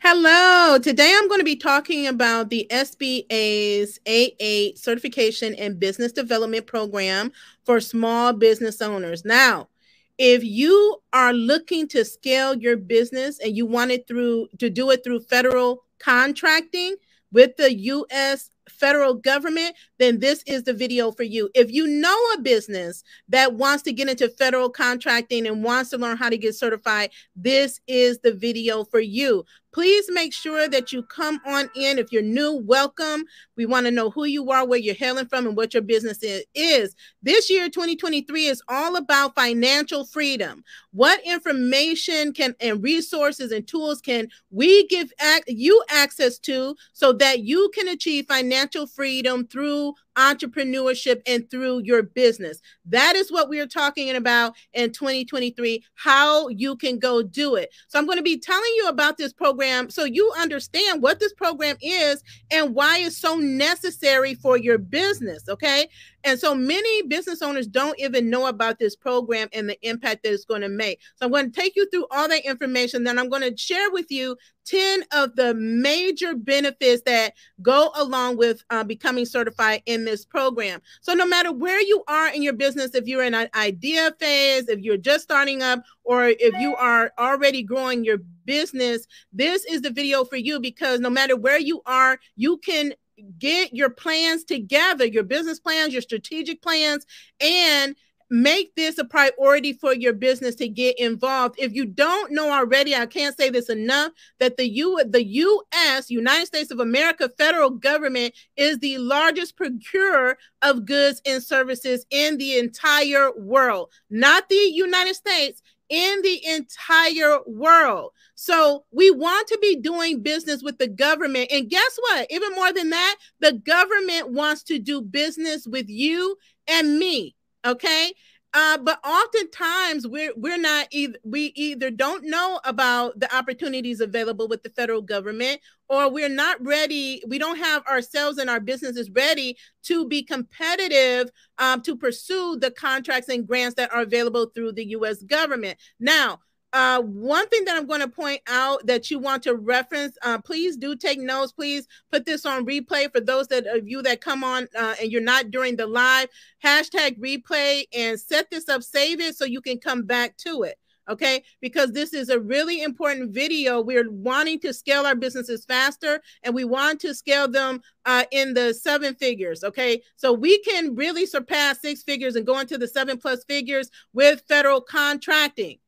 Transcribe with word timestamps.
Hello. 0.00 0.78
Today 0.78 1.14
I'm 1.14 1.28
going 1.28 1.40
to 1.40 1.44
be 1.44 1.56
talking 1.56 2.06
about 2.06 2.48
the 2.48 2.66
SBA's 2.70 4.00
8A 4.06 4.78
Certification 4.78 5.54
and 5.56 5.78
Business 5.78 6.12
Development 6.12 6.66
Program 6.66 7.32
for 7.64 7.78
small 7.78 8.32
business 8.32 8.80
owners. 8.80 9.26
Now, 9.26 9.68
if 10.16 10.42
you 10.42 10.96
are 11.12 11.34
looking 11.34 11.86
to 11.88 12.04
scale 12.04 12.56
your 12.56 12.78
business 12.78 13.40
and 13.40 13.54
you 13.54 13.66
want 13.66 13.90
it 13.90 14.08
through 14.08 14.48
to 14.58 14.70
do 14.70 14.90
it 14.90 15.04
through 15.04 15.20
federal 15.20 15.84
contracting 15.98 16.96
with 17.30 17.56
the 17.56 17.74
US 17.74 18.50
federal 18.68 19.14
government, 19.14 19.74
then 19.98 20.18
this 20.20 20.42
is 20.46 20.64
the 20.64 20.72
video 20.72 21.10
for 21.10 21.22
you. 21.22 21.50
If 21.54 21.70
you 21.70 21.86
know 21.86 22.16
a 22.34 22.40
business 22.40 23.02
that 23.28 23.54
wants 23.54 23.82
to 23.84 23.92
get 23.92 24.08
into 24.08 24.28
federal 24.28 24.70
contracting 24.70 25.46
and 25.46 25.64
wants 25.64 25.90
to 25.90 25.98
learn 25.98 26.16
how 26.16 26.28
to 26.28 26.38
get 26.38 26.54
certified, 26.54 27.10
this 27.36 27.80
is 27.86 28.18
the 28.20 28.32
video 28.32 28.84
for 28.84 29.00
you. 29.00 29.44
Please 29.74 30.06
make 30.10 30.32
sure 30.32 30.66
that 30.66 30.92
you 30.92 31.02
come 31.02 31.38
on 31.46 31.70
in. 31.76 31.98
If 31.98 32.10
you're 32.10 32.22
new, 32.22 32.54
welcome. 32.64 33.24
We 33.54 33.66
want 33.66 33.84
to 33.84 33.92
know 33.92 34.08
who 34.10 34.24
you 34.24 34.50
are, 34.50 34.66
where 34.66 34.78
you're 34.78 34.94
hailing 34.94 35.26
from, 35.26 35.46
and 35.46 35.56
what 35.56 35.74
your 35.74 35.82
business 35.82 36.20
is. 36.54 36.96
This 37.22 37.50
year, 37.50 37.68
2023, 37.68 38.46
is 38.46 38.62
all 38.68 38.96
about 38.96 39.34
financial 39.34 40.06
freedom. 40.06 40.64
What 40.92 41.20
information 41.24 42.32
can 42.32 42.54
and 42.60 42.82
resources 42.82 43.52
and 43.52 43.68
tools 43.68 44.00
can 44.00 44.28
we 44.50 44.86
give 44.86 45.12
you 45.46 45.84
access 45.90 46.38
to 46.40 46.74
so 46.94 47.12
that 47.12 47.40
you 47.40 47.70
can 47.74 47.88
achieve 47.88 48.24
financial 48.26 48.57
freedom 48.86 49.46
through 49.46 49.94
entrepreneurship 50.16 51.22
and 51.26 51.48
through 51.50 51.82
your 51.84 52.02
business. 52.02 52.60
That 52.84 53.14
is 53.14 53.30
what 53.30 53.48
we 53.48 53.60
are 53.60 53.66
talking 53.66 54.10
about 54.10 54.54
in 54.72 54.90
2023, 54.92 55.84
how 55.94 56.48
you 56.48 56.76
can 56.76 56.98
go 56.98 57.22
do 57.22 57.54
it. 57.54 57.70
So 57.86 57.98
I'm 57.98 58.06
going 58.06 58.18
to 58.18 58.22
be 58.22 58.38
telling 58.38 58.72
you 58.76 58.88
about 58.88 59.16
this 59.16 59.32
program 59.32 59.90
so 59.90 60.04
you 60.04 60.32
understand 60.38 61.02
what 61.02 61.20
this 61.20 61.32
program 61.32 61.76
is 61.80 62.22
and 62.50 62.74
why 62.74 62.98
it's 62.98 63.16
so 63.16 63.36
necessary 63.36 64.34
for 64.34 64.56
your 64.56 64.78
business. 64.78 65.48
Okay. 65.48 65.88
And 66.28 66.38
so 66.38 66.54
many 66.54 67.00
business 67.06 67.40
owners 67.40 67.66
don't 67.66 67.98
even 67.98 68.28
know 68.28 68.48
about 68.48 68.78
this 68.78 68.94
program 68.94 69.48
and 69.54 69.66
the 69.66 69.78
impact 69.80 70.22
that 70.22 70.34
it's 70.34 70.44
going 70.44 70.60
to 70.60 70.68
make. 70.68 71.00
So 71.16 71.24
I'm 71.24 71.32
going 71.32 71.50
to 71.50 71.60
take 71.60 71.74
you 71.74 71.88
through 71.88 72.06
all 72.10 72.28
that 72.28 72.44
information. 72.44 73.02
Then 73.02 73.18
I'm 73.18 73.30
going 73.30 73.40
to 73.50 73.56
share 73.56 73.90
with 73.90 74.10
you 74.10 74.36
10 74.66 75.04
of 75.12 75.34
the 75.36 75.54
major 75.54 76.34
benefits 76.34 77.00
that 77.06 77.32
go 77.62 77.90
along 77.94 78.36
with 78.36 78.62
uh, 78.68 78.84
becoming 78.84 79.24
certified 79.24 79.82
in 79.86 80.04
this 80.04 80.26
program. 80.26 80.82
So 81.00 81.14
no 81.14 81.24
matter 81.24 81.50
where 81.50 81.80
you 81.80 82.04
are 82.08 82.28
in 82.28 82.42
your 82.42 82.52
business, 82.52 82.94
if 82.94 83.06
you're 83.06 83.24
in 83.24 83.32
an 83.32 83.48
idea 83.54 84.12
phase, 84.20 84.68
if 84.68 84.80
you're 84.80 84.98
just 84.98 85.24
starting 85.24 85.62
up, 85.62 85.82
or 86.04 86.26
if 86.26 86.52
you 86.60 86.76
are 86.76 87.10
already 87.18 87.62
growing 87.62 88.04
your 88.04 88.18
business, 88.44 89.06
this 89.32 89.64
is 89.64 89.80
the 89.80 89.90
video 89.90 90.24
for 90.24 90.36
you 90.36 90.60
because 90.60 91.00
no 91.00 91.08
matter 91.08 91.36
where 91.36 91.58
you 91.58 91.80
are, 91.86 92.18
you 92.36 92.58
can 92.58 92.92
get 93.38 93.74
your 93.74 93.90
plans 93.90 94.44
together, 94.44 95.04
your 95.04 95.24
business 95.24 95.58
plans, 95.58 95.92
your 95.92 96.02
strategic 96.02 96.62
plans, 96.62 97.06
and 97.40 97.96
make 98.30 98.74
this 98.74 98.98
a 98.98 99.04
priority 99.04 99.72
for 99.72 99.94
your 99.94 100.12
business 100.12 100.54
to 100.56 100.68
get 100.68 100.98
involved. 100.98 101.54
If 101.58 101.72
you 101.72 101.86
don't 101.86 102.32
know 102.32 102.50
already, 102.50 102.94
I 102.94 103.06
can't 103.06 103.36
say 103.36 103.50
this 103.50 103.68
enough 103.68 104.12
that 104.38 104.56
the 104.56 104.68
U 104.68 105.02
the 105.08 105.24
US, 105.24 106.10
United 106.10 106.46
States 106.46 106.70
of 106.70 106.80
America 106.80 107.30
federal 107.38 107.70
government 107.70 108.34
is 108.56 108.78
the 108.78 108.98
largest 108.98 109.56
procurer 109.56 110.36
of 110.62 110.84
goods 110.84 111.22
and 111.24 111.42
services 111.42 112.04
in 112.10 112.36
the 112.36 112.58
entire 112.58 113.32
world. 113.36 113.90
Not 114.10 114.48
the 114.48 114.56
United 114.56 115.14
States, 115.14 115.62
in 115.88 116.22
the 116.22 116.44
entire 116.46 117.38
world. 117.46 118.12
So 118.34 118.84
we 118.90 119.10
want 119.10 119.48
to 119.48 119.58
be 119.60 119.76
doing 119.76 120.22
business 120.22 120.62
with 120.62 120.78
the 120.78 120.88
government. 120.88 121.50
And 121.50 121.68
guess 121.68 121.98
what? 122.00 122.26
Even 122.30 122.54
more 122.54 122.72
than 122.72 122.90
that, 122.90 123.16
the 123.40 123.52
government 123.52 124.30
wants 124.30 124.62
to 124.64 124.78
do 124.78 125.00
business 125.00 125.66
with 125.66 125.88
you 125.88 126.36
and 126.68 126.98
me. 126.98 127.34
Okay. 127.64 128.12
Uh, 128.54 128.78
but 128.78 128.98
oftentimes 129.04 130.06
we're 130.06 130.32
we're 130.34 130.56
not 130.56 130.88
either 130.90 131.18
we 131.22 131.52
either 131.54 131.90
don't 131.90 132.24
know 132.24 132.58
about 132.64 133.18
the 133.20 133.34
opportunities 133.36 134.00
available 134.00 134.48
with 134.48 134.62
the 134.62 134.70
federal 134.70 135.02
government 135.02 135.60
or 135.90 136.10
we're 136.10 136.30
not 136.30 136.56
ready 136.64 137.22
we 137.28 137.38
don't 137.38 137.58
have 137.58 137.86
ourselves 137.86 138.38
and 138.38 138.48
our 138.48 138.58
businesses 138.58 139.10
ready 139.10 139.54
to 139.82 140.08
be 140.08 140.22
competitive 140.22 141.30
um, 141.58 141.82
to 141.82 141.94
pursue 141.94 142.56
the 142.58 142.70
contracts 142.70 143.28
and 143.28 143.46
grants 143.46 143.74
that 143.74 143.92
are 143.92 144.00
available 144.00 144.46
through 144.46 144.72
the 144.72 144.86
u.s 144.86 145.22
government. 145.24 145.78
Now 146.00 146.38
uh, 146.72 147.00
one 147.00 147.48
thing 147.48 147.64
that 147.64 147.76
I'm 147.76 147.86
going 147.86 148.00
to 148.00 148.08
point 148.08 148.40
out 148.46 148.86
that 148.86 149.10
you 149.10 149.18
want 149.18 149.42
to 149.44 149.54
reference, 149.54 150.16
uh, 150.22 150.38
please 150.38 150.76
do 150.76 150.94
take 150.96 151.18
notes. 151.18 151.52
Please 151.52 151.86
put 152.12 152.26
this 152.26 152.44
on 152.44 152.66
replay 152.66 153.10
for 153.10 153.20
those 153.20 153.48
that 153.48 153.66
of 153.66 153.88
you 153.88 154.02
that 154.02 154.20
come 154.20 154.44
on 154.44 154.68
uh, 154.76 154.94
and 155.00 155.10
you're 155.10 155.22
not 155.22 155.50
during 155.50 155.76
the 155.76 155.86
live. 155.86 156.28
Hashtag 156.62 157.18
replay 157.18 157.84
and 157.94 158.20
set 158.20 158.50
this 158.50 158.68
up, 158.68 158.82
save 158.82 159.20
it 159.20 159.36
so 159.36 159.44
you 159.44 159.60
can 159.60 159.78
come 159.78 160.02
back 160.02 160.36
to 160.38 160.62
it. 160.62 160.76
Okay, 161.08 161.42
because 161.62 161.92
this 161.92 162.12
is 162.12 162.28
a 162.28 162.38
really 162.38 162.82
important 162.82 163.32
video. 163.32 163.80
We're 163.80 164.10
wanting 164.10 164.60
to 164.60 164.74
scale 164.74 165.06
our 165.06 165.14
businesses 165.14 165.64
faster 165.64 166.20
and 166.42 166.54
we 166.54 166.64
want 166.64 167.00
to 167.00 167.14
scale 167.14 167.48
them 167.48 167.80
uh, 168.04 168.24
in 168.30 168.52
the 168.52 168.74
seven 168.74 169.14
figures. 169.14 169.64
Okay, 169.64 170.02
so 170.16 170.34
we 170.34 170.58
can 170.58 170.94
really 170.94 171.24
surpass 171.24 171.80
six 171.80 172.02
figures 172.02 172.36
and 172.36 172.44
go 172.44 172.58
into 172.58 172.76
the 172.76 172.88
seven 172.88 173.16
plus 173.16 173.42
figures 173.44 173.90
with 174.12 174.42
federal 174.46 174.82
contracting 174.82 175.78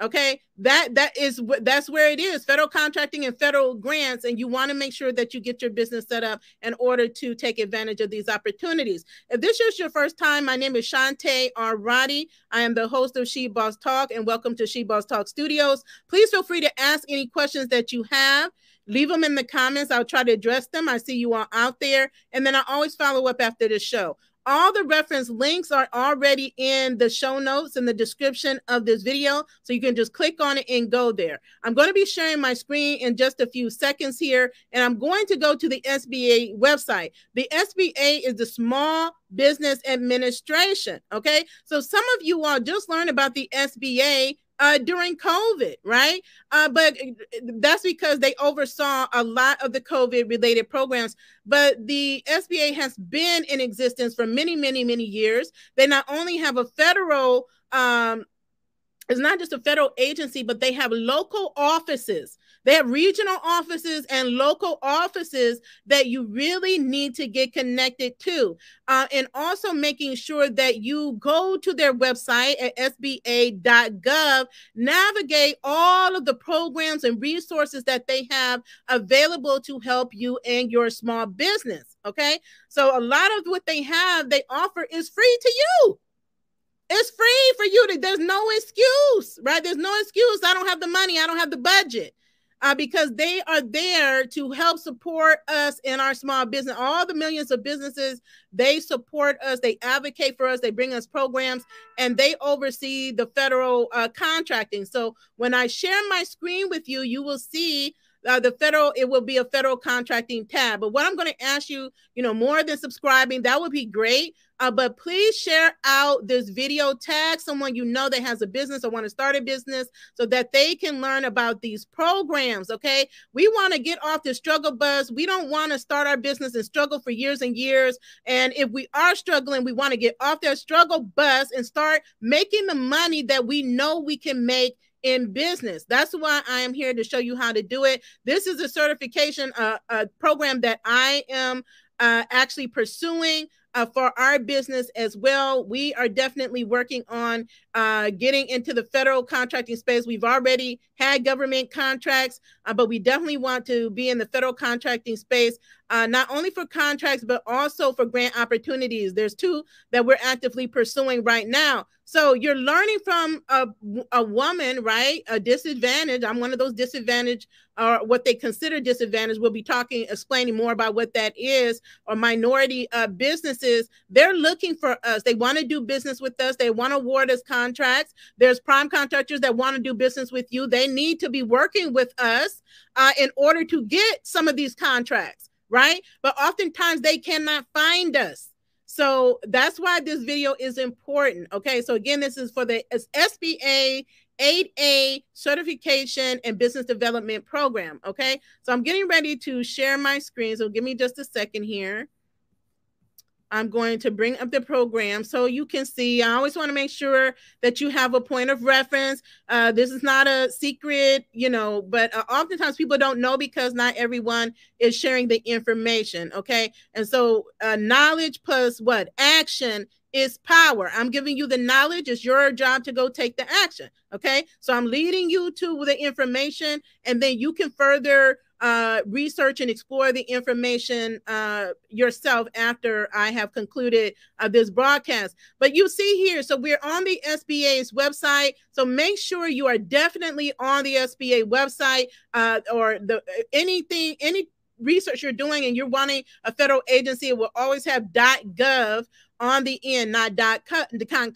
okay? 0.00 0.40
That 0.58 0.94
that 0.94 1.16
is 1.18 1.40
that's 1.62 1.90
where 1.90 2.10
it 2.10 2.20
is. 2.20 2.44
Federal 2.44 2.68
contracting 2.68 3.24
and 3.24 3.38
federal 3.38 3.74
grants 3.74 4.24
and 4.24 4.38
you 4.38 4.48
want 4.48 4.70
to 4.70 4.76
make 4.76 4.92
sure 4.92 5.12
that 5.12 5.34
you 5.34 5.40
get 5.40 5.62
your 5.62 5.70
business 5.70 6.06
set 6.08 6.22
up 6.24 6.40
in 6.62 6.74
order 6.78 7.08
to 7.08 7.34
take 7.34 7.58
advantage 7.58 8.00
of 8.00 8.10
these 8.10 8.28
opportunities. 8.28 9.04
If 9.30 9.40
this 9.40 9.60
is 9.60 9.78
your 9.78 9.90
first 9.90 10.18
time 10.18 10.44
my 10.44 10.56
name 10.56 10.76
is 10.76 10.88
Shante 10.88 11.48
Arati. 11.56 12.26
I 12.50 12.60
am 12.60 12.74
the 12.74 12.88
host 12.88 13.16
of 13.16 13.28
She 13.28 13.48
Boss 13.48 13.76
Talk 13.76 14.10
and 14.12 14.26
welcome 14.26 14.54
to 14.56 14.66
She 14.66 14.84
Boss 14.84 15.06
Talk 15.06 15.28
Studios. 15.28 15.82
Please 16.08 16.30
feel 16.30 16.42
free 16.42 16.60
to 16.60 16.80
ask 16.80 17.04
any 17.08 17.26
questions 17.26 17.68
that 17.68 17.92
you 17.92 18.04
have. 18.10 18.50
Leave 18.86 19.08
them 19.08 19.24
in 19.24 19.34
the 19.34 19.44
comments. 19.44 19.90
I'll 19.90 20.04
try 20.04 20.22
to 20.24 20.32
address 20.32 20.66
them. 20.68 20.88
I 20.88 20.98
see 20.98 21.16
you 21.16 21.34
all 21.34 21.46
out 21.52 21.80
there. 21.80 22.12
And 22.32 22.46
then 22.46 22.54
I 22.54 22.62
always 22.68 22.94
follow 22.94 23.26
up 23.26 23.40
after 23.40 23.66
the 23.66 23.78
show 23.78 24.18
all 24.46 24.72
the 24.72 24.84
reference 24.84 25.30
links 25.30 25.70
are 25.70 25.88
already 25.94 26.54
in 26.56 26.98
the 26.98 27.08
show 27.08 27.38
notes 27.38 27.76
in 27.76 27.84
the 27.84 27.94
description 27.94 28.60
of 28.68 28.84
this 28.84 29.02
video. 29.02 29.44
So 29.62 29.72
you 29.72 29.80
can 29.80 29.96
just 29.96 30.12
click 30.12 30.42
on 30.42 30.58
it 30.58 30.68
and 30.68 30.90
go 30.90 31.12
there. 31.12 31.40
I'm 31.62 31.74
going 31.74 31.88
to 31.88 31.94
be 31.94 32.06
sharing 32.06 32.40
my 32.40 32.54
screen 32.54 32.98
in 32.98 33.16
just 33.16 33.40
a 33.40 33.46
few 33.46 33.70
seconds 33.70 34.18
here. 34.18 34.52
And 34.72 34.82
I'm 34.82 34.98
going 34.98 35.26
to 35.26 35.36
go 35.36 35.54
to 35.54 35.68
the 35.68 35.80
SBA 35.82 36.58
website. 36.58 37.10
The 37.34 37.48
SBA 37.52 38.26
is 38.26 38.34
the 38.36 38.46
Small 38.46 39.12
Business 39.34 39.80
Administration. 39.86 41.00
Okay. 41.12 41.44
So 41.64 41.80
some 41.80 42.04
of 42.16 42.22
you 42.22 42.44
all 42.44 42.60
just 42.60 42.88
learned 42.88 43.10
about 43.10 43.34
the 43.34 43.48
SBA 43.52 44.36
uh, 44.58 44.78
during 44.78 45.16
COVID, 45.16 45.74
right? 45.84 46.20
Uh, 46.50 46.68
but 46.68 46.96
uh, 47.00 47.12
that's 47.58 47.82
because 47.82 48.18
they 48.18 48.34
oversaw 48.40 49.06
a 49.12 49.22
lot 49.22 49.62
of 49.62 49.72
the 49.72 49.80
COVID 49.80 50.28
related 50.28 50.68
programs. 50.68 51.16
But 51.44 51.86
the 51.86 52.22
SBA 52.28 52.74
has 52.74 52.96
been 52.96 53.44
in 53.44 53.60
existence 53.60 54.14
for 54.14 54.26
many, 54.26 54.56
many, 54.56 54.84
many 54.84 55.04
years. 55.04 55.50
They 55.76 55.86
not 55.86 56.04
only 56.08 56.36
have 56.36 56.56
a 56.56 56.64
federal 56.64 57.46
um, 57.72 58.24
it's 59.08 59.20
not 59.20 59.38
just 59.38 59.52
a 59.52 59.58
federal 59.58 59.92
agency, 59.98 60.42
but 60.42 60.60
they 60.60 60.72
have 60.72 60.90
local 60.90 61.52
offices. 61.56 62.38
They 62.64 62.74
have 62.74 62.90
regional 62.90 63.36
offices 63.44 64.06
and 64.10 64.30
local 64.30 64.78
offices 64.82 65.60
that 65.86 66.06
you 66.06 66.26
really 66.26 66.78
need 66.78 67.14
to 67.16 67.26
get 67.26 67.52
connected 67.52 68.18
to. 68.20 68.56
Uh, 68.88 69.06
and 69.12 69.28
also 69.34 69.72
making 69.72 70.14
sure 70.14 70.50
that 70.50 70.82
you 70.82 71.16
go 71.18 71.56
to 71.56 71.72
their 71.72 71.94
website 71.94 72.54
at 72.60 72.76
sba.gov, 72.76 74.46
navigate 74.74 75.56
all 75.62 76.16
of 76.16 76.24
the 76.24 76.34
programs 76.34 77.04
and 77.04 77.20
resources 77.20 77.84
that 77.84 78.06
they 78.06 78.26
have 78.30 78.62
available 78.88 79.60
to 79.60 79.78
help 79.80 80.14
you 80.14 80.38
and 80.44 80.70
your 80.70 80.90
small 80.90 81.26
business. 81.26 81.96
Okay. 82.04 82.38
So 82.68 82.98
a 82.98 83.00
lot 83.00 83.30
of 83.38 83.44
what 83.46 83.66
they 83.66 83.82
have, 83.82 84.30
they 84.30 84.42
offer 84.50 84.86
is 84.90 85.08
free 85.08 85.38
to 85.42 85.52
you. 85.56 85.98
It's 86.90 87.10
free 87.10 87.52
for 87.56 87.64
you 87.64 87.86
to, 87.88 87.98
there's 87.98 88.18
no 88.18 88.50
excuse, 88.50 89.38
right? 89.42 89.62
There's 89.62 89.76
no 89.76 89.94
excuse. 90.00 90.40
I 90.44 90.52
don't 90.52 90.68
have 90.68 90.80
the 90.80 90.86
money, 90.86 91.18
I 91.18 91.26
don't 91.26 91.38
have 91.38 91.50
the 91.50 91.56
budget. 91.56 92.14
Uh, 92.64 92.74
because 92.74 93.12
they 93.14 93.42
are 93.46 93.60
there 93.60 94.24
to 94.24 94.50
help 94.50 94.78
support 94.78 95.40
us 95.48 95.78
in 95.84 96.00
our 96.00 96.14
small 96.14 96.46
business. 96.46 96.74
All 96.78 97.04
the 97.04 97.12
millions 97.12 97.50
of 97.50 97.62
businesses, 97.62 98.22
they 98.54 98.80
support 98.80 99.36
us, 99.42 99.60
they 99.60 99.76
advocate 99.82 100.38
for 100.38 100.48
us, 100.48 100.60
they 100.60 100.70
bring 100.70 100.94
us 100.94 101.06
programs, 101.06 101.62
and 101.98 102.16
they 102.16 102.34
oversee 102.40 103.12
the 103.12 103.26
federal 103.26 103.88
uh, 103.92 104.08
contracting. 104.08 104.86
So 104.86 105.14
when 105.36 105.52
I 105.52 105.66
share 105.66 106.00
my 106.08 106.22
screen 106.22 106.70
with 106.70 106.88
you, 106.88 107.02
you 107.02 107.22
will 107.22 107.38
see 107.38 107.94
uh, 108.26 108.40
the 108.40 108.52
federal, 108.52 108.92
it 108.96 109.08
will 109.08 109.20
be 109.20 109.36
a 109.36 109.44
federal 109.44 109.76
contracting 109.76 110.46
tab. 110.46 110.80
But 110.80 110.92
what 110.92 111.06
I'm 111.06 111.16
going 111.16 111.28
to 111.28 111.42
ask 111.42 111.68
you, 111.68 111.90
you 112.14 112.22
know, 112.22 112.34
more 112.34 112.62
than 112.62 112.78
subscribing, 112.78 113.42
that 113.42 113.60
would 113.60 113.72
be 113.72 113.86
great. 113.86 114.34
Uh, 114.60 114.70
but 114.70 114.96
please 114.96 115.36
share 115.36 115.72
out 115.84 116.26
this 116.28 116.48
video, 116.48 116.94
tag 116.94 117.40
someone 117.40 117.74
you 117.74 117.84
know 117.84 118.08
that 118.08 118.22
has 118.22 118.40
a 118.40 118.46
business 118.46 118.84
or 118.84 118.90
want 118.90 119.04
to 119.04 119.10
start 119.10 119.34
a 119.34 119.40
business 119.40 119.88
so 120.14 120.24
that 120.26 120.52
they 120.52 120.76
can 120.76 121.00
learn 121.00 121.24
about 121.24 121.60
these 121.60 121.84
programs. 121.84 122.70
Okay. 122.70 123.08
We 123.32 123.48
want 123.48 123.72
to 123.72 123.80
get 123.80 124.02
off 124.04 124.22
the 124.22 124.32
struggle 124.32 124.76
bus. 124.76 125.10
We 125.10 125.26
don't 125.26 125.50
want 125.50 125.72
to 125.72 125.78
start 125.78 126.06
our 126.06 126.16
business 126.16 126.54
and 126.54 126.64
struggle 126.64 127.00
for 127.00 127.10
years 127.10 127.42
and 127.42 127.56
years. 127.56 127.98
And 128.26 128.52
if 128.56 128.70
we 128.70 128.86
are 128.94 129.16
struggling, 129.16 129.64
we 129.64 129.72
want 129.72 129.92
to 129.92 129.98
get 129.98 130.16
off 130.20 130.40
that 130.42 130.58
struggle 130.58 131.00
bus 131.00 131.50
and 131.50 131.66
start 131.66 132.02
making 132.20 132.66
the 132.66 132.76
money 132.76 133.22
that 133.24 133.46
we 133.46 133.62
know 133.62 133.98
we 133.98 134.16
can 134.16 134.46
make 134.46 134.76
in 135.04 135.32
business. 135.32 135.84
That's 135.88 136.12
why 136.12 136.40
I 136.48 136.60
am 136.60 136.74
here 136.74 136.92
to 136.92 137.04
show 137.04 137.18
you 137.18 137.36
how 137.36 137.52
to 137.52 137.62
do 137.62 137.84
it. 137.84 138.02
This 138.24 138.48
is 138.48 138.60
a 138.60 138.68
certification 138.68 139.52
uh, 139.56 139.78
a 139.88 140.06
program 140.18 140.62
that 140.62 140.80
I 140.84 141.22
am 141.28 141.62
uh, 142.00 142.24
actually 142.30 142.66
pursuing 142.66 143.46
uh, 143.74 143.86
for 143.86 144.18
our 144.18 144.38
business 144.38 144.90
as 144.96 145.16
well. 145.16 145.64
We 145.64 145.94
are 145.94 146.08
definitely 146.08 146.64
working 146.64 147.02
on 147.08 147.46
uh, 147.74 148.10
getting 148.10 148.48
into 148.48 148.72
the 148.72 148.84
federal 148.84 149.22
contracting 149.22 149.76
space. 149.76 150.06
We've 150.06 150.24
already 150.24 150.80
had 150.98 151.24
government 151.24 151.70
contracts, 151.70 152.40
uh, 152.66 152.74
but 152.74 152.88
we 152.88 152.98
definitely 152.98 153.36
want 153.36 153.66
to 153.66 153.90
be 153.90 154.10
in 154.10 154.18
the 154.18 154.26
federal 154.26 154.52
contracting 154.52 155.16
space, 155.16 155.58
uh, 155.90 156.06
not 156.06 156.30
only 156.30 156.50
for 156.50 156.66
contracts, 156.66 157.24
but 157.24 157.42
also 157.46 157.92
for 157.92 158.04
grant 158.04 158.38
opportunities. 158.38 159.14
There's 159.14 159.34
two 159.34 159.64
that 159.92 160.04
we're 160.06 160.18
actively 160.22 160.66
pursuing 160.66 161.22
right 161.22 161.46
now. 161.46 161.86
So 162.06 162.34
you're 162.34 162.54
learning 162.54 162.98
from 163.02 163.42
a, 163.48 163.66
a 164.12 164.22
woman, 164.22 164.82
right? 164.82 165.22
A 165.28 165.40
disadvantage. 165.40 166.22
I'm 166.22 166.38
one 166.38 166.52
of 166.52 166.58
those 166.58 166.74
disadvantaged 166.74 167.46
or 167.78 168.00
what 168.04 168.24
they 168.24 168.34
consider 168.34 168.78
disadvantaged. 168.78 169.40
We'll 169.40 169.50
be 169.50 169.62
talking, 169.62 170.06
explaining 170.10 170.54
more 170.56 170.72
about 170.72 170.94
what 170.94 171.14
that 171.14 171.32
is, 171.36 171.80
or 172.06 172.14
minority 172.14 172.88
uh, 172.92 173.06
businesses. 173.06 173.88
They're 174.10 174.34
looking 174.34 174.76
for 174.76 174.98
us. 175.04 175.22
They 175.22 175.34
want 175.34 175.58
to 175.58 175.64
do 175.64 175.80
business 175.80 176.20
with 176.20 176.38
us. 176.40 176.56
They 176.56 176.70
want 176.70 176.92
to 176.92 176.98
award 176.98 177.30
us 177.30 177.42
contracts. 177.46 178.14
There's 178.38 178.60
prime 178.60 178.90
contractors 178.90 179.40
that 179.40 179.56
want 179.56 179.76
to 179.76 179.82
do 179.82 179.94
business 179.94 180.30
with 180.30 180.46
you. 180.50 180.66
They 180.66 180.86
need 180.86 181.20
to 181.20 181.30
be 181.30 181.42
working 181.42 181.94
with 181.94 182.12
us 182.18 182.62
uh, 182.96 183.12
in 183.18 183.30
order 183.36 183.64
to 183.64 183.84
get 183.86 184.26
some 184.26 184.46
of 184.46 184.56
these 184.56 184.74
contracts, 184.74 185.50
right? 185.74 186.00
But 186.22 186.40
oftentimes 186.40 187.00
they 187.00 187.18
cannot 187.18 187.66
find 187.74 188.16
us. 188.16 188.48
So 188.86 189.40
that's 189.42 189.78
why 189.78 189.98
this 189.98 190.22
video 190.22 190.54
is 190.60 190.78
important. 190.78 191.48
Okay. 191.52 191.82
So 191.82 191.94
again, 191.94 192.20
this 192.20 192.36
is 192.36 192.52
for 192.52 192.64
the 192.64 192.84
SBA 192.92 194.06
8A 194.40 195.22
certification 195.32 196.40
and 196.44 196.58
business 196.58 196.86
development 196.86 197.44
program. 197.44 198.00
Okay. 198.06 198.40
So 198.62 198.72
I'm 198.72 198.84
getting 198.84 199.08
ready 199.08 199.36
to 199.38 199.64
share 199.64 199.98
my 199.98 200.20
screen. 200.20 200.56
So 200.56 200.68
give 200.68 200.84
me 200.84 200.94
just 200.94 201.18
a 201.18 201.24
second 201.24 201.64
here. 201.64 202.08
I'm 203.54 203.70
going 203.70 204.00
to 204.00 204.10
bring 204.10 204.36
up 204.38 204.50
the 204.50 204.60
program 204.60 205.22
so 205.22 205.46
you 205.46 205.64
can 205.64 205.86
see. 205.86 206.22
I 206.24 206.32
always 206.32 206.56
want 206.56 206.70
to 206.70 206.74
make 206.74 206.90
sure 206.90 207.36
that 207.62 207.80
you 207.80 207.88
have 207.88 208.12
a 208.12 208.20
point 208.20 208.50
of 208.50 208.64
reference. 208.64 209.22
Uh, 209.48 209.70
this 209.70 209.92
is 209.92 210.02
not 210.02 210.26
a 210.26 210.50
secret, 210.50 211.26
you 211.30 211.48
know, 211.48 211.80
but 211.80 212.12
uh, 212.12 212.24
oftentimes 212.28 212.74
people 212.74 212.98
don't 212.98 213.20
know 213.20 213.38
because 213.38 213.72
not 213.72 213.94
everyone 213.94 214.54
is 214.80 214.96
sharing 214.96 215.28
the 215.28 215.40
information. 215.44 216.32
Okay. 216.34 216.72
And 216.94 217.06
so 217.06 217.44
uh, 217.62 217.76
knowledge 217.76 218.42
plus 218.42 218.80
what? 218.80 219.10
Action 219.18 219.86
is 220.12 220.36
power. 220.38 220.90
I'm 220.92 221.10
giving 221.10 221.36
you 221.36 221.46
the 221.46 221.56
knowledge. 221.58 222.08
It's 222.08 222.24
your 222.24 222.50
job 222.50 222.82
to 222.84 222.92
go 222.92 223.08
take 223.08 223.36
the 223.36 223.46
action. 223.62 223.88
Okay. 224.12 224.46
So 224.58 224.74
I'm 224.74 224.86
leading 224.86 225.30
you 225.30 225.52
to 225.52 225.84
the 225.84 225.96
information, 226.00 226.80
and 227.04 227.22
then 227.22 227.38
you 227.38 227.52
can 227.52 227.70
further 227.70 228.38
uh, 228.60 229.00
research 229.06 229.60
and 229.60 229.70
explore 229.70 230.12
the 230.12 230.22
information 230.22 231.20
uh, 231.26 231.68
yourself 231.88 232.48
after 232.54 233.08
I 233.14 233.30
have 233.30 233.52
concluded 233.52 234.14
uh, 234.38 234.48
this 234.48 234.70
broadcast. 234.70 235.36
But 235.58 235.74
you 235.74 235.88
see 235.88 236.24
here, 236.24 236.42
so 236.42 236.56
we're 236.56 236.78
on 236.82 237.04
the 237.04 237.20
SBA's 237.26 237.92
website. 237.92 238.52
So 238.72 238.84
make 238.84 239.18
sure 239.18 239.48
you 239.48 239.66
are 239.66 239.78
definitely 239.78 240.52
on 240.58 240.84
the 240.84 240.94
SBA 240.94 241.44
website 241.44 242.06
uh, 242.32 242.60
or 242.72 242.98
the 242.98 243.22
anything, 243.52 244.16
any 244.20 244.48
research 244.80 245.22
you're 245.22 245.32
doing 245.32 245.64
and 245.64 245.76
you're 245.76 245.86
wanting 245.86 246.24
a 246.44 246.52
federal 246.52 246.82
agency, 246.88 247.28
it 247.28 247.38
will 247.38 247.50
always 247.54 247.84
have 247.84 248.04
.gov 248.12 249.06
on 249.40 249.64
the 249.64 249.80
end, 249.82 250.12
not 250.12 250.36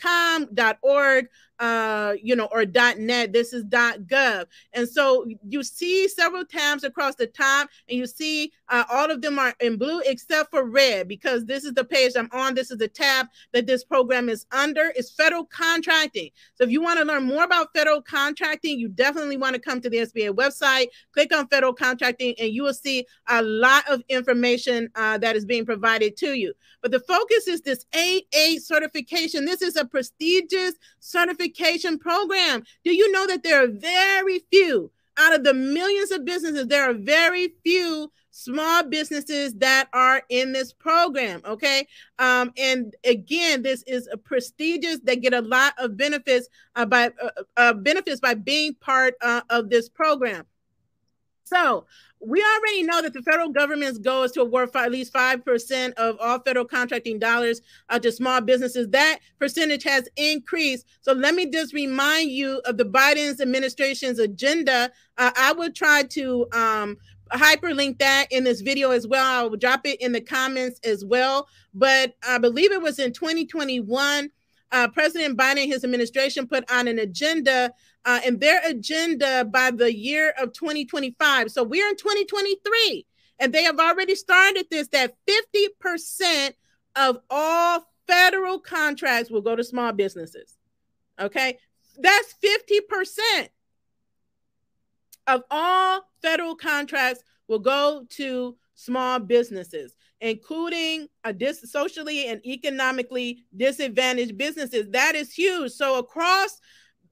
.com, 0.00 0.48
dot 0.54 0.78
.org, 0.82 1.26
uh, 1.58 2.14
you 2.22 2.36
know, 2.36 2.48
or 2.52 2.64
.net. 2.64 3.32
This 3.32 3.52
is 3.52 3.64
.gov. 3.64 4.46
And 4.72 4.88
so 4.88 5.26
you 5.48 5.62
see 5.62 6.08
several 6.08 6.44
tabs 6.44 6.84
across 6.84 7.14
the 7.14 7.26
top, 7.26 7.68
and 7.88 7.98
you 7.98 8.06
see 8.06 8.52
uh, 8.68 8.84
all 8.90 9.10
of 9.10 9.22
them 9.22 9.38
are 9.38 9.54
in 9.60 9.76
blue 9.76 10.00
except 10.04 10.50
for 10.50 10.64
red 10.64 11.08
because 11.08 11.44
this 11.44 11.64
is 11.64 11.72
the 11.74 11.84
page 11.84 12.12
I'm 12.16 12.28
on. 12.32 12.54
This 12.54 12.70
is 12.70 12.78
the 12.78 12.88
tab 12.88 13.26
that 13.52 13.66
this 13.66 13.84
program 13.84 14.28
is 14.28 14.46
under. 14.52 14.92
It's 14.96 15.10
federal 15.10 15.44
contracting. 15.46 16.30
So 16.54 16.64
if 16.64 16.70
you 16.70 16.82
want 16.82 16.98
to 16.98 17.04
learn 17.04 17.24
more 17.24 17.44
about 17.44 17.72
federal 17.74 18.02
contracting, 18.02 18.78
you 18.78 18.88
definitely 18.88 19.36
want 19.36 19.54
to 19.54 19.60
come 19.60 19.80
to 19.80 19.90
the 19.90 19.98
SBA 19.98 20.34
website, 20.34 20.86
click 21.12 21.34
on 21.34 21.48
federal 21.48 21.72
contracting, 21.72 22.34
and 22.38 22.52
you 22.52 22.62
will 22.62 22.74
see 22.74 23.06
a 23.28 23.42
lot 23.42 23.88
of 23.88 24.02
information 24.08 24.88
uh, 24.94 25.18
that 25.18 25.36
is 25.36 25.44
being 25.44 25.64
provided 25.64 26.16
to 26.18 26.34
you. 26.34 26.52
But 26.82 26.92
the 26.92 27.00
focus 27.00 27.48
is 27.48 27.62
this 27.62 27.86
8A 27.92 28.60
certification. 28.60 29.44
This 29.44 29.62
is 29.62 29.76
a 29.76 29.84
prestigious 29.84 30.74
certification 31.00 31.47
program. 31.98 32.62
Do 32.84 32.94
you 32.94 33.10
know 33.12 33.26
that 33.26 33.42
there 33.42 33.62
are 33.62 33.68
very 33.68 34.40
few 34.50 34.90
out 35.18 35.34
of 35.34 35.44
the 35.44 35.52
millions 35.52 36.10
of 36.10 36.24
businesses, 36.24 36.66
there 36.68 36.88
are 36.88 36.94
very 36.94 37.54
few 37.64 38.10
small 38.30 38.84
businesses 38.84 39.52
that 39.54 39.88
are 39.92 40.22
in 40.28 40.52
this 40.52 40.72
program. 40.72 41.42
Okay. 41.44 41.86
Um, 42.20 42.52
and 42.56 42.94
again, 43.04 43.62
this 43.62 43.82
is 43.82 44.08
a 44.12 44.16
prestigious, 44.16 45.00
they 45.02 45.16
get 45.16 45.34
a 45.34 45.40
lot 45.40 45.74
of 45.76 45.96
benefits 45.96 46.48
uh, 46.76 46.86
by 46.86 47.10
uh, 47.20 47.30
uh, 47.56 47.72
benefits 47.72 48.20
by 48.20 48.34
being 48.34 48.74
part 48.74 49.14
uh, 49.20 49.40
of 49.50 49.70
this 49.70 49.88
program. 49.88 50.46
So 51.48 51.86
we 52.20 52.42
already 52.42 52.82
know 52.82 53.00
that 53.02 53.12
the 53.12 53.22
federal 53.22 53.48
government's 53.50 53.98
goal 53.98 54.24
is 54.24 54.32
to 54.32 54.42
award 54.42 54.70
at 54.74 54.90
least 54.90 55.12
5% 55.12 55.92
of 55.94 56.16
all 56.20 56.40
federal 56.40 56.64
contracting 56.64 57.18
dollars 57.18 57.60
uh, 57.88 57.98
to 58.00 58.10
small 58.10 58.40
businesses. 58.40 58.88
That 58.88 59.20
percentage 59.38 59.84
has 59.84 60.08
increased. 60.16 60.86
So 61.00 61.12
let 61.12 61.34
me 61.34 61.50
just 61.50 61.72
remind 61.72 62.30
you 62.30 62.60
of 62.64 62.76
the 62.76 62.84
Biden's 62.84 63.40
administration's 63.40 64.18
agenda. 64.18 64.90
Uh, 65.16 65.30
I 65.36 65.52
will 65.52 65.72
try 65.72 66.02
to 66.10 66.46
um, 66.52 66.96
hyperlink 67.30 67.98
that 67.98 68.26
in 68.30 68.44
this 68.44 68.60
video 68.60 68.90
as 68.90 69.06
well. 69.06 69.24
I 69.24 69.48
will 69.48 69.56
drop 69.56 69.86
it 69.86 70.00
in 70.00 70.12
the 70.12 70.20
comments 70.20 70.80
as 70.84 71.04
well. 71.04 71.48
But 71.72 72.14
I 72.26 72.38
believe 72.38 72.72
it 72.72 72.82
was 72.82 72.98
in 72.98 73.12
2021 73.12 74.30
uh, 74.70 74.88
President 74.88 75.38
Biden 75.38 75.62
and 75.62 75.72
his 75.72 75.84
administration 75.84 76.46
put 76.46 76.70
on 76.70 76.88
an 76.88 76.98
agenda, 76.98 77.72
uh, 78.04 78.20
and 78.24 78.40
their 78.40 78.60
agenda 78.66 79.44
by 79.44 79.70
the 79.70 79.94
year 79.94 80.32
of 80.40 80.52
2025. 80.52 81.50
So 81.50 81.62
we're 81.62 81.88
in 81.88 81.96
2023, 81.96 83.06
and 83.38 83.52
they 83.52 83.62
have 83.64 83.78
already 83.78 84.14
started 84.14 84.66
this 84.70 84.88
that 84.88 85.14
50% 85.26 86.52
of 86.96 87.18
all 87.30 87.84
federal 88.06 88.58
contracts 88.58 89.30
will 89.30 89.42
go 89.42 89.56
to 89.56 89.64
small 89.64 89.92
businesses. 89.92 90.56
Okay, 91.20 91.58
that's 91.98 92.34
50% 92.44 93.48
of 95.26 95.42
all 95.50 96.02
federal 96.22 96.54
contracts 96.54 97.22
will 97.48 97.58
go 97.58 98.06
to 98.10 98.56
small 98.74 99.18
businesses 99.18 99.94
including 100.20 101.08
a 101.24 101.32
dis- 101.32 101.70
socially 101.70 102.26
and 102.26 102.44
economically 102.46 103.44
disadvantaged 103.56 104.36
businesses. 104.36 104.88
That 104.90 105.14
is 105.14 105.32
huge. 105.32 105.72
So 105.72 105.98
across 105.98 106.60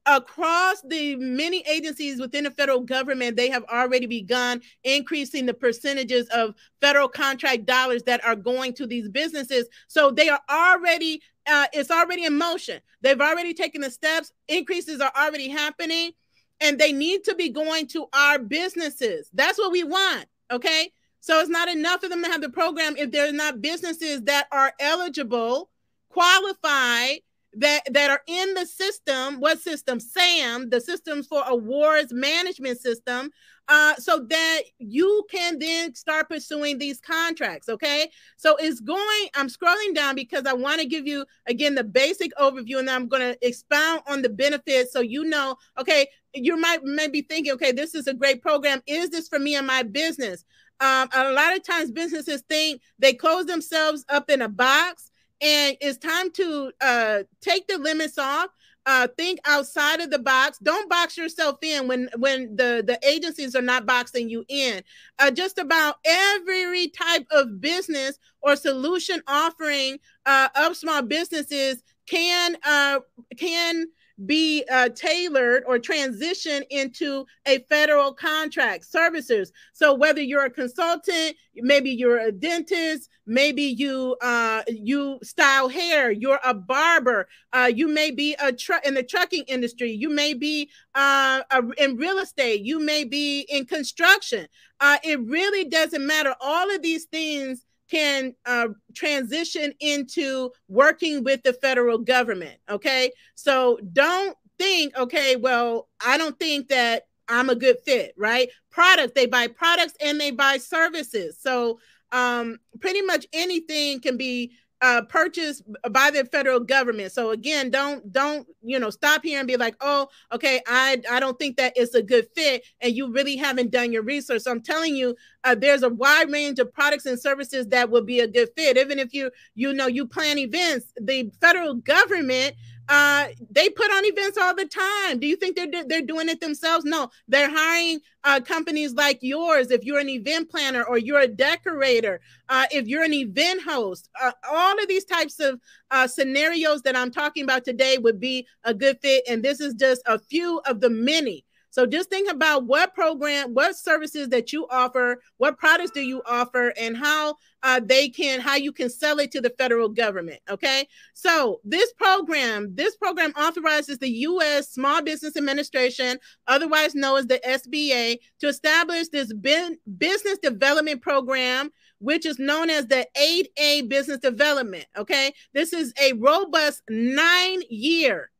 across 0.06 0.80
the 0.82 1.16
many 1.16 1.64
agencies 1.68 2.20
within 2.20 2.44
the 2.44 2.50
federal 2.50 2.80
government, 2.80 3.36
they 3.36 3.50
have 3.50 3.64
already 3.64 4.06
begun 4.06 4.60
increasing 4.84 5.46
the 5.46 5.54
percentages 5.54 6.28
of 6.28 6.54
federal 6.80 7.08
contract 7.08 7.66
dollars 7.66 8.02
that 8.04 8.24
are 8.24 8.36
going 8.36 8.72
to 8.74 8.86
these 8.86 9.08
businesses. 9.08 9.68
So 9.88 10.10
they 10.10 10.28
are 10.28 10.40
already, 10.48 11.22
uh, 11.46 11.66
it's 11.72 11.90
already 11.90 12.24
in 12.24 12.38
motion. 12.38 12.80
They've 13.02 13.20
already 13.20 13.54
taken 13.54 13.80
the 13.80 13.90
steps, 13.90 14.32
increases 14.48 15.00
are 15.00 15.12
already 15.16 15.48
happening, 15.48 16.12
and 16.60 16.78
they 16.78 16.92
need 16.92 17.24
to 17.24 17.34
be 17.34 17.50
going 17.50 17.86
to 17.88 18.06
our 18.12 18.38
businesses. 18.38 19.28
That's 19.34 19.58
what 19.58 19.72
we 19.72 19.84
want. 19.84 20.26
Okay. 20.50 20.92
So 21.20 21.40
it's 21.40 21.50
not 21.50 21.68
enough 21.68 22.00
for 22.00 22.08
them 22.08 22.22
to 22.22 22.30
have 22.30 22.40
the 22.40 22.48
program 22.48 22.96
if 22.96 23.10
they're 23.10 23.32
not 23.32 23.60
businesses 23.60 24.22
that 24.22 24.46
are 24.52 24.72
eligible, 24.78 25.70
qualified, 26.08 27.18
that 27.56 27.82
that 27.90 28.10
are 28.10 28.22
in 28.26 28.54
the 28.54 28.66
system. 28.66 29.40
What 29.40 29.60
system? 29.60 29.98
SAM, 30.00 30.70
the 30.70 30.80
Systems 30.80 31.26
for 31.26 31.42
Awards 31.46 32.12
Management 32.12 32.80
System. 32.80 33.30
Uh, 33.68 33.96
so 33.96 34.24
that 34.28 34.62
you 34.78 35.24
can 35.28 35.58
then 35.58 35.92
start 35.92 36.28
pursuing 36.28 36.78
these 36.78 37.00
contracts. 37.00 37.68
Okay. 37.68 38.08
So 38.36 38.54
it's 38.60 38.78
going, 38.78 39.28
I'm 39.34 39.48
scrolling 39.48 39.92
down 39.92 40.14
because 40.14 40.46
I 40.46 40.52
want 40.52 40.80
to 40.80 40.86
give 40.86 41.04
you 41.04 41.26
again 41.48 41.74
the 41.74 41.82
basic 41.82 42.32
overview 42.36 42.78
and 42.78 42.88
I'm 42.88 43.08
going 43.08 43.22
to 43.22 43.46
expound 43.46 44.02
on 44.06 44.22
the 44.22 44.28
benefits 44.28 44.92
so 44.92 45.00
you 45.00 45.24
know, 45.24 45.56
okay, 45.80 46.06
you 46.32 46.56
might 46.56 46.84
maybe 46.84 47.22
thinking, 47.22 47.54
okay, 47.54 47.72
this 47.72 47.96
is 47.96 48.06
a 48.06 48.14
great 48.14 48.40
program. 48.40 48.82
Is 48.86 49.10
this 49.10 49.26
for 49.26 49.40
me 49.40 49.56
and 49.56 49.66
my 49.66 49.82
business? 49.82 50.44
Um, 50.78 51.08
a 51.12 51.32
lot 51.32 51.56
of 51.56 51.64
times 51.64 51.90
businesses 51.90 52.42
think 52.48 52.82
they 53.00 53.14
close 53.14 53.46
themselves 53.46 54.04
up 54.08 54.30
in 54.30 54.42
a 54.42 54.48
box 54.48 55.10
and 55.40 55.76
it's 55.80 55.98
time 55.98 56.30
to 56.32 56.72
uh, 56.80 57.22
take 57.40 57.66
the 57.66 57.78
limits 57.78 58.18
off 58.18 58.48
uh, 58.86 59.08
think 59.18 59.40
outside 59.44 60.00
of 60.00 60.10
the 60.10 60.18
box. 60.18 60.58
Don't 60.58 60.88
box 60.88 61.16
yourself 61.18 61.58
in 61.62 61.88
when 61.88 62.08
when 62.16 62.54
the 62.54 62.84
the 62.86 62.98
agencies 63.06 63.56
are 63.56 63.62
not 63.62 63.84
boxing 63.84 64.30
you 64.30 64.44
in. 64.48 64.82
Uh, 65.18 65.30
just 65.30 65.58
about 65.58 65.96
every 66.04 66.88
type 66.88 67.26
of 67.32 67.60
business 67.60 68.18
or 68.42 68.54
solution 68.54 69.20
offering 69.26 69.98
uh, 70.24 70.48
of 70.54 70.76
small 70.76 71.02
businesses 71.02 71.82
can 72.06 72.56
uh, 72.64 73.00
can 73.36 73.86
be 74.24 74.64
uh, 74.70 74.88
tailored 74.90 75.64
or 75.66 75.78
transition 75.78 76.62
into 76.70 77.26
a 77.46 77.58
federal 77.68 78.14
contract 78.14 78.84
services. 78.86 79.52
So 79.74 79.92
whether 79.92 80.22
you're 80.22 80.46
a 80.46 80.50
consultant, 80.50 81.36
maybe 81.54 81.90
you're 81.90 82.20
a 82.20 82.32
dentist, 82.32 83.10
maybe 83.26 83.62
you 83.62 84.16
uh, 84.22 84.62
you 84.68 85.18
style 85.22 85.68
hair, 85.68 86.10
you're 86.10 86.40
a 86.44 86.54
barber, 86.54 87.28
uh, 87.52 87.70
you 87.74 87.88
may 87.88 88.10
be 88.10 88.34
a 88.40 88.52
truck 88.52 88.86
in 88.86 88.94
the 88.94 89.02
trucking 89.02 89.44
industry, 89.48 89.90
you 89.90 90.08
may 90.08 90.32
be 90.32 90.70
uh, 90.94 91.42
a, 91.50 91.62
in 91.76 91.96
real 91.96 92.18
estate, 92.18 92.62
you 92.62 92.80
may 92.80 93.04
be 93.04 93.40
in 93.40 93.66
construction. 93.66 94.46
Uh, 94.80 94.98
it 95.04 95.20
really 95.20 95.64
doesn't 95.64 96.06
matter. 96.06 96.34
All 96.40 96.74
of 96.74 96.82
these 96.82 97.04
things 97.04 97.64
can 97.90 98.34
uh, 98.44 98.68
transition 98.94 99.72
into 99.80 100.50
working 100.68 101.22
with 101.24 101.42
the 101.42 101.52
federal 101.52 101.98
government. 101.98 102.58
Okay. 102.68 103.10
So 103.34 103.78
don't 103.92 104.36
think, 104.58 104.96
okay, 104.96 105.36
well, 105.36 105.88
I 106.04 106.18
don't 106.18 106.38
think 106.38 106.68
that 106.68 107.04
I'm 107.28 107.50
a 107.50 107.54
good 107.54 107.78
fit, 107.84 108.14
right? 108.16 108.48
Product, 108.70 109.14
they 109.14 109.26
buy 109.26 109.48
products 109.48 109.94
and 110.00 110.20
they 110.20 110.30
buy 110.30 110.58
services. 110.58 111.38
So 111.40 111.78
um, 112.12 112.58
pretty 112.80 113.02
much 113.02 113.26
anything 113.32 114.00
can 114.00 114.16
be 114.16 114.52
uh, 114.82 115.02
purchased 115.08 115.62
by 115.90 116.10
the 116.10 116.24
federal 116.26 116.60
government. 116.60 117.12
So 117.12 117.30
again, 117.30 117.70
don't 117.70 118.10
don't 118.12 118.46
you 118.62 118.78
know 118.78 118.90
stop 118.90 119.22
here 119.22 119.38
and 119.38 119.48
be 119.48 119.56
like, 119.56 119.74
oh, 119.80 120.08
okay, 120.32 120.60
I 120.66 121.00
I 121.10 121.20
don't 121.20 121.38
think 121.38 121.56
that 121.56 121.72
it's 121.76 121.94
a 121.94 122.02
good 122.02 122.26
fit, 122.34 122.64
and 122.80 122.94
you 122.94 123.12
really 123.12 123.36
haven't 123.36 123.70
done 123.70 123.92
your 123.92 124.02
research. 124.02 124.42
So 124.42 124.50
I'm 124.50 124.62
telling 124.62 124.94
you, 124.94 125.16
uh, 125.44 125.54
there's 125.54 125.82
a 125.82 125.88
wide 125.88 126.30
range 126.30 126.58
of 126.58 126.72
products 126.72 127.06
and 127.06 127.20
services 127.20 127.68
that 127.68 127.90
would 127.90 128.06
be 128.06 128.20
a 128.20 128.28
good 128.28 128.50
fit. 128.56 128.76
Even 128.76 128.98
if 128.98 129.14
you 129.14 129.30
you 129.54 129.72
know 129.72 129.86
you 129.86 130.06
plan 130.06 130.38
events, 130.38 130.92
the 131.00 131.30
federal 131.40 131.74
government 131.74 132.54
uh, 132.88 133.26
they 133.50 133.68
put 133.68 133.90
on 133.90 134.04
events 134.04 134.38
all 134.38 134.54
the 134.54 134.66
time. 134.66 135.18
Do 135.18 135.26
you 135.26 135.36
think 135.36 135.56
they're 135.56 135.84
they're 135.84 136.02
doing 136.02 136.28
it 136.28 136.40
themselves? 136.40 136.84
No, 136.84 137.10
they're 137.26 137.50
hiring 137.50 138.00
uh, 138.22 138.40
companies 138.40 138.94
like 138.94 139.18
yours. 139.22 139.70
If 139.70 139.84
you're 139.84 139.98
an 139.98 140.08
event 140.08 140.50
planner 140.50 140.84
or 140.84 140.98
you're 140.98 141.20
a 141.20 141.28
decorator, 141.28 142.20
uh, 142.48 142.66
if 142.70 142.86
you're 142.86 143.04
an 143.04 143.14
event 143.14 143.62
host, 143.62 144.08
uh, 144.20 144.32
all 144.48 144.78
of 144.78 144.88
these 144.88 145.04
types 145.04 145.40
of 145.40 145.60
uh, 145.90 146.06
scenarios 146.06 146.82
that 146.82 146.96
I'm 146.96 147.10
talking 147.10 147.44
about 147.44 147.64
today 147.64 147.98
would 147.98 148.20
be 148.20 148.46
a 148.64 148.74
good 148.74 148.98
fit. 149.00 149.24
And 149.28 149.42
this 149.42 149.60
is 149.60 149.74
just 149.74 150.02
a 150.06 150.18
few 150.18 150.60
of 150.66 150.80
the 150.80 150.90
many 150.90 151.45
so 151.76 151.84
just 151.84 152.08
think 152.08 152.32
about 152.32 152.64
what 152.64 152.94
program, 152.94 153.52
what 153.52 153.76
services 153.76 154.30
that 154.30 154.50
you 154.50 154.66
offer, 154.70 155.20
what 155.36 155.58
products 155.58 155.90
do 155.90 156.00
you 156.00 156.22
offer, 156.24 156.72
and 156.80 156.96
how 156.96 157.36
uh, 157.62 157.82
they 157.84 158.08
can, 158.08 158.40
how 158.40 158.54
you 158.54 158.72
can 158.72 158.88
sell 158.88 159.18
it 159.18 159.30
to 159.32 159.42
the 159.42 159.52
federal 159.58 159.90
government. 159.90 160.40
Okay. 160.48 160.88
So 161.12 161.60
this 161.64 161.92
program, 161.92 162.74
this 162.74 162.96
program 162.96 163.32
authorizes 163.32 163.98
the 163.98 164.08
U.S. 164.08 164.70
Small 164.70 165.02
Business 165.02 165.36
Administration, 165.36 166.16
otherwise 166.48 166.94
known 166.94 167.18
as 167.18 167.26
the 167.26 167.40
SBA, 167.46 168.20
to 168.40 168.48
establish 168.48 169.08
this 169.08 169.30
business 169.34 170.38
development 170.42 171.02
program 171.02 171.70
which 171.98 172.26
is 172.26 172.38
known 172.38 172.68
as 172.68 172.86
the 172.86 173.06
8A 173.18 173.88
business 173.88 174.18
development. 174.18 174.84
Okay. 174.96 175.32
This 175.52 175.72
is 175.72 175.92
a 176.00 176.12
robust 176.14 176.82
nine 176.88 177.62
year 177.68 178.30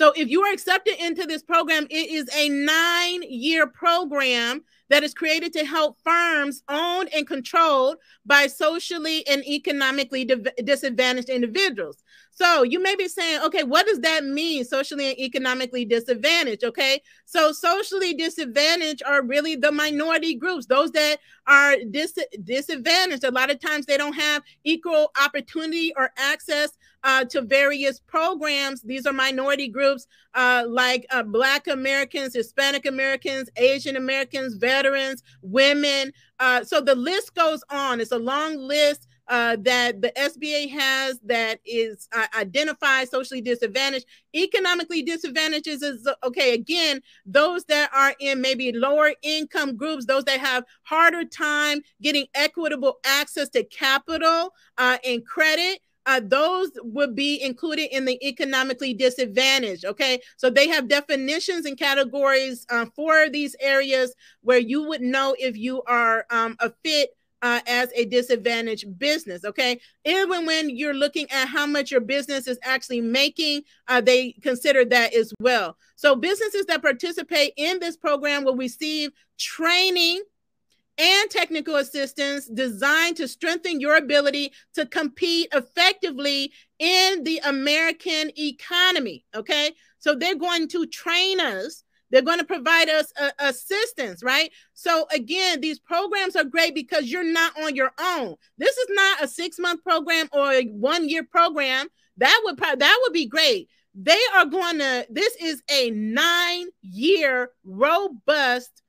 so 0.00 0.14
if 0.16 0.30
you 0.30 0.40
are 0.40 0.50
accepted 0.50 0.94
into 0.98 1.26
this 1.26 1.42
program, 1.42 1.86
it 1.90 2.08
is 2.08 2.26
a 2.34 2.48
nine 2.48 3.22
year 3.22 3.66
program 3.66 4.64
that 4.88 5.02
is 5.02 5.12
created 5.12 5.52
to 5.52 5.66
help 5.66 5.98
firms 6.02 6.62
owned 6.70 7.10
and 7.14 7.26
controlled 7.26 7.98
by 8.24 8.46
socially 8.46 9.26
and 9.26 9.44
economically 9.46 10.24
disadvantaged 10.64 11.28
individuals. 11.28 12.02
So 12.30 12.62
you 12.62 12.82
may 12.82 12.96
be 12.96 13.08
saying, 13.08 13.42
okay, 13.42 13.62
what 13.62 13.86
does 13.86 14.00
that 14.00 14.24
mean, 14.24 14.64
socially 14.64 15.10
and 15.10 15.18
economically 15.18 15.84
disadvantaged? 15.84 16.64
Okay, 16.64 17.02
so 17.26 17.52
socially 17.52 18.14
disadvantaged 18.14 19.02
are 19.06 19.22
really 19.22 19.54
the 19.54 19.70
minority 19.70 20.34
groups, 20.34 20.64
those 20.64 20.92
that 20.92 21.18
are 21.46 21.76
dis- 21.90 22.14
disadvantaged. 22.42 23.24
A 23.24 23.30
lot 23.30 23.50
of 23.50 23.60
times 23.60 23.84
they 23.84 23.98
don't 23.98 24.14
have 24.14 24.42
equal 24.64 25.10
opportunity 25.22 25.92
or 25.94 26.10
access 26.16 26.70
uh, 27.04 27.24
to 27.26 27.42
various 27.42 28.00
programs. 28.00 28.82
These 28.82 29.06
are 29.06 29.12
minority 29.12 29.68
groups 29.68 30.06
uh, 30.34 30.64
like 30.68 31.06
uh, 31.10 31.22
Black 31.22 31.66
Americans, 31.66 32.34
Hispanic 32.34 32.86
Americans, 32.86 33.48
Asian 33.56 33.96
Americans, 33.96 34.54
veterans, 34.54 35.22
women. 35.42 36.12
Uh, 36.38 36.64
so 36.64 36.80
the 36.80 36.94
list 36.94 37.34
goes 37.34 37.62
on. 37.70 38.00
It's 38.00 38.12
a 38.12 38.18
long 38.18 38.56
list 38.56 39.08
uh, 39.30 39.56
that 39.60 40.02
the 40.02 40.10
SBA 40.16 40.70
has 40.70 41.20
that 41.20 41.60
is 41.64 42.08
uh, 42.12 42.26
identified 42.36 43.08
socially 43.08 43.40
disadvantaged. 43.40 44.04
Economically 44.34 45.02
disadvantaged 45.02 45.68
is, 45.68 46.08
okay. 46.24 46.52
Again, 46.52 47.00
those 47.24 47.64
that 47.66 47.90
are 47.94 48.12
in 48.18 48.40
maybe 48.40 48.72
lower 48.72 49.12
income 49.22 49.76
groups, 49.76 50.04
those 50.04 50.24
that 50.24 50.40
have 50.40 50.64
harder 50.82 51.24
time 51.24 51.80
getting 52.02 52.26
equitable 52.34 52.98
access 53.06 53.48
to 53.50 53.62
capital 53.62 54.52
uh, 54.78 54.98
and 55.06 55.24
credit. 55.24 55.80
Uh, 56.10 56.20
those 56.24 56.72
would 56.82 57.14
be 57.14 57.40
included 57.40 57.94
in 57.94 58.04
the 58.04 58.18
economically 58.26 58.92
disadvantaged. 58.92 59.84
Okay, 59.84 60.20
so 60.36 60.50
they 60.50 60.66
have 60.66 60.88
definitions 60.88 61.66
and 61.66 61.78
categories 61.78 62.66
uh, 62.68 62.84
for 62.96 63.28
these 63.28 63.54
areas 63.60 64.12
where 64.40 64.58
you 64.58 64.82
would 64.88 65.02
know 65.02 65.36
if 65.38 65.56
you 65.56 65.84
are 65.84 66.26
um, 66.30 66.56
a 66.58 66.72
fit 66.82 67.10
uh, 67.42 67.60
as 67.68 67.92
a 67.94 68.06
disadvantaged 68.06 68.98
business. 68.98 69.44
Okay. 69.44 69.80
Even 70.04 70.46
when 70.46 70.68
you're 70.68 70.94
looking 70.94 71.30
at 71.30 71.46
how 71.46 71.64
much 71.64 71.92
your 71.92 72.00
business 72.00 72.48
is 72.48 72.58
actually 72.64 73.00
making, 73.00 73.62
uh, 73.86 74.00
they 74.00 74.32
consider 74.42 74.84
that 74.86 75.14
as 75.14 75.32
well. 75.40 75.76
So, 75.94 76.16
businesses 76.16 76.66
that 76.66 76.82
participate 76.82 77.52
in 77.56 77.78
this 77.78 77.96
program 77.96 78.42
will 78.42 78.56
receive 78.56 79.12
training 79.38 80.22
and 81.00 81.30
technical 81.30 81.76
assistance 81.76 82.46
designed 82.46 83.16
to 83.16 83.26
strengthen 83.26 83.80
your 83.80 83.96
ability 83.96 84.52
to 84.74 84.84
compete 84.84 85.48
effectively 85.52 86.52
in 86.78 87.24
the 87.24 87.40
American 87.44 88.30
economy. 88.38 89.24
Okay. 89.34 89.72
So, 89.98 90.14
they're 90.14 90.34
going 90.34 90.68
to 90.68 90.86
train 90.86 91.40
us 91.40 91.84
they're 92.10 92.22
going 92.22 92.38
to 92.38 92.44
provide 92.44 92.88
us 92.88 93.12
uh, 93.20 93.30
assistance, 93.38 94.22
right? 94.22 94.50
So 94.74 95.06
again, 95.12 95.60
these 95.60 95.78
programs 95.78 96.36
are 96.36 96.44
great 96.44 96.74
because 96.74 97.10
you're 97.10 97.24
not 97.24 97.58
on 97.62 97.76
your 97.76 97.92
own. 98.00 98.34
This 98.58 98.76
is 98.76 98.86
not 98.90 99.22
a 99.22 99.28
six 99.28 99.58
month 99.58 99.82
program 99.82 100.28
or 100.32 100.52
a 100.52 100.64
one 100.66 101.08
year 101.08 101.24
program. 101.24 101.86
That 102.16 102.40
would 102.44 102.58
that 102.58 102.98
would 103.02 103.12
be 103.12 103.26
great. 103.26 103.68
They 103.94 104.18
are 104.34 104.46
going 104.46 104.78
to. 104.78 105.06
This 105.08 105.34
is 105.36 105.62
a 105.70 105.90
nine 105.90 106.68
year 106.82 107.50
robust 107.64 108.82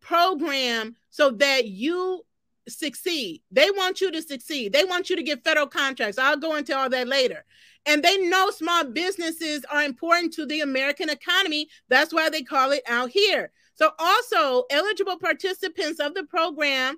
program 0.00 0.96
so 1.14 1.30
that 1.30 1.68
you 1.68 2.22
succeed. 2.68 3.40
They 3.52 3.70
want 3.70 4.00
you 4.00 4.10
to 4.10 4.20
succeed. 4.20 4.72
They 4.72 4.82
want 4.82 5.08
you 5.08 5.14
to 5.14 5.22
get 5.22 5.44
federal 5.44 5.68
contracts. 5.68 6.18
I'll 6.18 6.36
go 6.36 6.56
into 6.56 6.76
all 6.76 6.90
that 6.90 7.06
later. 7.06 7.44
And 7.86 8.02
they 8.02 8.18
know 8.18 8.50
small 8.50 8.82
businesses 8.82 9.64
are 9.70 9.84
important 9.84 10.32
to 10.32 10.44
the 10.44 10.62
American 10.62 11.08
economy. 11.08 11.68
That's 11.88 12.12
why 12.12 12.30
they 12.30 12.42
call 12.42 12.72
it 12.72 12.82
out 12.88 13.10
here. 13.10 13.52
So, 13.76 13.92
also, 13.96 14.64
eligible 14.72 15.16
participants 15.16 16.00
of 16.00 16.14
the 16.14 16.24
program 16.24 16.96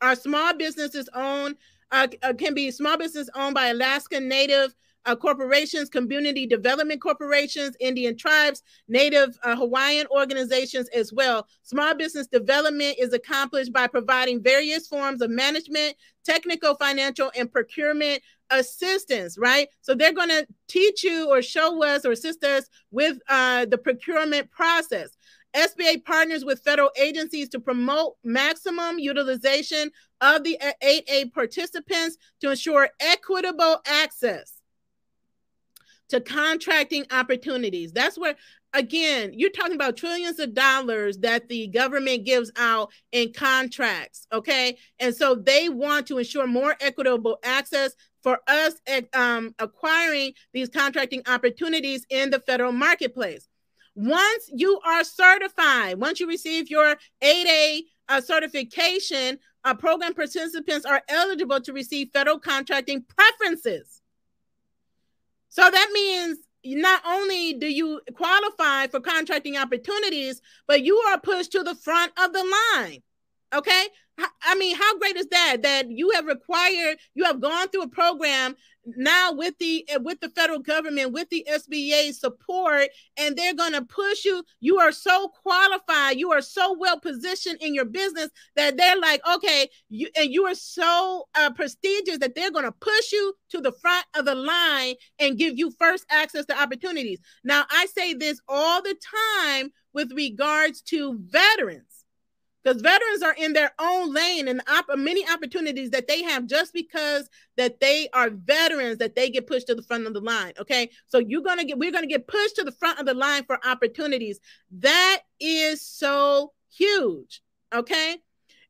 are 0.00 0.14
small 0.14 0.54
businesses 0.54 1.08
owned, 1.12 1.56
uh, 1.90 2.06
uh, 2.22 2.34
can 2.34 2.54
be 2.54 2.70
small 2.70 2.96
business 2.96 3.28
owned 3.34 3.56
by 3.56 3.66
Alaska 3.66 4.20
Native 4.20 4.76
uh, 5.06 5.16
corporations, 5.16 5.88
community 5.88 6.46
development 6.46 7.00
corporations, 7.00 7.76
Indian 7.80 8.16
tribes, 8.16 8.62
Native 8.88 9.38
uh, 9.42 9.56
Hawaiian 9.56 10.06
organizations 10.10 10.88
as 10.88 11.12
well. 11.12 11.46
Small 11.62 11.94
business 11.94 12.26
development 12.26 12.96
is 12.98 13.12
accomplished 13.12 13.72
by 13.72 13.86
providing 13.86 14.42
various 14.42 14.86
forms 14.86 15.22
of 15.22 15.30
management, 15.30 15.96
technical, 16.24 16.74
financial, 16.74 17.30
and 17.36 17.50
procurement 17.50 18.20
assistance, 18.50 19.38
right? 19.38 19.68
So 19.80 19.94
they're 19.94 20.12
going 20.12 20.28
to 20.28 20.46
teach 20.68 21.02
you 21.04 21.30
or 21.30 21.42
show 21.42 21.82
us 21.84 22.04
or 22.04 22.12
assist 22.12 22.44
us 22.44 22.66
with 22.90 23.18
uh, 23.28 23.66
the 23.66 23.78
procurement 23.78 24.50
process. 24.50 25.16
SBA 25.54 26.04
partners 26.04 26.44
with 26.44 26.60
federal 26.60 26.90
agencies 27.00 27.48
to 27.48 27.60
promote 27.60 28.16
maximum 28.22 28.98
utilization 28.98 29.90
of 30.20 30.44
the 30.44 30.58
8A 30.82 31.32
participants 31.32 32.18
to 32.40 32.50
ensure 32.50 32.90
equitable 33.00 33.80
access 33.86 34.55
to 36.08 36.20
contracting 36.20 37.04
opportunities. 37.10 37.92
That's 37.92 38.18
where 38.18 38.36
again, 38.76 39.32
you're 39.34 39.50
talking 39.50 39.74
about 39.74 39.96
trillions 39.96 40.38
of 40.38 40.54
dollars 40.54 41.18
that 41.18 41.48
the 41.48 41.66
government 41.68 42.24
gives 42.24 42.52
out 42.56 42.90
in 43.10 43.32
contracts, 43.32 44.26
okay? 44.32 44.76
And 45.00 45.14
so 45.14 45.34
they 45.34 45.68
want 45.68 46.06
to 46.08 46.18
ensure 46.18 46.46
more 46.46 46.76
equitable 46.80 47.38
access 47.42 47.92
for 48.22 48.38
us 48.46 48.74
um, 49.14 49.54
acquiring 49.58 50.32
these 50.52 50.68
contracting 50.68 51.22
opportunities 51.26 52.04
in 52.10 52.30
the 52.30 52.40
federal 52.40 52.72
marketplace. 52.72 53.48
Once 53.94 54.50
you 54.52 54.78
are 54.84 55.04
certified, 55.04 55.98
once 55.98 56.20
you 56.20 56.28
receive 56.28 56.68
your 56.68 56.96
8A 57.22 57.80
uh, 58.08 58.20
certification, 58.20 59.38
uh, 59.64 59.74
program 59.74 60.12
participants 60.12 60.84
are 60.84 61.02
eligible 61.08 61.60
to 61.60 61.72
receive 61.72 62.10
federal 62.12 62.38
contracting 62.38 63.04
preferences. 63.04 64.02
So 65.48 65.68
that 65.70 65.90
means 65.92 66.38
not 66.64 67.02
only 67.06 67.54
do 67.54 67.66
you 67.66 68.00
qualify 68.14 68.88
for 68.88 69.00
contracting 69.00 69.56
opportunities, 69.56 70.40
but 70.66 70.82
you 70.82 70.96
are 70.96 71.20
pushed 71.20 71.52
to 71.52 71.62
the 71.62 71.74
front 71.74 72.12
of 72.18 72.32
the 72.32 72.58
line. 72.74 73.02
Okay. 73.54 73.86
I 74.42 74.54
mean, 74.54 74.74
how 74.74 74.98
great 74.98 75.16
is 75.16 75.26
that? 75.26 75.58
That 75.62 75.90
you 75.90 76.10
have 76.12 76.24
required, 76.24 76.98
you 77.14 77.24
have 77.24 77.40
gone 77.40 77.68
through 77.68 77.82
a 77.82 77.88
program 77.88 78.56
now 78.94 79.32
with 79.32 79.54
the 79.58 79.84
eh, 79.88 79.96
with 79.96 80.20
the 80.20 80.28
federal 80.30 80.58
government 80.58 81.12
with 81.12 81.28
the 81.30 81.46
SBA 81.50 82.14
support 82.14 82.88
and 83.16 83.36
they're 83.36 83.54
going 83.54 83.72
to 83.72 83.82
push 83.82 84.24
you. 84.24 84.44
You 84.60 84.78
are 84.78 84.92
so 84.92 85.28
qualified. 85.42 86.18
You 86.18 86.32
are 86.32 86.40
so 86.40 86.76
well 86.78 86.98
positioned 87.00 87.60
in 87.60 87.74
your 87.74 87.84
business 87.84 88.30
that 88.54 88.76
they're 88.76 88.98
like 88.98 89.20
okay 89.34 89.68
you 89.88 90.08
and 90.16 90.32
you 90.32 90.44
are 90.44 90.54
so 90.54 91.26
uh, 91.34 91.50
prestigious 91.50 92.18
that 92.18 92.34
they're 92.34 92.50
going 92.50 92.64
to 92.64 92.72
push 92.72 93.12
you 93.12 93.34
to 93.50 93.60
the 93.60 93.72
front 93.72 94.06
of 94.14 94.24
the 94.24 94.34
line 94.34 94.94
and 95.18 95.38
give 95.38 95.58
you 95.58 95.72
first 95.78 96.04
access 96.10 96.44
to 96.46 96.60
opportunities. 96.60 97.18
Now 97.44 97.64
I 97.70 97.86
say 97.86 98.14
this 98.14 98.40
all 98.48 98.82
the 98.82 98.96
time 99.48 99.70
with 99.92 100.12
regards 100.12 100.82
to 100.82 101.18
veterans 101.18 101.95
because 102.66 102.82
veterans 102.82 103.22
are 103.22 103.34
in 103.38 103.52
their 103.52 103.70
own 103.78 104.12
lane 104.12 104.48
and 104.48 104.60
op- 104.68 104.98
many 104.98 105.24
opportunities 105.30 105.90
that 105.90 106.08
they 106.08 106.22
have 106.24 106.46
just 106.46 106.72
because 106.72 107.30
that 107.56 107.78
they 107.78 108.08
are 108.12 108.28
veterans 108.28 108.98
that 108.98 109.14
they 109.14 109.30
get 109.30 109.46
pushed 109.46 109.68
to 109.68 109.74
the 109.76 109.82
front 109.82 110.04
of 110.04 110.14
the 110.14 110.20
line 110.20 110.52
okay? 110.58 110.90
So 111.06 111.18
you're 111.18 111.42
gonna 111.42 111.64
get 111.64 111.78
we're 111.78 111.92
gonna 111.92 112.08
get 112.08 112.26
pushed 112.26 112.56
to 112.56 112.64
the 112.64 112.72
front 112.72 112.98
of 112.98 113.06
the 113.06 113.14
line 113.14 113.44
for 113.44 113.64
opportunities. 113.64 114.40
That 114.80 115.20
is 115.38 115.80
so 115.80 116.54
huge 116.68 117.40
okay? 117.72 118.16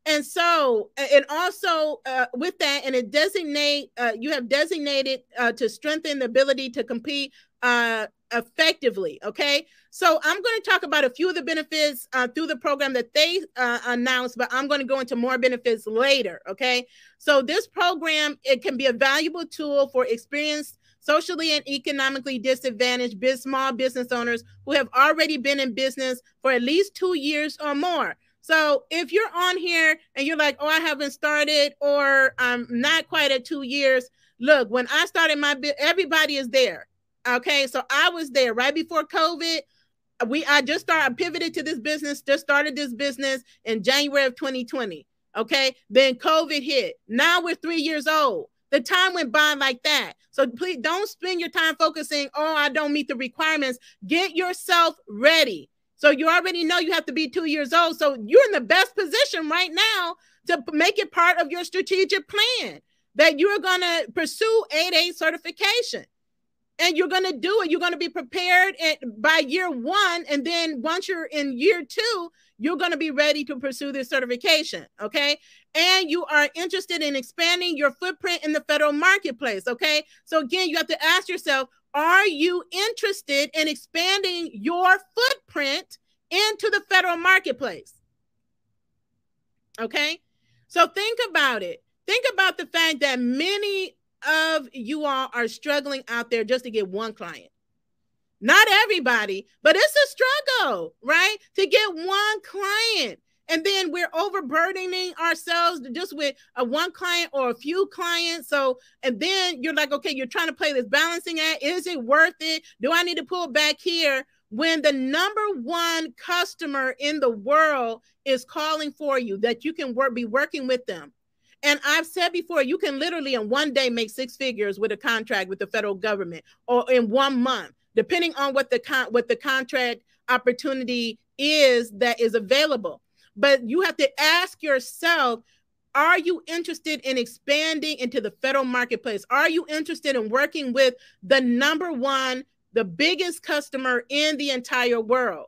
And 0.04 0.24
so 0.26 0.90
and 0.98 1.24
also 1.30 2.02
uh, 2.04 2.26
with 2.34 2.58
that 2.58 2.82
and 2.84 2.94
it 2.94 3.10
designate 3.10 3.92
uh, 3.96 4.12
you 4.18 4.30
have 4.32 4.46
designated 4.46 5.20
uh, 5.38 5.52
to 5.52 5.70
strengthen 5.70 6.18
the 6.18 6.26
ability 6.26 6.68
to 6.70 6.84
compete 6.84 7.32
uh, 7.62 8.08
effectively. 8.32 9.18
Okay. 9.24 9.66
So 9.90 10.20
I'm 10.22 10.42
going 10.42 10.60
to 10.60 10.70
talk 10.70 10.82
about 10.82 11.04
a 11.04 11.10
few 11.10 11.28
of 11.28 11.34
the 11.34 11.42
benefits 11.42 12.06
uh, 12.12 12.28
through 12.28 12.48
the 12.48 12.56
program 12.56 12.92
that 12.94 13.14
they 13.14 13.40
uh, 13.56 13.78
announced, 13.86 14.36
but 14.36 14.48
I'm 14.52 14.68
going 14.68 14.80
to 14.80 14.86
go 14.86 15.00
into 15.00 15.16
more 15.16 15.38
benefits 15.38 15.86
later. 15.86 16.40
Okay. 16.48 16.86
So 17.18 17.42
this 17.42 17.66
program, 17.66 18.38
it 18.44 18.62
can 18.62 18.76
be 18.76 18.86
a 18.86 18.92
valuable 18.92 19.46
tool 19.46 19.88
for 19.88 20.04
experienced 20.04 20.78
socially 21.00 21.52
and 21.52 21.66
economically 21.68 22.38
disadvantaged 22.38 23.24
small 23.38 23.72
business 23.72 24.10
owners 24.10 24.42
who 24.64 24.72
have 24.72 24.88
already 24.94 25.36
been 25.36 25.60
in 25.60 25.72
business 25.72 26.20
for 26.42 26.50
at 26.50 26.62
least 26.62 26.94
two 26.94 27.16
years 27.16 27.56
or 27.62 27.74
more. 27.74 28.16
So 28.40 28.84
if 28.90 29.12
you're 29.12 29.34
on 29.34 29.56
here 29.56 29.98
and 30.14 30.26
you're 30.26 30.36
like, 30.36 30.56
oh, 30.60 30.68
I 30.68 30.80
haven't 30.80 31.12
started 31.12 31.74
or 31.80 32.34
I'm 32.38 32.66
not 32.70 33.08
quite 33.08 33.30
at 33.30 33.44
two 33.44 33.62
years, 33.62 34.08
look, 34.40 34.68
when 34.68 34.86
I 34.88 35.06
started 35.06 35.38
my 35.38 35.56
everybody 35.78 36.36
is 36.36 36.48
there. 36.48 36.86
Okay, 37.28 37.66
so 37.66 37.82
I 37.90 38.10
was 38.10 38.30
there 38.30 38.54
right 38.54 38.74
before 38.74 39.04
COVID. 39.04 39.58
We 40.28 40.44
I 40.44 40.62
just 40.62 40.86
started 40.86 41.16
pivoted 41.16 41.54
to 41.54 41.62
this 41.62 41.78
business, 41.80 42.22
just 42.22 42.44
started 42.44 42.76
this 42.76 42.94
business 42.94 43.42
in 43.64 43.82
January 43.82 44.26
of 44.26 44.36
2020. 44.36 45.06
Okay, 45.36 45.74
then 45.90 46.14
COVID 46.14 46.62
hit. 46.62 46.94
Now 47.08 47.42
we're 47.42 47.56
three 47.56 47.80
years 47.80 48.06
old. 48.06 48.46
The 48.70 48.80
time 48.80 49.14
went 49.14 49.32
by 49.32 49.54
like 49.54 49.82
that. 49.82 50.14
So 50.30 50.46
please 50.46 50.78
don't 50.78 51.08
spend 51.08 51.40
your 51.40 51.50
time 51.50 51.76
focusing, 51.76 52.28
oh, 52.34 52.54
I 52.56 52.68
don't 52.68 52.92
meet 52.92 53.08
the 53.08 53.16
requirements. 53.16 53.78
Get 54.06 54.34
yourself 54.34 54.96
ready. 55.08 55.70
So 55.96 56.10
you 56.10 56.28
already 56.28 56.64
know 56.64 56.78
you 56.78 56.92
have 56.92 57.06
to 57.06 57.12
be 57.12 57.28
two 57.28 57.46
years 57.46 57.72
old. 57.72 57.98
So 57.98 58.16
you're 58.24 58.44
in 58.46 58.52
the 58.52 58.60
best 58.60 58.94
position 58.96 59.48
right 59.48 59.70
now 59.72 60.16
to 60.48 60.62
make 60.72 60.98
it 60.98 61.12
part 61.12 61.38
of 61.38 61.50
your 61.50 61.64
strategic 61.64 62.28
plan 62.28 62.80
that 63.14 63.38
you're 63.38 63.58
going 63.58 63.80
to 63.80 64.06
pursue 64.14 64.64
8A 64.70 65.14
certification 65.14 66.04
and 66.78 66.96
you're 66.96 67.08
going 67.08 67.24
to 67.24 67.36
do 67.36 67.62
it. 67.62 67.70
You're 67.70 67.80
going 67.80 67.92
to 67.92 67.98
be 67.98 68.08
prepared 68.08 68.74
at, 68.82 68.98
by 69.20 69.42
year 69.46 69.70
one. 69.70 70.24
And 70.28 70.44
then 70.44 70.82
once 70.82 71.08
you're 71.08 71.24
in 71.24 71.58
year 71.58 71.84
two, 71.84 72.30
you're 72.58 72.76
going 72.76 72.90
to 72.90 72.96
be 72.96 73.10
ready 73.10 73.44
to 73.44 73.58
pursue 73.58 73.92
this 73.92 74.08
certification. 74.08 74.86
Okay. 75.00 75.38
And 75.74 76.10
you 76.10 76.24
are 76.26 76.48
interested 76.54 77.02
in 77.02 77.16
expanding 77.16 77.76
your 77.76 77.90
footprint 77.90 78.44
in 78.44 78.52
the 78.52 78.62
federal 78.62 78.92
marketplace. 78.92 79.66
Okay. 79.66 80.04
So 80.24 80.40
again, 80.40 80.68
you 80.68 80.76
have 80.76 80.88
to 80.88 81.04
ask 81.04 81.28
yourself 81.28 81.68
are 81.94 82.26
you 82.26 82.62
interested 82.70 83.48
in 83.54 83.68
expanding 83.68 84.50
your 84.52 84.98
footprint 85.14 85.96
into 86.30 86.70
the 86.70 86.82
federal 86.90 87.16
marketplace? 87.16 87.94
Okay. 89.80 90.20
So 90.68 90.86
think 90.88 91.18
about 91.30 91.62
it. 91.62 91.82
Think 92.06 92.26
about 92.32 92.58
the 92.58 92.66
fact 92.66 93.00
that 93.00 93.18
many 93.18 93.95
of 94.26 94.68
you 94.72 95.04
all 95.04 95.28
are 95.34 95.48
struggling 95.48 96.02
out 96.08 96.30
there 96.30 96.44
just 96.44 96.64
to 96.64 96.70
get 96.70 96.88
one 96.88 97.12
client. 97.12 97.48
Not 98.40 98.66
everybody, 98.70 99.46
but 99.62 99.76
it's 99.76 99.94
a 99.96 100.60
struggle, 100.60 100.94
right? 101.02 101.36
To 101.56 101.66
get 101.66 101.94
one 101.94 102.40
client. 102.42 103.20
And 103.48 103.64
then 103.64 103.92
we're 103.92 104.10
overburdening 104.12 105.12
ourselves 105.20 105.80
just 105.92 106.16
with 106.16 106.34
a 106.56 106.64
one 106.64 106.92
client 106.92 107.30
or 107.32 107.50
a 107.50 107.54
few 107.54 107.86
clients. 107.86 108.48
So, 108.48 108.78
and 109.02 109.20
then 109.20 109.62
you're 109.62 109.74
like, 109.74 109.92
okay, 109.92 110.12
you're 110.14 110.26
trying 110.26 110.48
to 110.48 110.52
play 110.52 110.72
this 110.72 110.86
balancing 110.86 111.38
act. 111.38 111.62
Is 111.62 111.86
it 111.86 112.02
worth 112.02 112.34
it? 112.40 112.64
Do 112.80 112.92
I 112.92 113.04
need 113.04 113.18
to 113.18 113.24
pull 113.24 113.48
back 113.48 113.76
here? 113.80 114.24
When 114.50 114.82
the 114.82 114.92
number 114.92 115.60
one 115.62 116.12
customer 116.12 116.94
in 116.98 117.20
the 117.20 117.30
world 117.30 118.02
is 118.24 118.44
calling 118.44 118.92
for 118.92 119.18
you, 119.18 119.38
that 119.38 119.64
you 119.64 119.72
can 119.72 119.94
work, 119.94 120.14
be 120.14 120.24
working 120.24 120.66
with 120.66 120.84
them 120.86 121.12
and 121.62 121.80
I've 121.84 122.06
said 122.06 122.32
before, 122.32 122.62
you 122.62 122.78
can 122.78 122.98
literally 122.98 123.34
in 123.34 123.48
one 123.48 123.72
day 123.72 123.88
make 123.88 124.10
six 124.10 124.36
figures 124.36 124.78
with 124.78 124.92
a 124.92 124.96
contract 124.96 125.48
with 125.48 125.58
the 125.58 125.66
federal 125.66 125.94
government, 125.94 126.44
or 126.66 126.90
in 126.90 127.10
one 127.10 127.40
month, 127.40 127.72
depending 127.94 128.34
on 128.34 128.54
what 128.54 128.70
the 128.70 128.78
con- 128.78 129.08
what 129.10 129.28
the 129.28 129.36
contract 129.36 130.02
opportunity 130.28 131.18
is 131.38 131.90
that 131.92 132.20
is 132.20 132.34
available. 132.34 133.00
But 133.36 133.68
you 133.68 133.82
have 133.82 133.96
to 133.98 134.20
ask 134.20 134.62
yourself, 134.62 135.40
are 135.94 136.18
you 136.18 136.42
interested 136.46 137.00
in 137.00 137.18
expanding 137.18 137.98
into 137.98 138.20
the 138.20 138.32
federal 138.42 138.64
marketplace? 138.64 139.24
Are 139.30 139.48
you 139.48 139.66
interested 139.68 140.14
in 140.16 140.28
working 140.28 140.72
with 140.72 140.94
the 141.22 141.40
number 141.40 141.92
one, 141.92 142.44
the 142.72 142.84
biggest 142.84 143.42
customer 143.42 144.04
in 144.08 144.36
the 144.36 144.50
entire 144.50 145.00
world? 145.00 145.46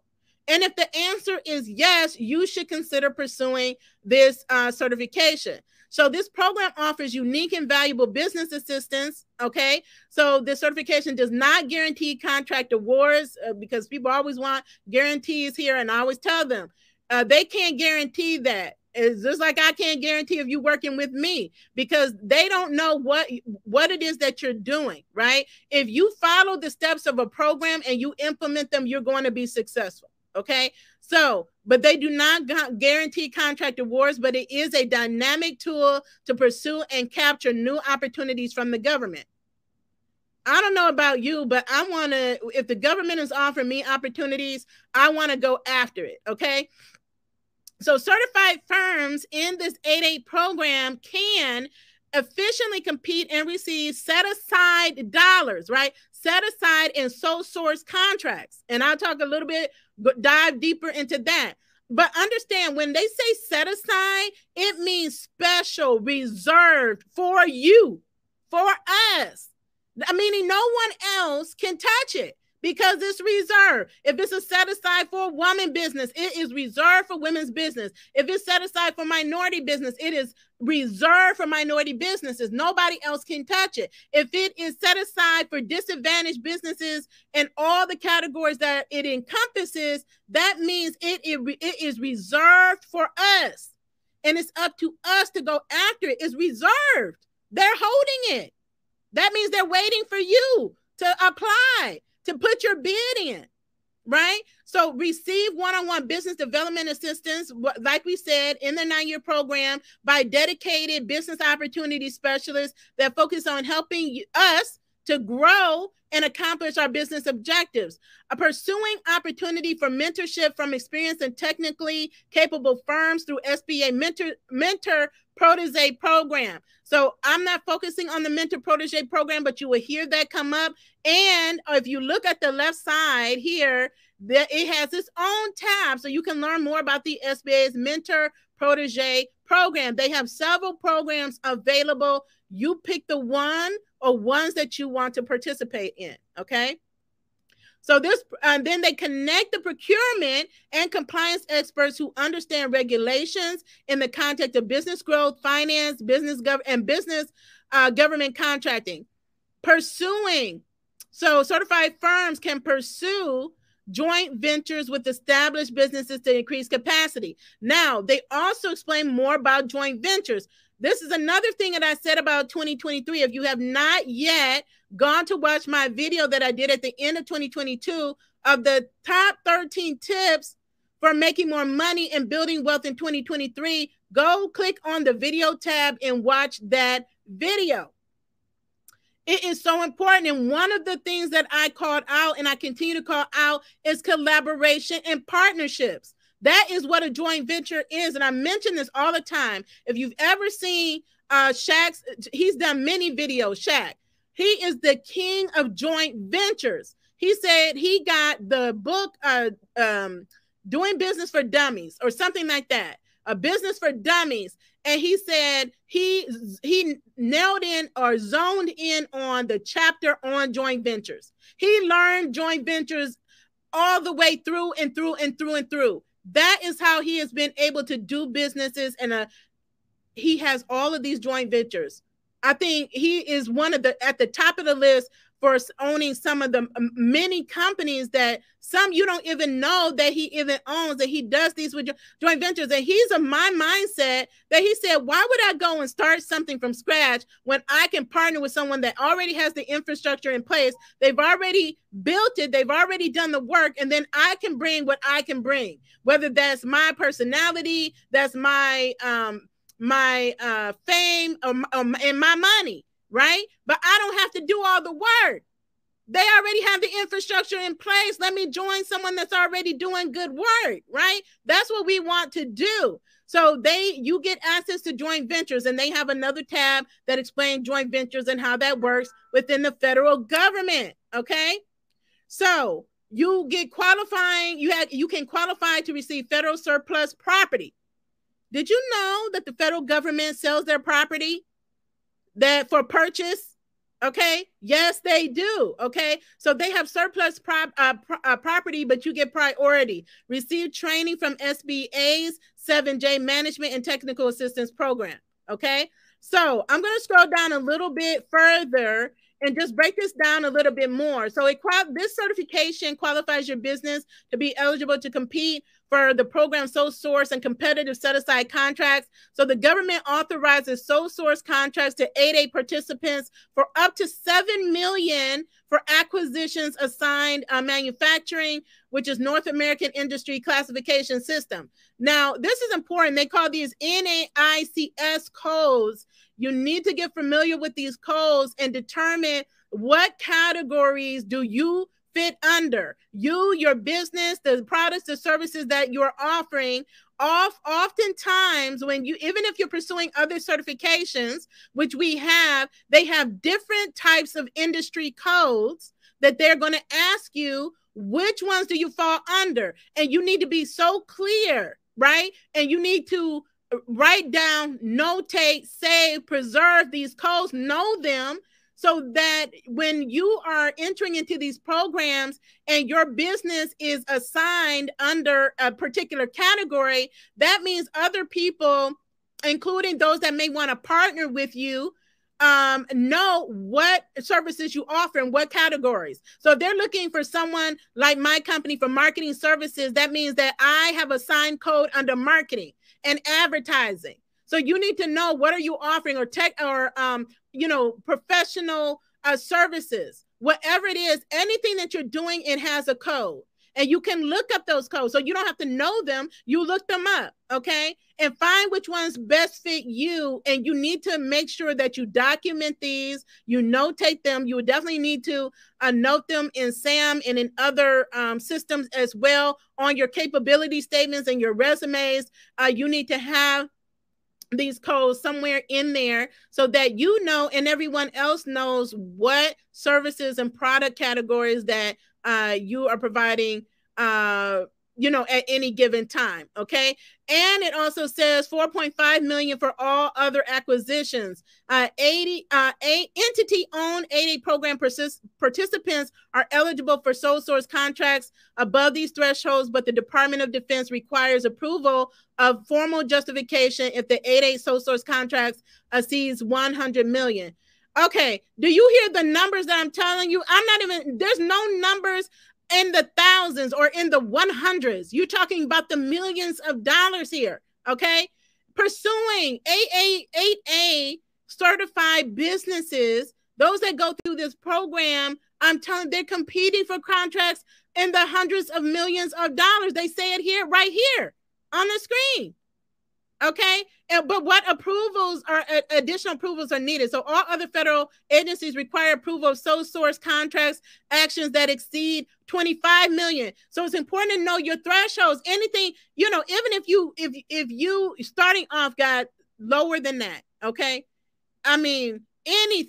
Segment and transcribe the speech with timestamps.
[0.48, 5.58] And if the answer is yes, you should consider pursuing this uh, certification.
[5.88, 9.24] So this program offers unique and valuable business assistance.
[9.40, 9.82] Okay.
[10.10, 15.76] So this certification does not guarantee contract awards uh, because people always want guarantees here.
[15.76, 16.68] And I always tell them
[17.10, 18.74] uh, they can't guarantee that.
[18.94, 22.96] It's just like I can't guarantee if you're working with me because they don't know
[22.96, 23.28] what
[23.62, 25.46] what it is that you're doing, right?
[25.70, 29.30] If you follow the steps of a program and you implement them, you're going to
[29.30, 30.10] be successful.
[30.36, 30.72] Okay.
[31.00, 32.42] So, but they do not
[32.78, 38.52] guarantee contract awards, but it is a dynamic tool to pursue and capture new opportunities
[38.52, 39.24] from the government.
[40.44, 43.84] I don't know about you, but I want to, if the government is offering me
[43.84, 46.18] opportunities, I want to go after it.
[46.26, 46.68] Okay.
[47.80, 51.68] So, certified firms in this 8A program can
[52.14, 55.92] efficiently compete and receive set aside dollars, right?
[56.10, 58.64] Set aside in sole source contracts.
[58.68, 59.70] And I'll talk a little bit
[60.20, 61.54] dive deeper into that.
[61.90, 68.02] But understand when they say set aside, it means special, reserved for you,
[68.50, 68.68] for
[69.16, 69.48] us.
[70.06, 73.90] I mean, no one else can touch it because it's reserved.
[74.04, 77.92] If it's a set aside for woman business, it is reserved for women's business.
[78.14, 82.50] If it's set aside for minority business, it is reserved for minority businesses.
[82.50, 83.92] Nobody else can touch it.
[84.12, 90.04] If it is set aside for disadvantaged businesses and all the categories that it encompasses,
[90.30, 93.08] that means it, it, it is reserved for
[93.42, 93.70] us.
[94.24, 96.18] And it's up to us to go after it.
[96.20, 97.24] It's reserved.
[97.52, 98.52] They're holding it.
[99.12, 103.46] That means they're waiting for you to apply, to put your bid in,
[104.06, 104.40] right?
[104.64, 111.06] So receive one-on-one business development assistance, like we said, in the nine-year program by dedicated
[111.06, 117.98] business opportunity specialists that focus on helping us to grow and accomplish our business objectives.
[118.30, 125.10] A pursuing opportunity for mentorship from experienced and technically capable firms through SBA mentor mentor
[125.38, 126.60] protege program.
[126.82, 130.52] So I'm not focusing on the mentor protege program, but you will hear that come
[130.52, 130.72] up.
[131.04, 133.90] And if you look at the left side here,
[134.26, 138.32] that it has its own tab, so you can learn more about the SBA's mentor
[138.56, 139.94] protege program.
[139.94, 142.24] They have several programs available.
[142.50, 146.16] You pick the one or ones that you want to participate in.
[146.36, 146.76] Okay.
[147.80, 153.98] So this, and then they connect the procurement and compliance experts who understand regulations in
[153.98, 157.32] the context of business growth, finance, business gov, and business
[157.72, 159.06] uh, government contracting.
[159.62, 160.62] Pursuing,
[161.10, 163.52] so certified firms can pursue
[163.90, 167.36] joint ventures with established businesses to increase capacity.
[167.60, 170.46] Now, they also explain more about joint ventures.
[170.80, 173.22] This is another thing that I said about 2023.
[173.22, 174.64] If you have not yet
[174.96, 178.88] gone to watch my video that I did at the end of 2022 of the
[179.04, 180.56] top 13 tips
[181.00, 185.96] for making more money and building wealth in 2023, go click on the video tab
[186.02, 187.92] and watch that video.
[189.26, 190.26] It is so important.
[190.26, 193.62] And one of the things that I called out and I continue to call out
[193.84, 196.14] is collaboration and partnerships.
[196.42, 198.14] That is what a joint venture is.
[198.14, 199.64] And I mention this all the time.
[199.86, 203.92] If you've ever seen uh Shaq's, he's done many videos, Shaq.
[204.38, 206.94] He is the king of joint ventures.
[207.16, 210.28] He said he got the book uh um
[210.68, 212.98] doing business for dummies or something like that.
[213.26, 216.28] A business for dummies and he said he
[216.62, 221.32] he nailed in or zoned in on the chapter on joint ventures.
[221.56, 223.18] He learned joint ventures
[223.72, 226.04] all the way through and through and through and through.
[226.30, 229.28] That is how he has been able to do businesses and a
[230.14, 232.02] he has all of these joint ventures.
[232.42, 236.14] I think he is one of the at the top of the list for owning
[236.14, 240.96] some of the many companies that some you don't even know that he even owns
[240.96, 241.88] that he does these with
[242.20, 242.70] joint ventures.
[242.70, 246.58] And he's of my mindset that he said why would i go and start something
[246.58, 250.74] from scratch when i can partner with someone that already has the infrastructure in place?
[251.00, 252.52] They've already built it.
[252.52, 255.78] They've already done the work and then i can bring what i can bring.
[256.02, 259.48] Whether that's my personality that's my um
[259.78, 263.44] my uh fame or, or, and my money right?
[263.66, 265.42] But I don't have to do all the work.
[266.10, 268.18] They already have the infrastructure in place.
[268.18, 271.20] Let me join someone that's already doing good work, right?
[271.44, 273.00] That's what we want to do.
[273.26, 277.66] So they you get access to joint ventures and they have another tab that explains
[277.66, 281.58] joint ventures and how that works within the federal government, okay?
[282.26, 287.74] So, you get qualifying, you have you can qualify to receive federal surplus property.
[288.52, 291.44] Did you know that the federal government sells their property
[292.36, 293.56] that for purchase?
[294.02, 294.44] Okay?
[294.60, 296.20] Yes they do okay?
[296.38, 300.06] So they have surplus prop, uh, uh, property but you get priority.
[300.28, 305.18] Receive training from sba's 7j management and technical assistance program
[305.50, 305.90] okay?
[306.20, 310.44] So i'm going to scroll down a little bit further and just break this down
[310.44, 311.30] a little bit more.
[311.30, 311.60] So it
[311.92, 317.30] this certification qualifies your business to be eligible to compete for the program sole source
[317.30, 319.08] and competitive set aside contracts.
[319.32, 325.44] So the government authorizes sole source contracts to 8A participants for up to 7 million
[325.68, 331.70] for acquisitions assigned uh, manufacturing, which is North American Industry Classification System.
[331.98, 333.16] Now, this is important.
[333.16, 336.06] They call these NAICS codes.
[336.36, 342.36] You need to get familiar with these codes and determine what categories do you fit
[342.44, 342.96] under.
[343.12, 346.84] You your business the products the services that you're offering
[347.20, 353.42] off oftentimes when you even if you're pursuing other certifications which we have they have
[353.42, 358.90] different types of industry codes that they're going to ask you which ones do you
[358.90, 359.74] fall under?
[359.96, 362.30] And you need to be so clear right?
[362.54, 363.42] And you need to
[363.72, 368.38] uh, write down notate save preserve these codes know them
[368.78, 372.38] so that when you are entering into these programs
[372.68, 378.92] and your business is assigned under a particular category, that means other people,
[379.44, 381.92] including those that may want to partner with you,
[382.38, 386.20] um, know what services you offer and what categories.
[386.38, 390.54] So if they're looking for someone like my company for marketing services, that means that
[390.60, 394.18] I have a signed code under marketing and advertising.
[394.48, 397.96] So you need to know what are you offering or tech or um, you know,
[398.04, 403.42] professional uh, services, whatever it is, anything that you're doing, it has a code.
[403.76, 405.12] And you can look up those codes.
[405.12, 406.28] So you don't have to know them.
[406.46, 407.94] You look them up, okay?
[408.18, 410.42] And find which ones best fit you.
[410.46, 414.48] And you need to make sure that you document these, you notate them.
[414.48, 419.14] You definitely need to uh, note them in SAM and in other um, systems as
[419.14, 422.32] well on your capability statements and your resumes.
[422.60, 423.68] Uh, you need to have
[424.50, 430.38] these codes somewhere in there so that you know and everyone else knows what services
[430.38, 433.62] and product categories that uh, you are providing
[433.96, 434.62] uh,
[434.96, 436.96] you know at any given time okay
[437.30, 441.44] and it also says 4.5 million for all other acquisitions.
[441.68, 448.32] Uh 80 uh a entity owned 8A program participants are eligible for sole source contracts
[448.56, 454.20] above these thresholds but the department of defense requires approval of formal justification if the
[454.26, 455.62] 8A sole source contracts
[455.92, 457.54] exceeds 100 million.
[458.02, 460.42] Okay do you hear the numbers that i'm telling you?
[460.48, 462.28] I'm not even there's no numbers
[462.72, 465.08] in the thousands or in the 100s.
[465.12, 468.28] You're talking about the millions of dollars here, okay?
[468.74, 476.84] Pursuing AA, 8A certified businesses, those that go through this program, I'm telling they're competing
[476.84, 477.64] for contracts
[477.96, 479.94] in the hundreds of millions of dollars.
[479.94, 481.34] They say it here, right here
[481.72, 482.54] on the screen.
[483.42, 483.84] Okay.
[484.10, 487.10] And, but what approvals are uh, additional approvals are needed?
[487.10, 493.12] So all other federal agencies require approval of sole source contracts actions that exceed 25
[493.12, 493.52] million.
[493.70, 495.40] So it's important to know your thresholds.
[495.46, 499.26] Anything, you know, even if you if if you starting off got
[499.60, 501.04] lower than that, okay?
[501.64, 502.88] I mean, any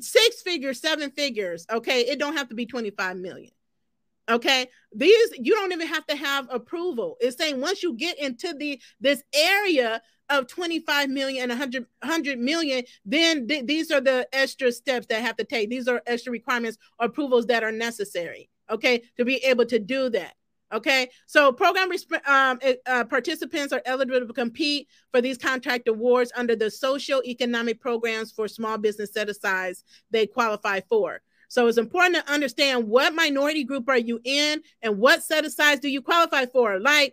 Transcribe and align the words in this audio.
six 0.00 0.42
figures, 0.42 0.80
seven 0.80 1.10
figures, 1.10 1.66
okay? 1.70 2.00
It 2.02 2.18
don't 2.18 2.36
have 2.36 2.48
to 2.48 2.54
be 2.54 2.66
25 2.66 3.16
million. 3.16 3.50
Okay, 4.32 4.66
these 4.94 5.30
you 5.38 5.54
don't 5.54 5.72
even 5.72 5.86
have 5.86 6.06
to 6.06 6.16
have 6.16 6.48
approval. 6.50 7.18
It's 7.20 7.36
saying 7.36 7.60
once 7.60 7.82
you 7.82 7.94
get 7.94 8.18
into 8.18 8.54
the 8.54 8.80
this 8.98 9.22
area 9.34 10.00
of 10.30 10.46
25 10.46 11.10
million 11.10 11.42
and 11.42 11.50
100, 11.50 11.84
100 12.00 12.38
million, 12.38 12.82
then 13.04 13.46
th- 13.46 13.66
these 13.66 13.90
are 13.90 14.00
the 14.00 14.26
extra 14.32 14.72
steps 14.72 15.06
that 15.08 15.20
have 15.20 15.36
to 15.36 15.44
take. 15.44 15.68
These 15.68 15.86
are 15.86 16.00
extra 16.06 16.32
requirements 16.32 16.78
or 16.98 17.06
approvals 17.06 17.44
that 17.46 17.62
are 17.62 17.72
necessary. 17.72 18.48
Okay, 18.70 19.02
to 19.18 19.24
be 19.26 19.36
able 19.36 19.66
to 19.66 19.78
do 19.78 20.08
that. 20.10 20.34
Okay, 20.72 21.10
so 21.26 21.52
program 21.52 21.90
um, 22.26 22.58
uh, 22.86 23.04
participants 23.04 23.74
are 23.74 23.82
eligible 23.84 24.26
to 24.26 24.32
compete 24.32 24.88
for 25.10 25.20
these 25.20 25.36
contract 25.36 25.86
awards 25.88 26.32
under 26.34 26.56
the 26.56 26.70
social 26.70 27.22
economic 27.26 27.78
programs 27.78 28.32
for 28.32 28.48
small 28.48 28.78
business 28.78 29.12
set 29.12 29.28
asides 29.28 29.84
they 30.10 30.26
qualify 30.26 30.80
for. 30.88 31.20
So 31.52 31.66
it's 31.66 31.76
important 31.76 32.14
to 32.14 32.32
understand 32.32 32.88
what 32.88 33.14
minority 33.14 33.62
group 33.62 33.86
are 33.90 33.98
you 33.98 34.18
in 34.24 34.62
and 34.80 34.96
what 34.96 35.22
set 35.22 35.44
asides 35.44 35.82
do 35.82 35.88
you 35.90 36.00
qualify 36.00 36.46
for. 36.46 36.80
Like 36.80 37.12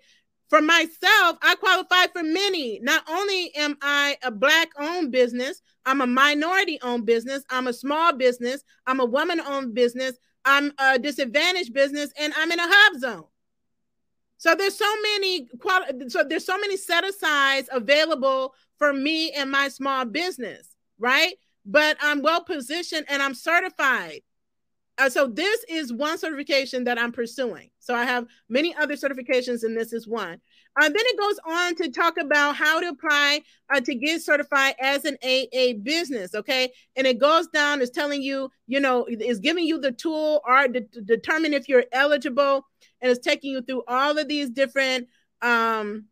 for 0.49 0.61
myself, 0.61 1.37
I 1.41 1.55
qualify 1.59 2.07
for 2.13 2.23
many. 2.23 2.79
Not 2.79 3.03
only 3.09 3.53
am 3.53 3.77
I 3.81 4.15
a 4.23 4.31
black 4.31 4.69
owned 4.79 5.11
business, 5.11 5.61
I'm 5.85 5.99
a 5.99 6.07
minority 6.07 6.79
owned 6.81 7.05
business, 7.05 7.43
I'm 7.49 7.67
a 7.67 7.73
small 7.73 8.13
business, 8.13 8.63
I'm 8.87 9.01
a 9.01 9.05
woman 9.05 9.41
owned 9.41 9.73
business, 9.73 10.13
I'm 10.45 10.71
a 10.79 10.97
disadvantaged 10.97 11.73
business, 11.73 12.13
and 12.17 12.33
I'm 12.37 12.49
in 12.49 12.59
a 12.59 12.65
hub 12.65 13.01
zone. 13.01 13.25
So 14.37 14.55
there's 14.55 14.77
so 14.77 15.01
many 15.01 15.47
quali- 15.59 16.09
so 16.09 16.23
there's 16.23 16.45
so 16.45 16.57
many 16.57 16.77
set 16.77 17.03
asides 17.03 17.67
available 17.73 18.55
for 18.77 18.93
me 18.93 19.31
and 19.31 19.51
my 19.51 19.67
small 19.67 20.05
business, 20.05 20.77
right? 20.97 21.33
But 21.65 21.97
I'm 21.99 22.21
well 22.21 22.41
positioned 22.41 23.05
and 23.09 23.21
I'm 23.21 23.33
certified. 23.33 24.21
Uh, 24.99 25.09
so 25.09 25.27
this 25.27 25.63
is 25.69 25.93
one 25.93 26.17
certification 26.17 26.83
that 26.83 26.99
I'm 26.99 27.13
pursuing. 27.13 27.69
So 27.79 27.95
I 27.95 28.03
have 28.03 28.27
many 28.49 28.75
other 28.75 28.95
certifications, 28.95 29.63
and 29.63 29.75
this 29.75 29.93
is 29.93 30.07
one. 30.07 30.41
Uh, 30.79 30.83
then 30.83 30.93
it 30.97 31.17
goes 31.17 31.39
on 31.47 31.75
to 31.75 31.89
talk 31.89 32.17
about 32.17 32.55
how 32.57 32.81
to 32.81 32.89
apply 32.89 33.41
uh, 33.73 33.79
to 33.79 33.95
get 33.95 34.21
certified 34.21 34.75
as 34.79 35.05
an 35.05 35.17
AA 35.23 35.73
business. 35.81 36.35
Okay, 36.35 36.71
and 36.97 37.07
it 37.07 37.17
goes 37.17 37.47
down 37.47 37.81
It's 37.81 37.91
telling 37.91 38.21
you, 38.21 38.51
you 38.67 38.81
know, 38.81 39.05
it's 39.07 39.39
giving 39.39 39.65
you 39.65 39.79
the 39.79 39.93
tool 39.93 40.41
or 40.45 40.67
to, 40.67 40.81
to 40.81 41.01
determine 41.01 41.53
if 41.53 41.69
you're 41.69 41.85
eligible, 41.93 42.65
and 43.01 43.09
it's 43.09 43.25
taking 43.25 43.53
you 43.53 43.61
through 43.61 43.83
all 43.87 44.17
of 44.17 44.27
these 44.27 44.49
different 44.49 45.07
um 45.41 46.05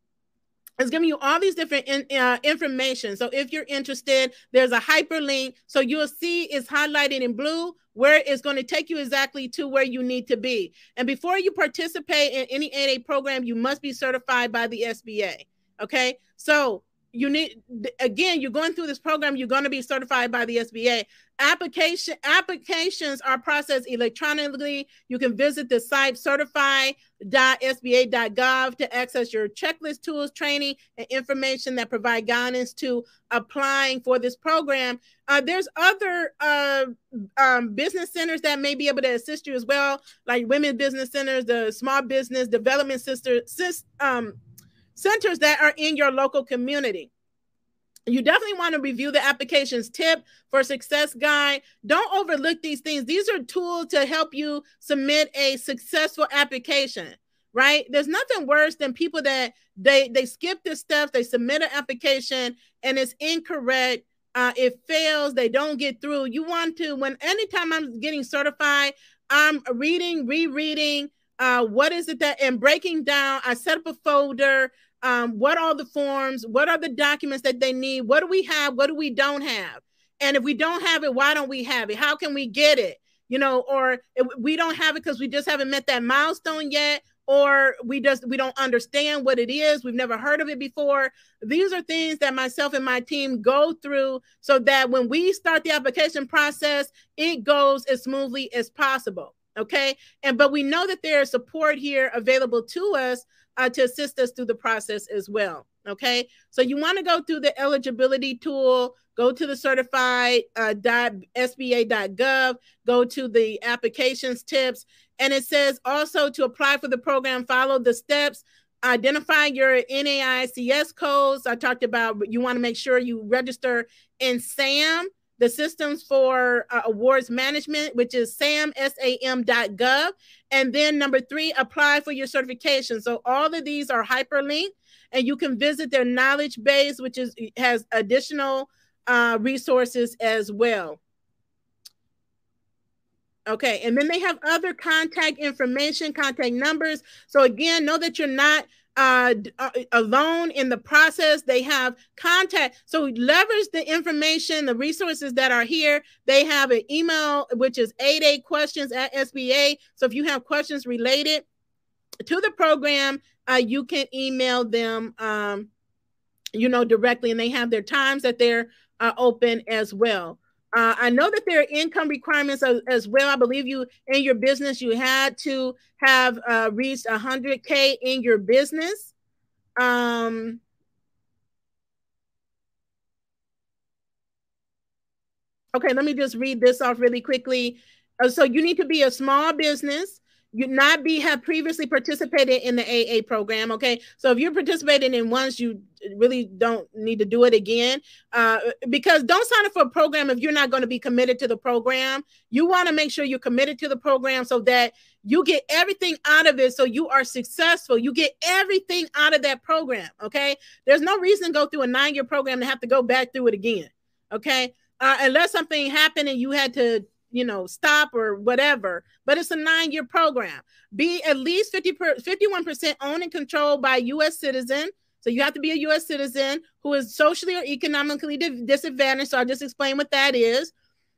it's 0.80 0.90
giving 0.90 1.08
you 1.08 1.18
all 1.18 1.40
these 1.40 1.56
different 1.56 1.88
in, 1.88 2.06
uh, 2.18 2.38
information. 2.44 3.18
So 3.18 3.30
if 3.34 3.52
you're 3.52 3.66
interested, 3.68 4.34
there's 4.52 4.72
a 4.72 4.80
hyperlink. 4.80 5.56
So 5.66 5.80
you'll 5.80 6.08
see 6.08 6.44
it's 6.44 6.68
highlighted 6.68 7.22
in 7.22 7.34
blue 7.34 7.76
where 7.94 8.22
it's 8.26 8.44
going 8.44 8.58
to 8.58 8.63
take 8.63 8.90
you 8.90 9.00
exactly 9.00 9.50
to 9.50 9.68
where 9.68 9.84
you 9.84 10.04
need 10.04 10.28
to 10.28 10.38
be. 10.38 10.74
And 10.96 11.08
before 11.08 11.40
you 11.40 11.52
participate 11.52 12.32
in 12.32 12.46
any 12.52 12.72
AA 12.74 13.00
program, 13.04 13.44
you 13.44 13.56
must 13.56 13.82
be 13.82 13.92
certified 13.92 14.52
by 14.52 14.68
the 14.68 14.84
SBA. 14.88 15.46
Okay. 15.82 16.20
So 16.36 16.84
you 17.18 17.30
need 17.30 17.62
again 18.00 18.42
you're 18.42 18.52
going 18.52 18.74
through 18.74 18.86
this 18.86 19.00
program 19.00 19.36
you're 19.36 19.48
going 19.48 19.63
to 19.63 19.70
be 19.70 19.82
certified 19.82 20.32
by 20.32 20.46
the 20.46 20.58
sba 20.58 21.04
application 21.40 22.16
applications 22.24 23.22
are 23.22 23.40
processed 23.40 23.88
electronically 23.90 24.88
you 25.08 25.18
can 25.18 25.36
visit 25.36 25.70
the 25.70 25.80
site 25.80 26.18
certify.sba.gov 27.21 28.75
to 28.77 28.95
access 28.95 29.34
your 29.34 29.47
checklist 29.47 30.01
tools 30.01 30.32
training 30.32 30.75
and 30.97 31.08
information 31.10 31.75
that 31.75 31.89
provide 31.89 32.27
guidance 32.27 32.73
to 32.73 33.03
applying 33.32 33.99
for 34.01 34.19
this 34.19 34.36
program 34.36 34.99
uh, 35.27 35.41
there's 35.41 35.67
other 35.75 36.32
uh, 36.39 36.86
um, 37.38 37.73
business 37.73 38.13
centers 38.13 38.41
that 38.41 38.60
may 38.60 38.75
be 38.75 38.88
able 38.88 39.01
to 39.01 39.15
assist 39.15 39.47
you 39.47 39.53
as 39.53 39.65
well 39.65 40.01
like 40.25 40.47
women 40.47 40.77
business 40.77 41.12
centers 41.12 41.45
the 41.45 41.71
small 41.71 42.01
business 42.01 42.47
development 42.47 43.01
sister 43.01 43.41
um, 43.99 44.34
centers 44.97 45.39
that 45.39 45.62
are 45.62 45.73
in 45.77 45.95
your 45.95 46.12
local 46.12 46.43
community. 46.43 47.12
You 48.08 48.22
definitely 48.22 48.58
want 48.58 48.74
to 48.74 48.82
review 48.82 49.12
the 49.12 49.24
applications 49.24 49.89
tip 49.89 50.24
for 50.50 50.63
success 50.63 51.13
guide. 51.13 51.62
Don't 51.86 52.13
overlook 52.13 52.62
these 52.62 52.80
things. 52.80 53.06
These 53.06 53.28
are 53.30 53.43
tools 53.43 53.88
to 53.88 54.06
help 54.06 54.34
you 54.34 54.63
submit 54.80 55.30
a 55.36 55.58
successful 55.58 56.26
application, 56.32 57.13
right? 57.54 57.86
There's 57.89 58.08
nothing 58.08 58.48
worse 58.48 58.76
than 58.76 58.93
people 58.93 59.22
that 59.24 59.54
they 59.76 60.08
they 60.08 60.26
skip 60.26 60.63
this 60.63 60.80
stuff, 60.80 61.12
they 61.12 61.24
submit 61.24 61.62
an 61.62 61.70
application 61.74 62.56
and 62.82 62.98
it's 62.98 63.13
incorrect. 63.20 64.06
Uh, 64.36 64.54
it 64.56 64.80
fails, 64.88 65.34
they 65.34 65.50
don't 65.50 65.80
get 65.80 66.00
through. 66.00 66.26
You 66.26 66.43
want 66.43 66.78
to, 66.78 66.96
when 66.96 67.17
anytime 67.22 67.74
I'm 67.74 68.00
getting 68.00 68.24
certified, 68.24 68.93
I'm 69.32 69.63
reading, 69.74 70.28
rereading, 70.28 71.10
uh, 71.39 71.65
what 71.65 71.91
is 71.91 72.08
it 72.08 72.20
that 72.20 72.41
and 72.41 72.60
breaking 72.60 73.04
down. 73.04 73.41
I 73.43 73.56
set 73.56 73.80
up 73.80 73.88
a 73.88 73.93
folder 73.96 74.72
um, 75.03 75.38
what 75.39 75.57
are 75.57 75.75
the 75.75 75.86
forms, 75.86 76.45
what 76.47 76.69
are 76.69 76.77
the 76.77 76.89
documents 76.89 77.43
that 77.43 77.60
they 77.60 77.73
need, 77.73 78.01
what 78.01 78.21
do 78.21 78.27
we 78.27 78.43
have, 78.43 78.75
what 78.75 78.88
do 78.88 78.95
we 78.95 79.10
don't 79.10 79.41
have. 79.41 79.81
And 80.19 80.36
if 80.36 80.43
we 80.43 80.53
don't 80.53 80.81
have 80.81 81.03
it, 81.03 81.13
why 81.13 81.33
don't 81.33 81.49
we 81.49 81.63
have 81.63 81.89
it? 81.89 81.97
How 81.97 82.15
can 82.15 82.33
we 82.33 82.47
get 82.47 82.79
it? 82.79 82.97
You 83.29 83.39
know, 83.39 83.63
or 83.69 83.99
we 84.39 84.55
don't 84.55 84.75
have 84.75 84.95
it 84.95 85.03
because 85.03 85.19
we 85.19 85.27
just 85.27 85.47
haven't 85.47 85.69
met 85.69 85.88
that 85.88 86.01
milestone 86.01 86.71
yet, 86.71 87.03
or 87.27 87.75
we 87.83 87.99
just 87.99 88.27
we 88.27 88.38
don't 88.38 88.57
understand 88.57 89.25
what 89.25 89.38
it 89.38 89.49
is 89.49 89.83
we've 89.83 89.93
never 89.93 90.17
heard 90.17 90.41
of 90.41 90.47
it 90.47 90.57
before 90.57 91.12
these 91.41 91.73
are 91.73 91.81
things 91.81 92.17
that 92.19 92.33
myself 92.33 92.73
and 92.73 92.86
my 92.86 92.99
team 92.99 93.41
go 93.41 93.73
through 93.83 94.19
so 94.39 94.57
that 94.57 94.89
when 94.89 95.07
we 95.10 95.33
start 95.33 95.63
the 95.63 95.71
application 95.71 96.25
process 96.25 96.88
it 97.17 97.43
goes 97.43 97.86
as 97.86 98.03
smoothly 98.03 98.51
as 98.53 98.69
possible 98.69 99.36
okay 99.60 99.95
and 100.23 100.38
but 100.38 100.51
we 100.51 100.63
know 100.63 100.88
that 100.88 101.03
there 101.03 101.21
is 101.21 101.29
support 101.29 101.77
here 101.77 102.10
available 102.13 102.63
to 102.63 102.95
us 102.97 103.25
uh, 103.58 103.70
to 103.70 103.84
assist 103.84 104.20
us 104.20 104.32
through 104.32 104.46
the 104.46 104.56
process 104.56 105.08
as 105.08 105.30
well 105.30 105.67
okay? 105.88 106.28
So 106.50 106.62
you 106.62 106.78
want 106.78 106.98
to 106.98 107.04
go 107.04 107.22
through 107.22 107.41
the 107.41 107.58
eligibility 107.60 108.36
tool 108.36 108.96
go 109.15 109.32
to 109.32 109.48
the 109.48 109.56
certified 109.56 110.41
uh, 110.56 110.74
sba.gov 110.76 112.56
go 112.86 113.04
to 113.04 113.28
the 113.28 113.63
applications 113.63 114.43
tips 114.43 114.86
and 115.17 115.34
it 115.34 115.43
says 115.43 115.80
also 115.86 116.30
to 116.30 116.43
apply 116.43 116.78
for 116.78 116.88
the 116.88 116.98
program 116.98 117.46
follow 117.46 117.80
the 117.80 117.93
steps 117.93 118.43
identify 118.84 119.48
your 119.48 119.82
NAICS 119.91 120.96
codes. 120.96 121.48
I 121.48 121.56
talked 121.56 121.84
about 121.84 122.17
you 122.30 122.41
want 122.41 122.58
to 122.58 122.62
make 122.62 122.78
sure 122.78 122.98
you 122.98 123.24
register 123.26 123.88
in 124.20 124.39
sam 124.39 125.08
the 125.39 125.50
systems 125.50 126.04
for 126.04 126.65
uh, 126.69 126.82
awards 126.86 127.30
management, 127.30 127.95
which 127.95 128.13
is 128.13 128.36
sam.sam.gov. 128.36 130.10
And 130.52 130.73
then 130.73 130.97
number 130.97 131.19
three, 131.19 131.54
apply 131.58 132.02
for 132.02 132.12
your 132.12 132.28
certification. 132.28 133.02
So 133.02 133.21
all 133.26 133.54
of 133.54 133.65
these 133.65 133.89
are 133.89 134.04
hyperlinked 134.04 134.69
and 135.12 135.26
you 135.26 135.38
can 135.38 135.58
visit 135.58 135.91
their 135.91 136.06
knowledge 136.06 136.60
base, 136.62 137.00
which 137.00 137.17
is 137.17 137.36
has 137.56 137.86
additional 137.91 138.69
uh, 139.08 139.38
resources 139.39 140.15
as 140.19 140.52
well. 140.52 141.00
Okay, 143.47 143.81
and 143.83 143.97
then 143.97 144.07
they 144.07 144.19
have 144.19 144.39
other 144.43 144.73
contact 144.73 145.39
information, 145.39 146.13
contact 146.13 146.53
numbers. 146.53 147.01
So 147.27 147.43
again, 147.43 147.86
know 147.86 147.97
that 147.97 148.19
you're 148.19 148.27
not 148.27 148.65
uh, 148.97 149.36
uh, 149.60 149.69
alone 149.91 150.49
in 150.51 150.69
the 150.69 150.77
process. 150.77 151.43
They 151.43 151.62
have 151.62 151.95
contact. 152.15 152.81
So 152.88 153.03
leverage 153.03 153.67
the 153.71 153.88
information, 153.88 154.65
the 154.65 154.75
resources 154.75 155.33
that 155.33 155.51
are 155.51 155.63
here. 155.63 156.03
They 156.25 156.45
have 156.45 156.71
an 156.71 156.81
email, 156.91 157.47
which 157.53 157.77
is 157.77 157.93
8A 158.01 158.43
questions 158.43 158.91
at 158.91 159.13
SBA. 159.13 159.77
So 159.95 160.07
if 160.07 160.15
you 160.15 160.23
have 160.25 160.45
questions 160.45 160.88
related 160.88 161.43
to 162.25 162.41
the 162.41 162.51
program, 162.57 163.21
uh, 163.47 163.62
you 163.63 163.86
can 163.86 164.07
email 164.13 164.65
them, 164.65 165.13
um, 165.19 165.67
you 166.51 166.67
know, 166.67 166.83
directly, 166.83 167.29
and 167.29 167.39
they 167.39 167.49
have 167.49 167.69
their 167.69 167.83
times 167.83 168.23
that 168.23 168.39
they're 168.39 168.69
uh, 168.99 169.13
open 169.15 169.62
as 169.67 169.93
well. 169.93 170.39
Uh, 170.75 170.95
I 170.99 171.10
know 171.10 171.30
that 171.30 171.43
there 171.47 171.62
are 171.62 171.67
income 171.69 172.10
requirements 172.10 172.62
as, 172.62 172.82
as, 172.88 173.08
well. 173.08 173.30
I 173.30 173.38
believe 173.38 173.67
you 173.67 173.86
in 174.08 174.21
your 174.23 174.36
business, 174.36 174.82
you 174.82 174.97
had 174.97 175.38
to 175.39 175.75
have 175.97 176.38
uh, 176.47 176.69
reached 176.73 177.06
100K 177.06 177.97
in 178.01 178.21
your 178.21 178.38
business. 178.38 179.13
Um, 179.80 180.60
okay, 185.75 185.93
let 185.93 186.03
me 186.03 186.13
just 186.13 186.36
read 186.36 186.60
this 186.60 186.82
off 186.82 186.99
really 186.99 187.21
quickly. 187.21 187.77
Uh, 188.21 188.30
so 188.30 188.43
you 188.43 188.62
need 188.62 188.77
to 188.77 188.86
be 188.86 189.03
a 189.03 189.12
small 189.12 189.53
business 189.53 190.19
you 190.58 190.65
not 190.65 191.04
be 191.04 191.20
have 191.20 191.43
previously 191.43 191.86
participated 191.86 192.63
in 192.63 192.78
the 192.78 192.84
8A 192.84 193.28
program. 193.28 193.72
Okay, 193.74 194.02
so 194.17 194.32
if 194.32 194.39
you're 194.39 194.52
participating 194.52 195.13
in 195.13 195.30
once, 195.30 195.60
you 195.60 195.84
really 196.15 196.46
don't 196.46 196.89
need 196.96 197.20
to 197.20 197.26
do 197.26 197.43
it 197.43 197.54
again. 197.54 198.02
Uh, 198.34 198.58
because 198.89 199.22
don't 199.24 199.48
sign 199.48 199.67
up 199.67 199.74
for 199.74 199.84
a 199.84 199.89
program 199.89 200.32
if 200.32 200.39
you're 200.39 200.52
not 200.52 200.72
going 200.72 200.82
to 200.82 200.88
be 200.88 200.98
committed 200.98 201.38
to 201.38 201.48
the 201.48 201.58
program. 201.58 202.24
You 202.50 202.67
want 202.67 202.88
to 202.88 202.93
make 202.93 203.12
sure 203.12 203.24
you're 203.24 203.38
committed 203.38 203.78
to 203.80 203.88
the 203.88 203.98
program 203.98 204.46
so 204.46 204.60
that 204.62 204.93
you 205.24 205.43
get 205.43 205.63
everything 205.70 206.17
out 206.26 206.48
of 206.48 206.60
it, 206.60 206.74
so 206.74 206.86
you 206.86 207.08
are 207.08 207.24
successful. 207.24 207.96
You 207.96 208.12
get 208.12 208.32
everything 208.41 209.06
out 209.13 209.36
of 209.36 209.43
that 209.43 209.62
program. 209.62 210.10
Okay, 210.24 210.56
there's 210.88 211.02
no 211.02 211.20
reason 211.20 211.50
to 211.50 211.54
go 211.54 211.67
through 211.67 211.84
a 211.84 211.88
nine 211.88 212.15
year 212.15 212.24
program 212.24 212.62
to 212.62 212.65
have 212.65 212.80
to 212.80 212.88
go 212.88 213.04
back 213.04 213.32
through 213.32 213.50
it 213.50 213.54
again. 213.54 213.91
Okay, 214.32 214.74
uh, 215.00 215.17
unless 215.20 215.52
something 215.52 215.91
happened 215.91 216.30
and 216.30 216.39
you 216.39 216.50
had 216.50 216.74
to 216.74 217.06
you 217.32 217.46
know, 217.46 217.68
stop 217.68 218.10
or 218.13 218.36
whatever, 218.36 219.04
but 219.26 219.38
it's 219.38 219.52
a 219.52 219.56
nine 219.56 219.92
year 219.92 220.06
program. 220.06 220.62
Be 220.96 221.22
at 221.24 221.38
least 221.38 221.72
50 221.72 221.92
per, 221.94 222.16
51% 222.16 222.96
owned 223.02 223.24
and 223.24 223.32
controlled 223.32 223.82
by 223.82 223.98
U.S. 223.98 224.40
citizen. 224.40 224.90
So 225.22 225.30
you 225.30 225.42
have 225.42 225.54
to 225.54 225.60
be 225.60 225.72
a 225.72 225.76
U.S. 225.76 226.08
citizen 226.08 226.62
who 226.84 226.94
is 226.94 227.16
socially 227.16 227.56
or 227.56 227.63
economically 227.63 228.38
disadvantaged. 228.38 229.32
So 229.32 229.40
I'll 229.40 229.46
just 229.46 229.62
explain 229.62 229.98
what 229.98 230.12
that 230.12 230.36
is. 230.36 230.72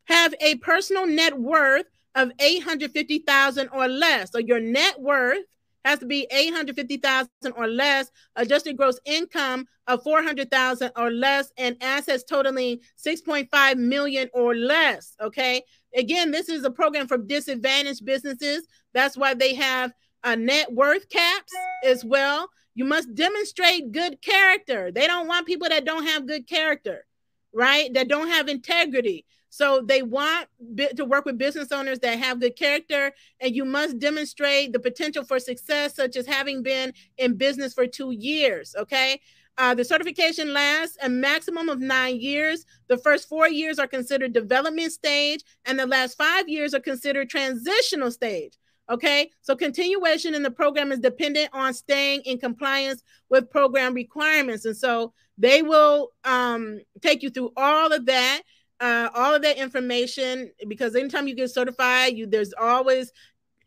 Have 0.05 0.33
a 0.41 0.55
personal 0.55 1.05
net 1.05 1.37
worth 1.37 1.85
of 2.15 2.31
850,000 2.39 3.69
or 3.71 3.87
less. 3.87 4.31
So 4.31 4.39
your 4.39 4.59
net 4.59 4.99
worth 4.99 5.43
has 5.85 5.99
to 5.99 6.05
be 6.05 6.27
850,000 6.31 7.29
or 7.55 7.67
less, 7.67 8.11
adjusted 8.35 8.75
gross 8.75 8.99
income 9.05 9.65
of 9.87 10.03
400,000 10.03 10.91
or 10.95 11.09
less, 11.11 11.51
and 11.57 11.77
assets 11.81 12.23
totaling 12.23 12.79
6.5 13.03 13.77
million 13.77 14.29
or 14.33 14.55
less. 14.55 15.15
Okay. 15.21 15.63
Again, 15.95 16.31
this 16.31 16.49
is 16.49 16.63
a 16.63 16.71
program 16.71 17.07
for 17.07 17.17
disadvantaged 17.17 18.05
businesses. 18.05 18.67
That's 18.93 19.17
why 19.17 19.33
they 19.33 19.55
have 19.55 19.91
a 20.23 20.35
net 20.35 20.71
worth 20.71 21.09
caps 21.09 21.53
as 21.85 22.03
well. 22.03 22.49
You 22.75 22.85
must 22.85 23.13
demonstrate 23.13 23.91
good 23.91 24.21
character. 24.21 24.91
They 24.91 25.07
don't 25.07 25.27
want 25.27 25.47
people 25.47 25.69
that 25.69 25.85
don't 25.85 26.05
have 26.05 26.27
good 26.27 26.47
character, 26.47 27.05
right? 27.53 27.93
That 27.93 28.07
don't 28.07 28.29
have 28.29 28.47
integrity. 28.47 29.25
So 29.49 29.81
they 29.81 30.03
want 30.03 30.47
to 30.95 31.05
work 31.05 31.25
with 31.25 31.39
business 31.39 31.71
owners 31.71 31.99
that 31.99 32.19
have 32.19 32.39
good 32.39 32.55
character, 32.55 33.11
and 33.39 33.55
you 33.55 33.65
must 33.65 33.97
demonstrate 33.97 34.73
the 34.73 34.79
potential 34.79 35.23
for 35.23 35.39
success, 35.39 35.95
such 35.95 36.15
as 36.15 36.27
having 36.27 36.61
been 36.61 36.93
in 37.17 37.35
business 37.35 37.73
for 37.73 37.87
two 37.87 38.11
years. 38.11 38.75
Okay. 38.77 39.19
Uh, 39.59 39.75
the 39.75 39.83
certification 39.83 40.53
lasts 40.53 40.97
a 41.03 41.09
maximum 41.09 41.67
of 41.67 41.81
nine 41.81 42.17
years. 42.19 42.65
The 42.87 42.97
first 42.97 43.27
four 43.27 43.49
years 43.49 43.77
are 43.77 43.87
considered 43.87 44.31
development 44.31 44.93
stage, 44.93 45.41
and 45.65 45.77
the 45.77 45.85
last 45.85 46.17
five 46.17 46.47
years 46.47 46.73
are 46.73 46.79
considered 46.79 47.29
transitional 47.29 48.09
stage. 48.09 48.57
Okay, 48.89 49.29
so 49.41 49.57
continuation 49.57 50.33
in 50.33 50.43
the 50.43 50.49
program 50.49 50.93
is 50.93 50.99
dependent 50.99 51.49
on 51.51 51.73
staying 51.73 52.21
in 52.21 52.39
compliance 52.39 53.03
with 53.29 53.51
program 53.51 53.93
requirements. 53.93 54.63
And 54.63 54.75
so 54.75 55.13
they 55.37 55.61
will 55.61 56.11
um, 56.23 56.79
take 57.01 57.21
you 57.21 57.29
through 57.29 57.51
all 57.57 57.91
of 57.91 58.05
that. 58.05 58.41
Uh, 58.79 59.09
all 59.13 59.35
of 59.35 59.41
that 59.41 59.57
information 59.57 60.49
because 60.69 60.95
anytime 60.95 61.27
you 61.27 61.35
get 61.35 61.51
certified 61.51 62.15
you 62.15 62.25
there's 62.25 62.53
always 62.57 63.11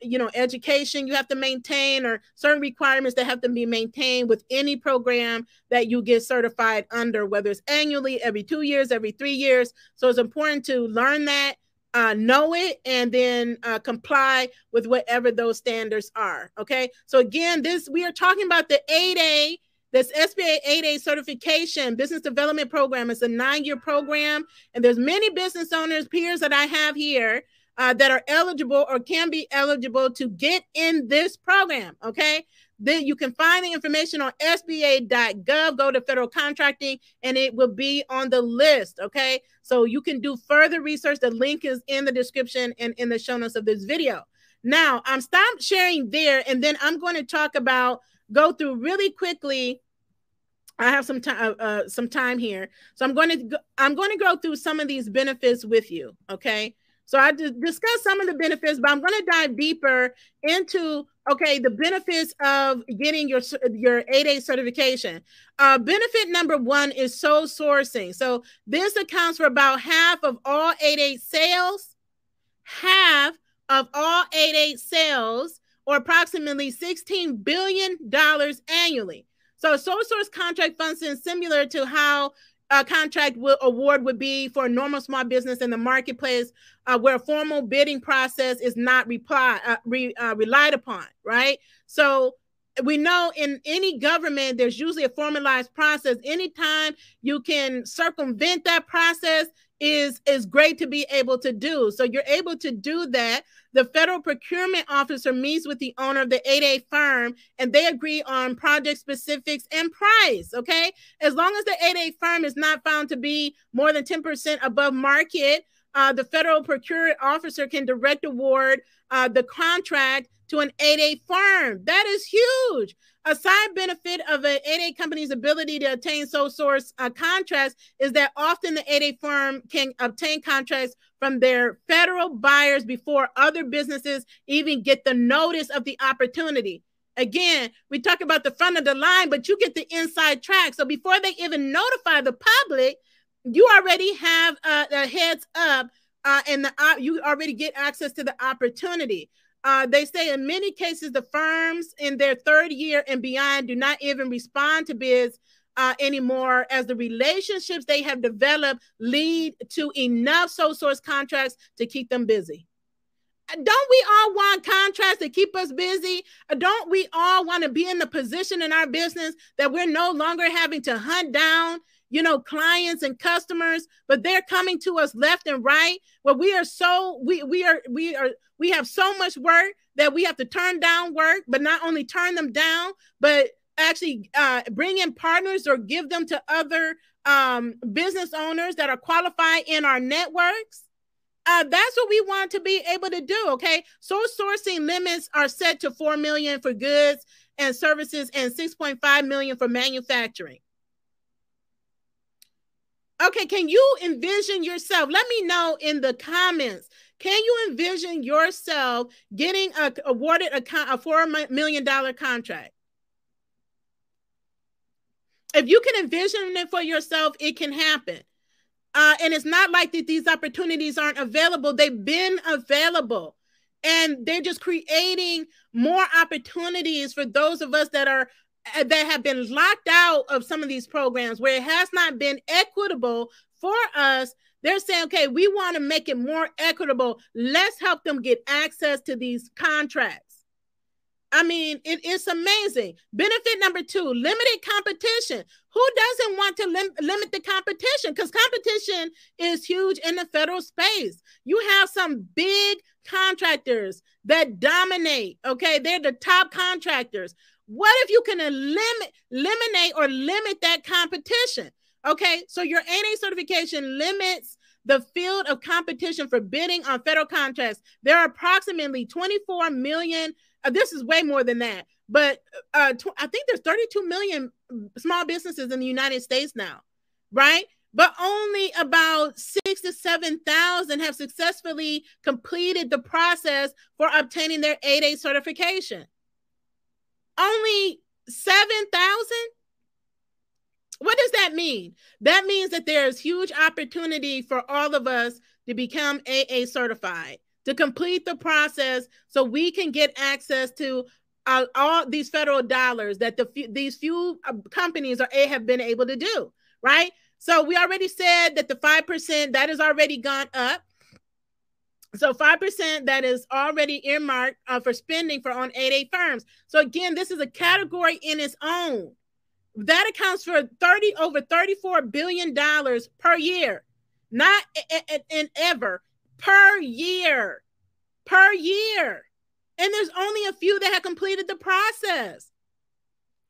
you 0.02 0.18
know 0.18 0.30
education 0.34 1.06
you 1.06 1.14
have 1.14 1.28
to 1.28 1.34
maintain 1.34 2.04
or 2.04 2.20
certain 2.34 2.60
requirements 2.60 3.14
that 3.16 3.24
have 3.24 3.40
to 3.40 3.48
be 3.48 3.66
maintained 3.66 4.28
with 4.28 4.44
any 4.50 4.76
program 4.76 5.46
that 5.70 5.88
you 5.88 6.02
get 6.02 6.22
certified 6.22 6.86
under 6.90 7.26
whether 7.26 7.50
it's 7.50 7.62
annually 7.68 8.22
every 8.22 8.42
two 8.42 8.62
years 8.62 8.90
every 8.90 9.12
three 9.12 9.32
years. 9.32 9.72
So 9.96 10.08
it's 10.08 10.18
important 10.18 10.64
to 10.66 10.86
learn 10.88 11.24
that 11.26 11.54
uh, 11.94 12.14
know 12.14 12.54
it 12.54 12.80
and 12.86 13.12
then 13.12 13.58
uh, 13.62 13.78
comply 13.78 14.48
with 14.72 14.86
whatever 14.86 15.30
those 15.30 15.58
standards 15.58 16.10
are 16.16 16.50
okay? 16.58 16.90
So 17.06 17.18
again 17.18 17.62
this 17.62 17.88
we 17.90 18.04
are 18.04 18.12
talking 18.12 18.46
about 18.46 18.68
the 18.68 18.80
8a 18.90 19.58
this 19.92 20.10
SBA 20.12 20.56
8A 20.66 21.00
certification 21.00 21.96
business 21.96 22.22
development 22.22 22.70
program. 22.70 23.10
Is 23.10 23.20
a 23.20 23.28
nine-year 23.28 23.76
program, 23.76 24.44
and 24.72 24.82
there's 24.82 24.98
many 24.98 25.28
business 25.28 25.70
owners, 25.70 26.08
peers 26.08 26.40
that 26.40 26.52
I 26.52 26.64
have 26.64 26.96
here 26.96 27.42
uh, 27.78 27.94
that 27.94 28.10
are 28.10 28.22
eligible 28.28 28.84
or 28.88 28.98
can 28.98 29.30
be 29.30 29.46
eligible 29.50 30.10
to 30.10 30.28
get 30.28 30.64
in 30.74 31.08
this 31.08 31.36
program. 31.36 31.96
Okay. 32.02 32.46
Then 32.78 33.06
you 33.06 33.14
can 33.14 33.32
find 33.32 33.64
the 33.64 33.72
information 33.72 34.20
on 34.20 34.32
SBA.gov. 34.40 35.78
Go 35.78 35.90
to 35.90 36.00
federal 36.00 36.28
contracting 36.28 36.98
and 37.22 37.36
it 37.36 37.54
will 37.54 37.72
be 37.72 38.04
on 38.10 38.28
the 38.30 38.42
list. 38.42 38.98
Okay. 39.00 39.40
So 39.62 39.84
you 39.84 40.02
can 40.02 40.20
do 40.20 40.36
further 40.36 40.82
research. 40.82 41.20
The 41.20 41.30
link 41.30 41.64
is 41.64 41.80
in 41.86 42.04
the 42.04 42.12
description 42.12 42.74
and 42.78 42.94
in 42.98 43.08
the 43.08 43.18
show 43.18 43.36
notes 43.36 43.56
of 43.56 43.64
this 43.64 43.84
video. 43.84 44.22
Now, 44.64 45.02
I'm 45.06 45.20
stop 45.20 45.60
sharing 45.60 46.10
there 46.10 46.42
and 46.46 46.62
then 46.62 46.76
I'm 46.80 46.98
going 46.98 47.16
to 47.16 47.24
talk 47.24 47.54
about, 47.54 48.00
go 48.32 48.52
through 48.52 48.76
really 48.76 49.10
quickly 49.10 49.80
I 50.78 50.90
have 50.90 51.04
some 51.04 51.20
time 51.20 51.54
uh, 51.60 51.62
uh, 51.62 51.88
some 51.88 52.08
time 52.08 52.38
here. 52.38 52.68
So 52.94 53.04
I'm 53.04 53.14
going 53.14 53.28
to 53.30 53.36
go, 53.36 53.56
I'm 53.78 53.94
going 53.94 54.10
to 54.10 54.16
go 54.16 54.36
through 54.36 54.56
some 54.56 54.80
of 54.80 54.88
these 54.88 55.08
benefits 55.08 55.64
with 55.64 55.90
you, 55.90 56.16
okay? 56.30 56.74
So 57.12 57.18
I 57.18 57.30
discussed 57.30 58.04
some 58.04 58.22
of 58.22 58.26
the 58.26 58.32
benefits, 58.32 58.80
but 58.80 58.90
I'm 58.90 59.00
going 59.00 59.12
to 59.12 59.30
dive 59.30 59.54
deeper 59.54 60.14
into 60.42 61.06
okay 61.30 61.58
the 61.58 61.68
benefits 61.68 62.32
of 62.42 62.82
getting 62.86 63.28
your 63.28 63.42
your 63.70 64.02
8A 64.04 64.40
certification. 64.40 65.20
Uh, 65.58 65.76
benefit 65.76 66.30
number 66.30 66.56
one 66.56 66.90
is 66.90 67.20
sole 67.20 67.42
sourcing. 67.42 68.14
So 68.14 68.44
this 68.66 68.96
accounts 68.96 69.36
for 69.36 69.44
about 69.44 69.82
half 69.82 70.20
of 70.24 70.38
all 70.46 70.72
8A 70.82 71.20
sales, 71.20 71.96
half 72.62 73.34
of 73.68 73.88
all 73.92 74.24
8A 74.34 74.78
sales, 74.78 75.60
or 75.84 75.96
approximately 75.96 76.70
16 76.70 77.36
billion 77.36 78.08
dollars 78.08 78.62
annually. 78.68 79.26
So 79.58 79.76
sole 79.76 80.02
source 80.02 80.30
contract 80.30 80.78
function 80.78 81.20
similar 81.20 81.66
to 81.66 81.84
how 81.84 82.32
uh, 82.72 82.82
contract 82.82 83.36
will, 83.36 83.58
award 83.60 84.02
would 84.04 84.18
be 84.18 84.48
for 84.48 84.64
a 84.64 84.68
normal 84.68 85.00
small 85.00 85.24
business 85.24 85.58
in 85.58 85.68
the 85.68 85.76
marketplace 85.76 86.52
uh, 86.86 86.98
where 86.98 87.16
a 87.16 87.18
formal 87.18 87.60
bidding 87.60 88.00
process 88.00 88.60
is 88.60 88.76
not 88.76 89.06
reply, 89.06 89.60
uh, 89.66 89.76
re, 89.84 90.14
uh, 90.14 90.34
relied 90.36 90.72
upon, 90.72 91.04
right? 91.22 91.58
So 91.86 92.36
we 92.82 92.96
know 92.96 93.30
in 93.36 93.60
any 93.66 93.98
government, 93.98 94.56
there's 94.56 94.80
usually 94.80 95.04
a 95.04 95.10
formalized 95.10 95.74
process. 95.74 96.16
Anytime 96.24 96.94
you 97.20 97.40
can 97.40 97.84
circumvent 97.84 98.64
that 98.64 98.86
process 98.86 99.46
is, 99.82 100.20
is 100.26 100.46
great 100.46 100.78
to 100.78 100.86
be 100.86 101.04
able 101.10 101.36
to 101.38 101.52
do. 101.52 101.90
So 101.90 102.04
you're 102.04 102.22
able 102.28 102.56
to 102.58 102.70
do 102.70 103.06
that 103.08 103.42
the 103.72 103.84
federal 103.86 104.20
procurement 104.20 104.84
officer 104.88 105.32
meets 105.32 105.66
with 105.66 105.78
the 105.78 105.94
owner 105.98 106.20
of 106.20 106.30
the 106.30 106.40
8A 106.48 106.84
firm 106.88 107.34
and 107.58 107.72
they 107.72 107.86
agree 107.86 108.22
on 108.22 108.54
project 108.54 108.98
specifics 108.98 109.64
and 109.72 109.90
price. 109.90 110.52
Okay. 110.54 110.92
As 111.20 111.34
long 111.34 111.52
as 111.56 111.64
the 111.64 111.76
8A 111.82 112.12
firm 112.20 112.44
is 112.44 112.56
not 112.56 112.84
found 112.84 113.08
to 113.08 113.16
be 113.16 113.56
more 113.72 113.92
than 113.92 114.04
10% 114.04 114.58
above 114.62 114.94
market, 114.94 115.64
uh, 115.94 116.12
the 116.12 116.24
federal 116.24 116.62
procurement 116.62 117.18
officer 117.20 117.66
can 117.66 117.84
direct 117.84 118.24
award 118.24 118.80
uh, 119.10 119.28
the 119.28 119.42
contract 119.42 120.28
to 120.52 120.60
an 120.60 120.70
8A 120.78 121.22
firm. 121.26 121.80
That 121.84 122.04
is 122.06 122.26
huge. 122.26 122.94
A 123.24 123.34
side 123.34 123.74
benefit 123.74 124.20
of 124.28 124.44
an 124.44 124.58
8A 124.68 124.96
company's 124.98 125.30
ability 125.30 125.78
to 125.78 125.94
obtain 125.94 126.26
sole 126.26 126.50
source 126.50 126.92
uh, 126.98 127.08
contracts 127.08 127.74
is 127.98 128.12
that 128.12 128.32
often 128.36 128.74
the 128.74 128.82
8A 128.82 129.18
firm 129.18 129.62
can 129.70 129.94
obtain 129.98 130.42
contracts 130.42 130.94
from 131.18 131.40
their 131.40 131.78
federal 131.88 132.36
buyers 132.36 132.84
before 132.84 133.30
other 133.34 133.64
businesses 133.64 134.26
even 134.46 134.82
get 134.82 135.04
the 135.04 135.14
notice 135.14 135.70
of 135.70 135.84
the 135.84 135.98
opportunity. 136.02 136.82
Again, 137.16 137.70
we 137.90 138.00
talk 138.00 138.20
about 138.20 138.44
the 138.44 138.50
front 138.50 138.76
of 138.76 138.84
the 138.84 138.94
line, 138.94 139.30
but 139.30 139.48
you 139.48 139.56
get 139.58 139.74
the 139.74 139.86
inside 139.90 140.42
track. 140.42 140.74
So 140.74 140.84
before 140.84 141.18
they 141.18 141.34
even 141.38 141.72
notify 141.72 142.20
the 142.20 142.34
public, 142.34 142.98
you 143.44 143.66
already 143.78 144.14
have 144.16 144.56
uh, 144.64 144.84
a 144.90 145.06
heads 145.06 145.46
up 145.54 145.88
uh, 146.24 146.42
and 146.46 146.64
the, 146.64 146.72
uh, 146.78 146.96
you 146.98 147.20
already 147.20 147.54
get 147.54 147.72
access 147.76 148.12
to 148.12 148.24
the 148.24 148.34
opportunity. 148.44 149.30
Uh, 149.64 149.86
they 149.86 150.04
say 150.04 150.32
in 150.32 150.46
many 150.46 150.72
cases, 150.72 151.12
the 151.12 151.22
firms 151.22 151.94
in 151.98 152.16
their 152.16 152.34
third 152.34 152.72
year 152.72 153.04
and 153.06 153.22
beyond 153.22 153.68
do 153.68 153.76
not 153.76 154.00
even 154.00 154.28
respond 154.28 154.86
to 154.86 154.94
bids 154.94 155.38
uh, 155.76 155.94
anymore 156.00 156.66
as 156.70 156.86
the 156.86 156.96
relationships 156.96 157.84
they 157.84 158.02
have 158.02 158.22
developed 158.22 158.82
lead 158.98 159.54
to 159.70 159.92
enough 159.96 160.50
sole 160.50 160.74
source 160.74 161.00
contracts 161.00 161.56
to 161.78 161.86
keep 161.86 162.10
them 162.10 162.26
busy. 162.26 162.66
Uh, 163.50 163.56
don't 163.62 163.90
we 163.90 164.04
all 164.08 164.34
want 164.34 164.64
contracts 164.64 165.18
to 165.18 165.28
keep 165.28 165.54
us 165.56 165.72
busy? 165.72 166.24
Uh, 166.50 166.54
don't 166.54 166.90
we 166.90 167.06
all 167.12 167.44
want 167.44 167.62
to 167.62 167.68
be 167.68 167.88
in 167.88 167.98
the 167.98 168.06
position 168.06 168.62
in 168.62 168.72
our 168.72 168.86
business 168.86 169.34
that 169.58 169.72
we're 169.72 169.86
no 169.86 170.10
longer 170.10 170.48
having 170.50 170.82
to 170.82 170.98
hunt 170.98 171.32
down 171.32 171.80
you 172.12 172.22
know, 172.22 172.38
clients 172.38 173.02
and 173.02 173.18
customers, 173.18 173.88
but 174.06 174.22
they're 174.22 174.42
coming 174.42 174.78
to 174.78 174.98
us 174.98 175.14
left 175.14 175.46
and 175.46 175.64
right. 175.64 175.98
Where 176.22 176.34
we 176.34 176.54
are 176.54 176.64
so 176.64 177.18
we 177.24 177.42
we 177.42 177.64
are 177.64 177.80
we 177.90 178.14
are 178.14 178.28
we 178.58 178.70
have 178.70 178.86
so 178.86 179.16
much 179.16 179.36
work 179.38 179.72
that 179.96 180.12
we 180.12 180.24
have 180.24 180.36
to 180.36 180.44
turn 180.44 180.78
down 180.78 181.14
work, 181.14 181.42
but 181.48 181.62
not 181.62 181.82
only 181.82 182.04
turn 182.04 182.34
them 182.34 182.52
down, 182.52 182.92
but 183.18 183.48
actually 183.78 184.30
uh, 184.34 184.60
bring 184.72 184.98
in 184.98 185.14
partners 185.14 185.66
or 185.66 185.78
give 185.78 186.10
them 186.10 186.26
to 186.26 186.42
other 186.48 186.96
um, 187.24 187.74
business 187.92 188.34
owners 188.34 188.74
that 188.76 188.90
are 188.90 188.96
qualified 188.98 189.64
in 189.66 189.86
our 189.86 189.98
networks. 189.98 190.84
Uh, 191.46 191.64
that's 191.64 191.96
what 191.96 192.10
we 192.10 192.20
want 192.20 192.50
to 192.50 192.60
be 192.60 192.82
able 192.92 193.08
to 193.08 193.22
do. 193.22 193.46
Okay, 193.48 193.82
so 194.00 194.22
sourcing 194.38 194.86
limits 194.86 195.30
are 195.34 195.48
set 195.48 195.80
to 195.80 195.90
four 195.90 196.18
million 196.18 196.60
for 196.60 196.74
goods 196.74 197.24
and 197.56 197.74
services 197.74 198.30
and 198.34 198.52
6.5 198.52 199.26
million 199.26 199.56
for 199.56 199.66
manufacturing. 199.66 200.58
Okay, 203.22 203.46
can 203.46 203.68
you 203.68 203.96
envision 204.04 204.64
yourself? 204.64 205.08
Let 205.10 205.26
me 205.28 205.42
know 205.42 205.76
in 205.80 206.00
the 206.00 206.14
comments. 206.14 206.88
Can 207.18 207.40
you 207.44 207.66
envision 207.68 208.24
yourself 208.24 209.12
getting 209.34 209.70
a, 209.78 209.92
awarded 210.04 210.48
a, 210.52 210.58
a 210.58 210.98
$4 210.98 211.50
million 211.50 211.84
contract? 212.14 212.72
If 215.54 215.68
you 215.68 215.80
can 215.80 216.02
envision 216.02 216.56
it 216.56 216.70
for 216.70 216.82
yourself, 216.82 217.36
it 217.38 217.56
can 217.56 217.72
happen. 217.72 218.18
Uh, 218.94 219.14
and 219.22 219.32
it's 219.32 219.44
not 219.44 219.70
like 219.70 219.92
that 219.92 220.06
these 220.06 220.26
opportunities 220.26 220.98
aren't 220.98 221.18
available. 221.18 221.72
They've 221.72 222.04
been 222.04 222.40
available. 222.46 223.36
And 223.84 224.26
they're 224.26 224.40
just 224.40 224.60
creating 224.60 225.46
more 225.72 226.04
opportunities 226.20 227.12
for 227.12 227.24
those 227.24 227.60
of 227.60 227.74
us 227.74 227.88
that 227.90 228.08
are 228.08 228.28
Uh, 228.76 228.84
that 228.84 229.06
have 229.06 229.24
been 229.24 229.50
locked 229.52 229.88
out 229.90 230.24
of 230.28 230.44
some 230.44 230.62
of 230.62 230.68
these 230.68 230.86
programs 230.86 231.40
where 231.40 231.56
it 231.56 231.62
has 231.64 231.88
not 231.92 232.18
been 232.18 232.38
equitable 232.48 233.28
for 233.60 233.74
us 233.96 234.34
they're 234.62 234.78
saying 234.78 235.04
okay 235.04 235.28
we 235.28 235.48
want 235.48 235.76
to 235.76 235.80
make 235.80 236.08
it 236.08 236.18
more 236.18 236.48
equitable. 236.58 237.20
Let's 237.34 237.80
help 237.80 238.04
them 238.04 238.22
get 238.22 238.42
access 238.46 239.00
to 239.02 239.16
these 239.16 239.50
contracts. 239.56 240.44
I 241.32 241.42
mean 241.42 241.80
it 241.84 242.04
is 242.04 242.26
amazing. 242.26 242.94
Benefit 243.12 243.58
number 243.58 243.82
two 243.82 244.04
limited 244.04 244.60
competition. 244.62 245.44
Who 245.74 245.88
doesn't 245.96 246.36
want 246.36 246.56
to 246.58 246.66
lim- 246.66 246.94
limit 247.00 247.32
the 247.32 247.40
competition? 247.40 248.12
Because 248.14 248.30
competition 248.30 249.10
is 249.38 249.64
huge 249.64 249.98
in 249.98 250.16
the 250.16 250.26
federal 250.26 250.62
space. 250.62 251.22
You 251.44 251.58
have 251.70 251.88
some 251.88 252.26
big 252.34 252.78
contractors 253.08 254.02
that 254.26 254.60
dominate 254.60 255.38
okay? 255.44 255.80
They're 255.80 256.00
the 256.00 256.12
top 256.12 256.52
contractors 256.52 257.34
what 257.66 257.92
if 258.04 258.10
you 258.10 258.22
can 258.26 258.40
eliminate, 258.40 259.12
eliminate 259.30 259.92
or 259.96 260.08
limit 260.08 260.60
that 260.62 260.84
competition? 260.84 261.70
Okay, 262.06 262.42
so 262.48 262.62
your 262.62 262.80
8A 262.80 263.18
certification 263.18 263.98
limits 263.98 264.56
the 264.84 265.00
field 265.14 265.46
of 265.46 265.60
competition 265.60 266.28
for 266.28 266.40
bidding 266.40 266.84
on 266.84 267.02
federal 267.02 267.26
contracts. 267.26 267.80
There 268.02 268.18
are 268.18 268.26
approximately 268.26 269.06
24 269.06 269.70
million. 269.70 270.34
Uh, 270.64 270.70
this 270.70 270.92
is 270.92 271.04
way 271.04 271.22
more 271.22 271.44
than 271.44 271.58
that, 271.60 271.86
but 272.08 272.42
uh, 272.74 272.92
tw- 272.94 273.14
I 273.18 273.26
think 273.28 273.46
there's 273.46 273.60
32 273.60 274.08
million 274.08 274.52
small 274.98 275.24
businesses 275.24 275.70
in 275.72 275.80
the 275.80 275.86
United 275.86 276.22
States 276.22 276.54
now, 276.56 276.80
right? 277.32 277.64
But 277.94 278.14
only 278.20 278.72
about 278.78 279.38
six 279.38 279.82
to 279.82 279.92
7,000 279.92 281.00
have 281.00 281.14
successfully 281.14 282.04
completed 282.24 282.90
the 282.90 282.98
process 282.98 283.72
for 283.98 284.08
obtaining 284.12 284.60
their 284.60 284.76
8A 284.84 285.18
certification 285.18 286.06
only 287.38 288.00
7,000? 288.28 289.36
What 291.00 291.18
does 291.18 291.30
that 291.32 291.54
mean? 291.54 291.94
That 292.20 292.46
means 292.46 292.70
that 292.70 292.86
there's 292.86 293.18
huge 293.18 293.52
opportunity 293.52 294.42
for 294.42 294.62
all 294.70 294.94
of 294.94 295.06
us 295.06 295.40
to 295.66 295.74
become 295.74 296.20
8A 296.20 296.68
certified, 296.68 297.38
to 297.64 297.74
complete 297.74 298.24
the 298.24 298.36
process 298.36 299.06
so 299.28 299.42
we 299.42 299.72
can 299.72 299.90
get 299.90 300.16
access 300.16 300.70
to 300.72 301.04
uh, 301.46 301.66
all 301.74 302.08
these 302.08 302.28
federal 302.28 302.62
dollars 302.62 303.18
that 303.18 303.36
the 303.36 303.48
these 303.70 303.96
few 303.96 304.38
uh, 304.46 304.52
companies 304.70 305.20
are 305.20 305.28
have 305.32 305.66
been 305.66 305.80
able 305.80 306.06
to 306.06 306.16
do, 306.16 306.52
right? 306.82 307.10
So 307.38 307.64
we 307.64 307.76
already 307.76 308.06
said 308.06 308.50
that 308.50 308.68
the 308.68 308.76
5% 308.76 309.52
that 309.52 309.68
has 309.68 309.80
already 309.80 310.18
gone 310.18 310.46
up. 310.54 310.82
So 312.14 312.34
5% 312.34 313.06
that 313.06 313.24
is 313.24 313.46
already 313.50 314.06
earmarked 314.06 314.58
uh, 314.68 314.80
for 314.80 314.92
spending 314.92 315.40
for 315.40 315.50
on 315.50 315.70
8A 315.70 316.10
firms. 316.12 316.44
So 316.66 316.80
again, 316.80 317.14
this 317.14 317.30
is 317.30 317.40
a 317.40 317.46
category 317.46 318.18
in 318.22 318.38
its 318.38 318.54
own. 318.62 319.12
That 319.76 320.10
accounts 320.10 320.44
for 320.44 320.68
30 320.80 321.14
over 321.16 321.40
34 321.40 322.02
billion 322.02 322.52
dollars 322.52 323.08
per 323.18 323.36
year. 323.36 323.84
Not 324.30 324.62
in 325.30 325.48
ever 325.56 326.02
per 326.36 326.78
year. 326.80 327.62
Per 328.26 328.52
year. 328.52 329.22
And 329.78 329.92
there's 329.92 330.10
only 330.16 330.46
a 330.46 330.52
few 330.52 330.78
that 330.80 330.92
have 330.92 331.02
completed 331.02 331.48
the 331.48 331.56
process 331.56 332.51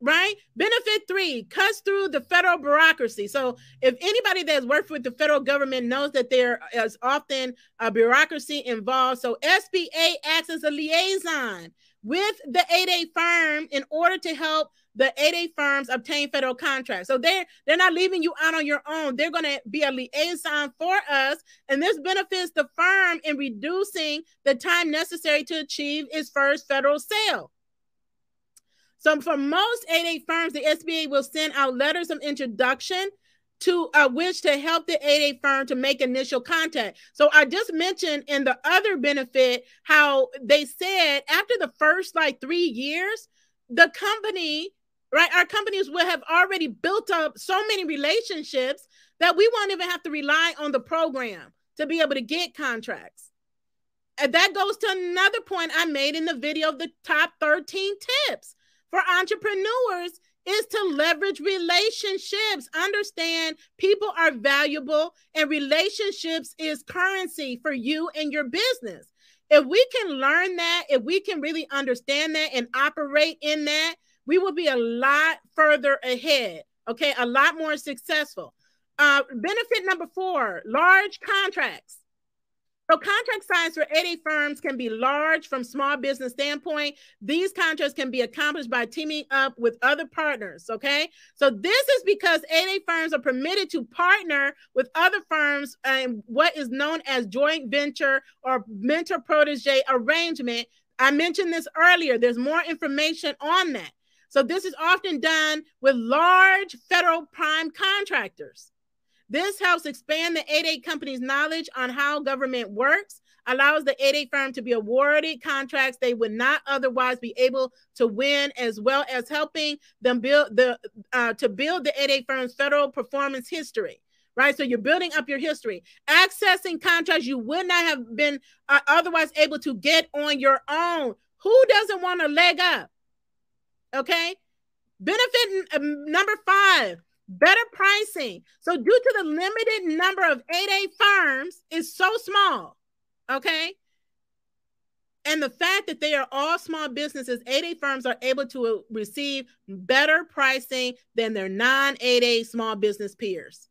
right? 0.03 0.35
Benefit 0.57 1.03
three 1.09 1.45
cuts 1.45 1.81
through 1.81 2.09
the 2.09 2.21
federal 2.21 2.59
bureaucracy. 2.59 3.29
So, 3.29 3.57
if 3.81 3.95
anybody 4.01 4.43
that's 4.43 4.67
worked 4.67 4.91
with 4.91 5.05
the 5.05 5.13
federal 5.13 5.41
government 5.41 5.87
knows 5.87 6.11
that 6.13 6.29
there 6.29 6.61
is 6.75 6.99
often 7.01 7.55
a 7.79 7.91
bureaucracy 7.91 8.63
involved, 8.67 9.21
so 9.21 9.39
SBA 9.43 10.15
acts 10.25 10.51
as 10.51 10.65
a 10.65 10.71
liaison 10.71 11.73
with 12.03 12.37
the 12.47 12.65
8A 12.73 13.05
firm 13.15 13.69
in 13.71 13.85
order 13.91 14.19
to 14.19 14.35
help 14.35 14.71
the 14.95 15.13
8A 15.17 15.51
firms 15.57 15.89
obtain 15.89 16.31
federal 16.31 16.55
contracts. 16.55 17.07
So 17.09 17.17
they're 17.17 17.47
they're 17.67 17.77
not 17.77 17.93
leaving 17.93 18.23
you 18.23 18.35
out 18.43 18.55
on 18.55 18.67
your 18.67 18.83
own. 18.87 19.17
They're 19.17 19.31
going 19.31 19.45
to 19.45 19.63
be 19.71 19.83
a 19.83 19.91
liaison 19.91 20.73
for 20.79 20.97
us, 21.09 21.39
and 21.69 21.81
this 21.81 21.99
benefits 22.01 22.53
the 22.55 22.69
firm 22.77 23.21
in 23.25 23.37
reducing 23.37 24.23
the 24.45 24.55
time 24.55 24.91
necessary 24.91 25.45
to 25.45 25.61
achieve 25.61 26.07
its 26.11 26.31
first 26.31 26.67
federal 26.69 26.99
sale. 26.99 27.51
So 29.03 29.21
for 29.21 29.37
most 29.37 29.85
8A 29.93 30.25
firms, 30.29 30.53
the 30.53 30.63
SBA 30.63 31.11
will 31.11 31.25
send 31.25 31.55
out 31.57 31.77
letters 31.77 32.11
of 32.11 32.21
introduction 32.23 33.11
to 33.63 33.91
uh, 33.95 34.09
which 34.09 34.43
to 34.43 34.57
help 34.57 34.87
the 34.87 34.99
8A 35.05 35.41
firm 35.43 35.67
to 35.67 35.75
make 35.75 36.01
initial 36.01 36.41
contact. 36.41 36.99
So 37.13 37.29
I 37.33 37.45
just 37.47 37.73
mentioned 37.73 38.25
in 38.29 38.45
the 38.45 38.57
other 38.65 38.97
benefit 38.97 39.65
how 39.83 40.29
they 40.41 40.67
said 40.67 41.23
after 41.29 41.55
the 41.59 41.73
first 41.81 42.15
like 42.15 42.41
three 42.41 42.65
years, 42.65 43.29
the 43.69 43.91
company 43.93 44.71
right? 45.13 45.35
Our 45.35 45.45
companies 45.45 45.91
will 45.91 46.07
have 46.07 46.23
already 46.23 46.69
built 46.69 47.11
up 47.11 47.37
so 47.37 47.61
many 47.67 47.85
relationships 47.85 48.87
that 49.21 49.37
we 49.37 49.47
won't 49.53 49.71
even 49.71 49.91
have 49.91 50.03
to 50.05 50.11
rely 50.11 50.55
on 50.59 50.73
the 50.73 50.81
program 50.81 51.53
to 51.77 51.87
be 51.87 52.01
able 52.01 52.15
to 52.15 52.23
get 52.23 52.57
contracts. 52.57 53.29
And 54.17 54.33
that 54.33 54.55
goes 54.55 54.79
to 54.79 54.87
another 54.89 55.43
point 55.43 55.73
I 55.77 55.85
made 55.85 56.15
in 56.15 56.25
the 56.25 56.39
video 56.39 56.71
of 56.71 56.79
the 56.79 56.89
top 57.05 57.33
13 57.41 57.95
tips 58.29 58.55
for 58.93 59.01
entrepreneurs 59.19 60.21
is 60.47 60.67
to 60.67 60.95
leverage 60.95 61.41
relationships. 61.41 62.69
Understand 62.77 63.57
people 63.79 64.13
are 64.19 64.33
valuable 64.33 65.15
and 65.35 65.49
relationships 65.49 66.55
is 66.59 66.85
currency 66.85 67.59
for 67.63 67.73
you 67.73 68.11
and 68.15 68.33
your 68.33 68.45
business. 68.45 69.07
If 69.51 69.65
we 69.65 69.85
can 69.95 70.13
learn 70.13 70.57
that, 70.57 70.85
if 70.91 71.03
we 71.03 71.21
can 71.21 71.41
really 71.41 71.67
understand 71.71 72.35
that 72.35 72.51
and 72.55 72.69
operate 72.75 73.39
in 73.41 73.65
that, 73.65 73.95
we 74.27 74.39
will 74.39 74.53
be 74.53 74.69
a 74.69 74.77
lot 74.77 75.39
further 75.55 75.99
ahead. 76.05 76.63
Okay, 76.89 77.15
a 77.17 77.27
lot 77.27 77.57
more 77.57 77.77
successful. 77.77 78.55
Uh, 78.99 79.23
benefit 79.35 79.85
number 79.85 80.07
four 80.15 80.63
large 80.67 81.19
contracts. 81.21 81.99
So 82.93 82.99
contract 82.99 83.47
size 83.51 83.73
for 83.73 83.87
8A 83.97 84.19
firms 84.23 84.61
can 84.61 84.77
be 84.77 84.91
large 84.91 85.49
from 85.49 85.65
small 85.65 85.97
business 85.97 86.33
standpoint. 86.33 86.95
These 87.23 87.53
contracts 87.53 87.95
can 87.95 88.11
be 88.11 88.21
accomplished 88.21 88.69
by 88.69 88.85
teaming 88.85 89.25
up 89.31 89.55
with 89.57 89.79
other 89.81 90.07
partners. 90.07 90.69
Okay. 90.69 91.09
So 91.35 91.49
this 91.49 91.89
is 91.89 92.03
because 92.05 92.43
8A 92.55 92.81
firms 92.87 93.15
are 93.15 93.19
permitted 93.19 93.71
to 93.71 93.87
partner 93.87 94.53
with 94.75 94.91
other 94.95 95.21
firms 95.31 95.75
and 95.85 96.23
what 96.27 96.55
is 96.55 96.69
known 96.69 97.01
as 97.07 97.27
joint 97.29 97.71
venture 97.71 98.21
or 98.43 98.63
mentor 98.69 99.21
protege 99.21 99.81
arrangement. 99.89 100.67
I 100.99 101.13
mentioned 101.13 101.51
this 101.51 101.69
earlier. 101.75 102.19
There's 102.19 102.37
more 102.37 102.61
information 102.69 103.35
on 103.41 103.73
that. 103.73 103.91
So 104.29 104.43
this 104.43 104.67
is 104.67 104.75
often 104.79 105.19
done 105.19 105.63
with 105.81 105.97
large 105.97 106.77
federal 106.91 107.25
prime 107.33 107.71
contractors. 107.71 108.72
This 109.33 109.59
helps 109.59 109.87
expand 109.87 110.37
the 110.37 110.43
8A 110.43 110.85
company's 110.85 111.21
knowledge 111.21 111.71
on 111.75 111.89
how 111.89 112.21
government 112.21 112.71
works, 112.71 113.23
allows 113.47 113.83
the 113.83 113.97
8A 113.99 114.29
firm 114.31 114.53
to 114.53 114.61
be 114.61 114.73
awarded 114.73 115.43
contracts 115.43 115.97
they 115.99 116.13
would 116.13 116.33
not 116.33 116.61
otherwise 116.67 117.19
be 117.19 117.33
able 117.39 117.73
to 117.95 118.07
win, 118.07 118.53
as 118.59 118.79
well 118.79 119.07
as 119.11 119.31
helping 119.31 119.79
them 120.03 120.21
build 120.21 120.55
the 120.55 120.79
uh, 121.15 121.33
to 121.33 121.49
build 121.49 121.85
the 121.85 121.95
8A 121.99 122.27
firm's 122.27 122.55
federal 122.55 122.91
performance 122.91 123.49
history. 123.49 124.03
Right, 124.37 124.55
so 124.55 124.65
you're 124.65 124.79
building 124.79 125.13
up 125.17 125.31
your 125.31 125.39
history, 125.39 125.83
accessing 126.07 126.81
contracts 126.81 127.27
you 127.27 127.39
would 127.39 127.67
not 127.67 127.85
have 127.87 128.15
been 128.15 128.39
uh, 128.69 128.81
otherwise 128.87 129.31
able 129.37 129.59
to 129.61 129.75
get 129.75 130.09
on 130.13 130.41
your 130.41 130.61
own. 130.69 131.15
Who 131.43 131.65
doesn't 131.71 132.03
want 132.03 132.21
a 132.21 132.29
leg 132.29 132.61
up? 132.61 132.91
Okay, 133.97 134.35
benefit 135.01 135.69
um, 135.75 136.05
number 136.11 136.33
five 136.47 137.03
better 137.39 137.61
pricing. 137.73 138.43
So, 138.61 138.77
due 138.77 138.85
to 138.85 139.15
the 139.19 139.25
limited 139.25 139.97
number 139.99 140.23
of 140.31 140.43
8A 140.47 140.87
firms, 140.99 141.63
is 141.71 141.95
so 141.95 142.11
small. 142.19 142.77
Okay. 143.31 143.75
And 145.25 145.41
the 145.41 145.51
fact 145.51 145.87
that 145.87 146.01
they 146.01 146.15
are 146.15 146.27
all 146.33 146.59
small 146.59 146.89
businesses, 146.89 147.43
8A 147.45 147.79
firms 147.79 148.07
are 148.07 148.17
able 148.23 148.47
to 148.47 148.85
receive 148.91 149.47
better 149.69 150.25
pricing 150.25 150.95
than 151.15 151.33
their 151.33 151.49
non 151.49 151.95
8A 151.97 152.47
small 152.47 152.75
business 152.77 153.15
peers. 153.15 153.69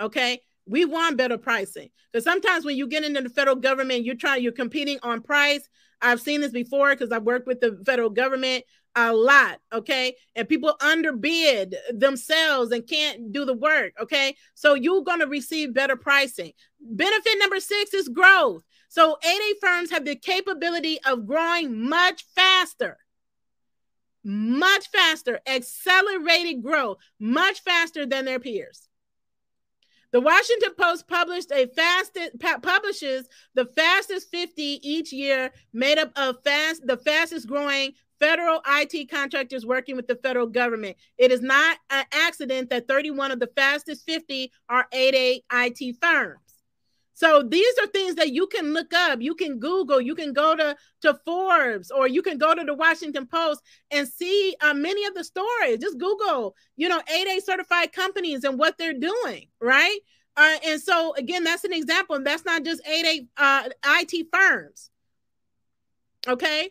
Okay. 0.00 0.40
We 0.64 0.84
want 0.84 1.16
better 1.16 1.38
pricing 1.38 1.88
because 2.12 2.24
sometimes 2.24 2.64
when 2.64 2.76
you 2.76 2.86
get 2.86 3.02
into 3.02 3.20
the 3.20 3.28
federal 3.28 3.56
government, 3.56 4.04
you're 4.04 4.14
trying, 4.14 4.44
you're 4.44 4.52
competing 4.52 4.98
on 5.02 5.20
price. 5.20 5.68
I've 6.00 6.20
seen 6.20 6.40
this 6.40 6.52
before 6.52 6.90
because 6.90 7.10
I've 7.10 7.24
worked 7.24 7.48
with 7.48 7.60
the 7.60 7.80
federal 7.84 8.10
government 8.10 8.64
a 8.94 9.12
lot, 9.12 9.58
okay? 9.72 10.16
And 10.36 10.48
people 10.48 10.74
underbid 10.80 11.76
themselves 11.90 12.72
and 12.72 12.86
can't 12.86 13.32
do 13.32 13.44
the 13.44 13.54
work, 13.54 13.92
okay? 14.00 14.36
So 14.54 14.74
you're 14.74 15.02
going 15.02 15.20
to 15.20 15.26
receive 15.26 15.74
better 15.74 15.96
pricing. 15.96 16.52
Benefit 16.80 17.38
number 17.38 17.60
six 17.60 17.94
is 17.94 18.08
growth. 18.08 18.62
So 18.88 19.16
8A 19.24 19.52
firms 19.60 19.90
have 19.90 20.04
the 20.04 20.16
capability 20.16 20.98
of 21.06 21.26
growing 21.26 21.88
much 21.88 22.24
faster. 22.34 22.98
Much 24.24 24.88
faster, 24.88 25.40
accelerated 25.46 26.62
growth, 26.62 26.98
much 27.18 27.60
faster 27.62 28.06
than 28.06 28.24
their 28.24 28.38
peers. 28.38 28.88
The 30.12 30.20
Washington 30.20 30.74
Post 30.78 31.08
published 31.08 31.50
a 31.52 31.66
fastest 31.74 32.38
publishes 32.62 33.26
the 33.54 33.64
fastest 33.64 34.30
50 34.30 34.62
each 34.62 35.10
year, 35.10 35.50
made 35.72 35.96
up 35.96 36.12
of 36.16 36.36
fast 36.44 36.86
the 36.86 36.98
fastest 36.98 37.48
growing 37.48 37.94
federal 38.22 38.62
IT 38.68 39.10
contractors 39.10 39.66
working 39.66 39.96
with 39.96 40.06
the 40.06 40.14
federal 40.14 40.46
government. 40.46 40.96
It 41.18 41.32
is 41.32 41.42
not 41.42 41.76
an 41.90 42.04
accident 42.12 42.70
that 42.70 42.86
31 42.86 43.32
of 43.32 43.40
the 43.40 43.50
fastest 43.56 44.06
50 44.06 44.52
are 44.68 44.86
8A 44.94 45.40
IT 45.52 45.96
firms. 46.00 46.38
So 47.14 47.42
these 47.42 47.74
are 47.80 47.88
things 47.88 48.14
that 48.14 48.32
you 48.32 48.46
can 48.46 48.72
look 48.72 48.94
up. 48.94 49.20
You 49.20 49.34
can 49.34 49.58
Google, 49.58 50.00
you 50.00 50.14
can 50.14 50.32
go 50.32 50.54
to, 50.54 50.76
to 51.02 51.18
Forbes, 51.24 51.90
or 51.90 52.06
you 52.06 52.22
can 52.22 52.38
go 52.38 52.54
to 52.54 52.62
the 52.64 52.74
Washington 52.74 53.26
Post 53.26 53.60
and 53.90 54.06
see 54.06 54.54
uh, 54.60 54.72
many 54.72 55.04
of 55.04 55.14
the 55.14 55.24
stories. 55.24 55.78
Just 55.80 55.98
Google, 55.98 56.54
you 56.76 56.88
know, 56.88 57.02
8A 57.12 57.42
certified 57.42 57.92
companies 57.92 58.44
and 58.44 58.56
what 58.56 58.78
they're 58.78 58.94
doing, 58.94 59.48
right? 59.60 59.98
Uh, 60.36 60.56
and 60.64 60.80
so, 60.80 61.12
again, 61.16 61.42
that's 61.42 61.64
an 61.64 61.72
example. 61.72 62.14
And 62.14 62.26
That's 62.26 62.44
not 62.44 62.64
just 62.64 62.84
8A 62.84 63.26
uh, 63.36 63.68
IT 63.84 64.26
firms. 64.32 64.90
Okay. 66.28 66.70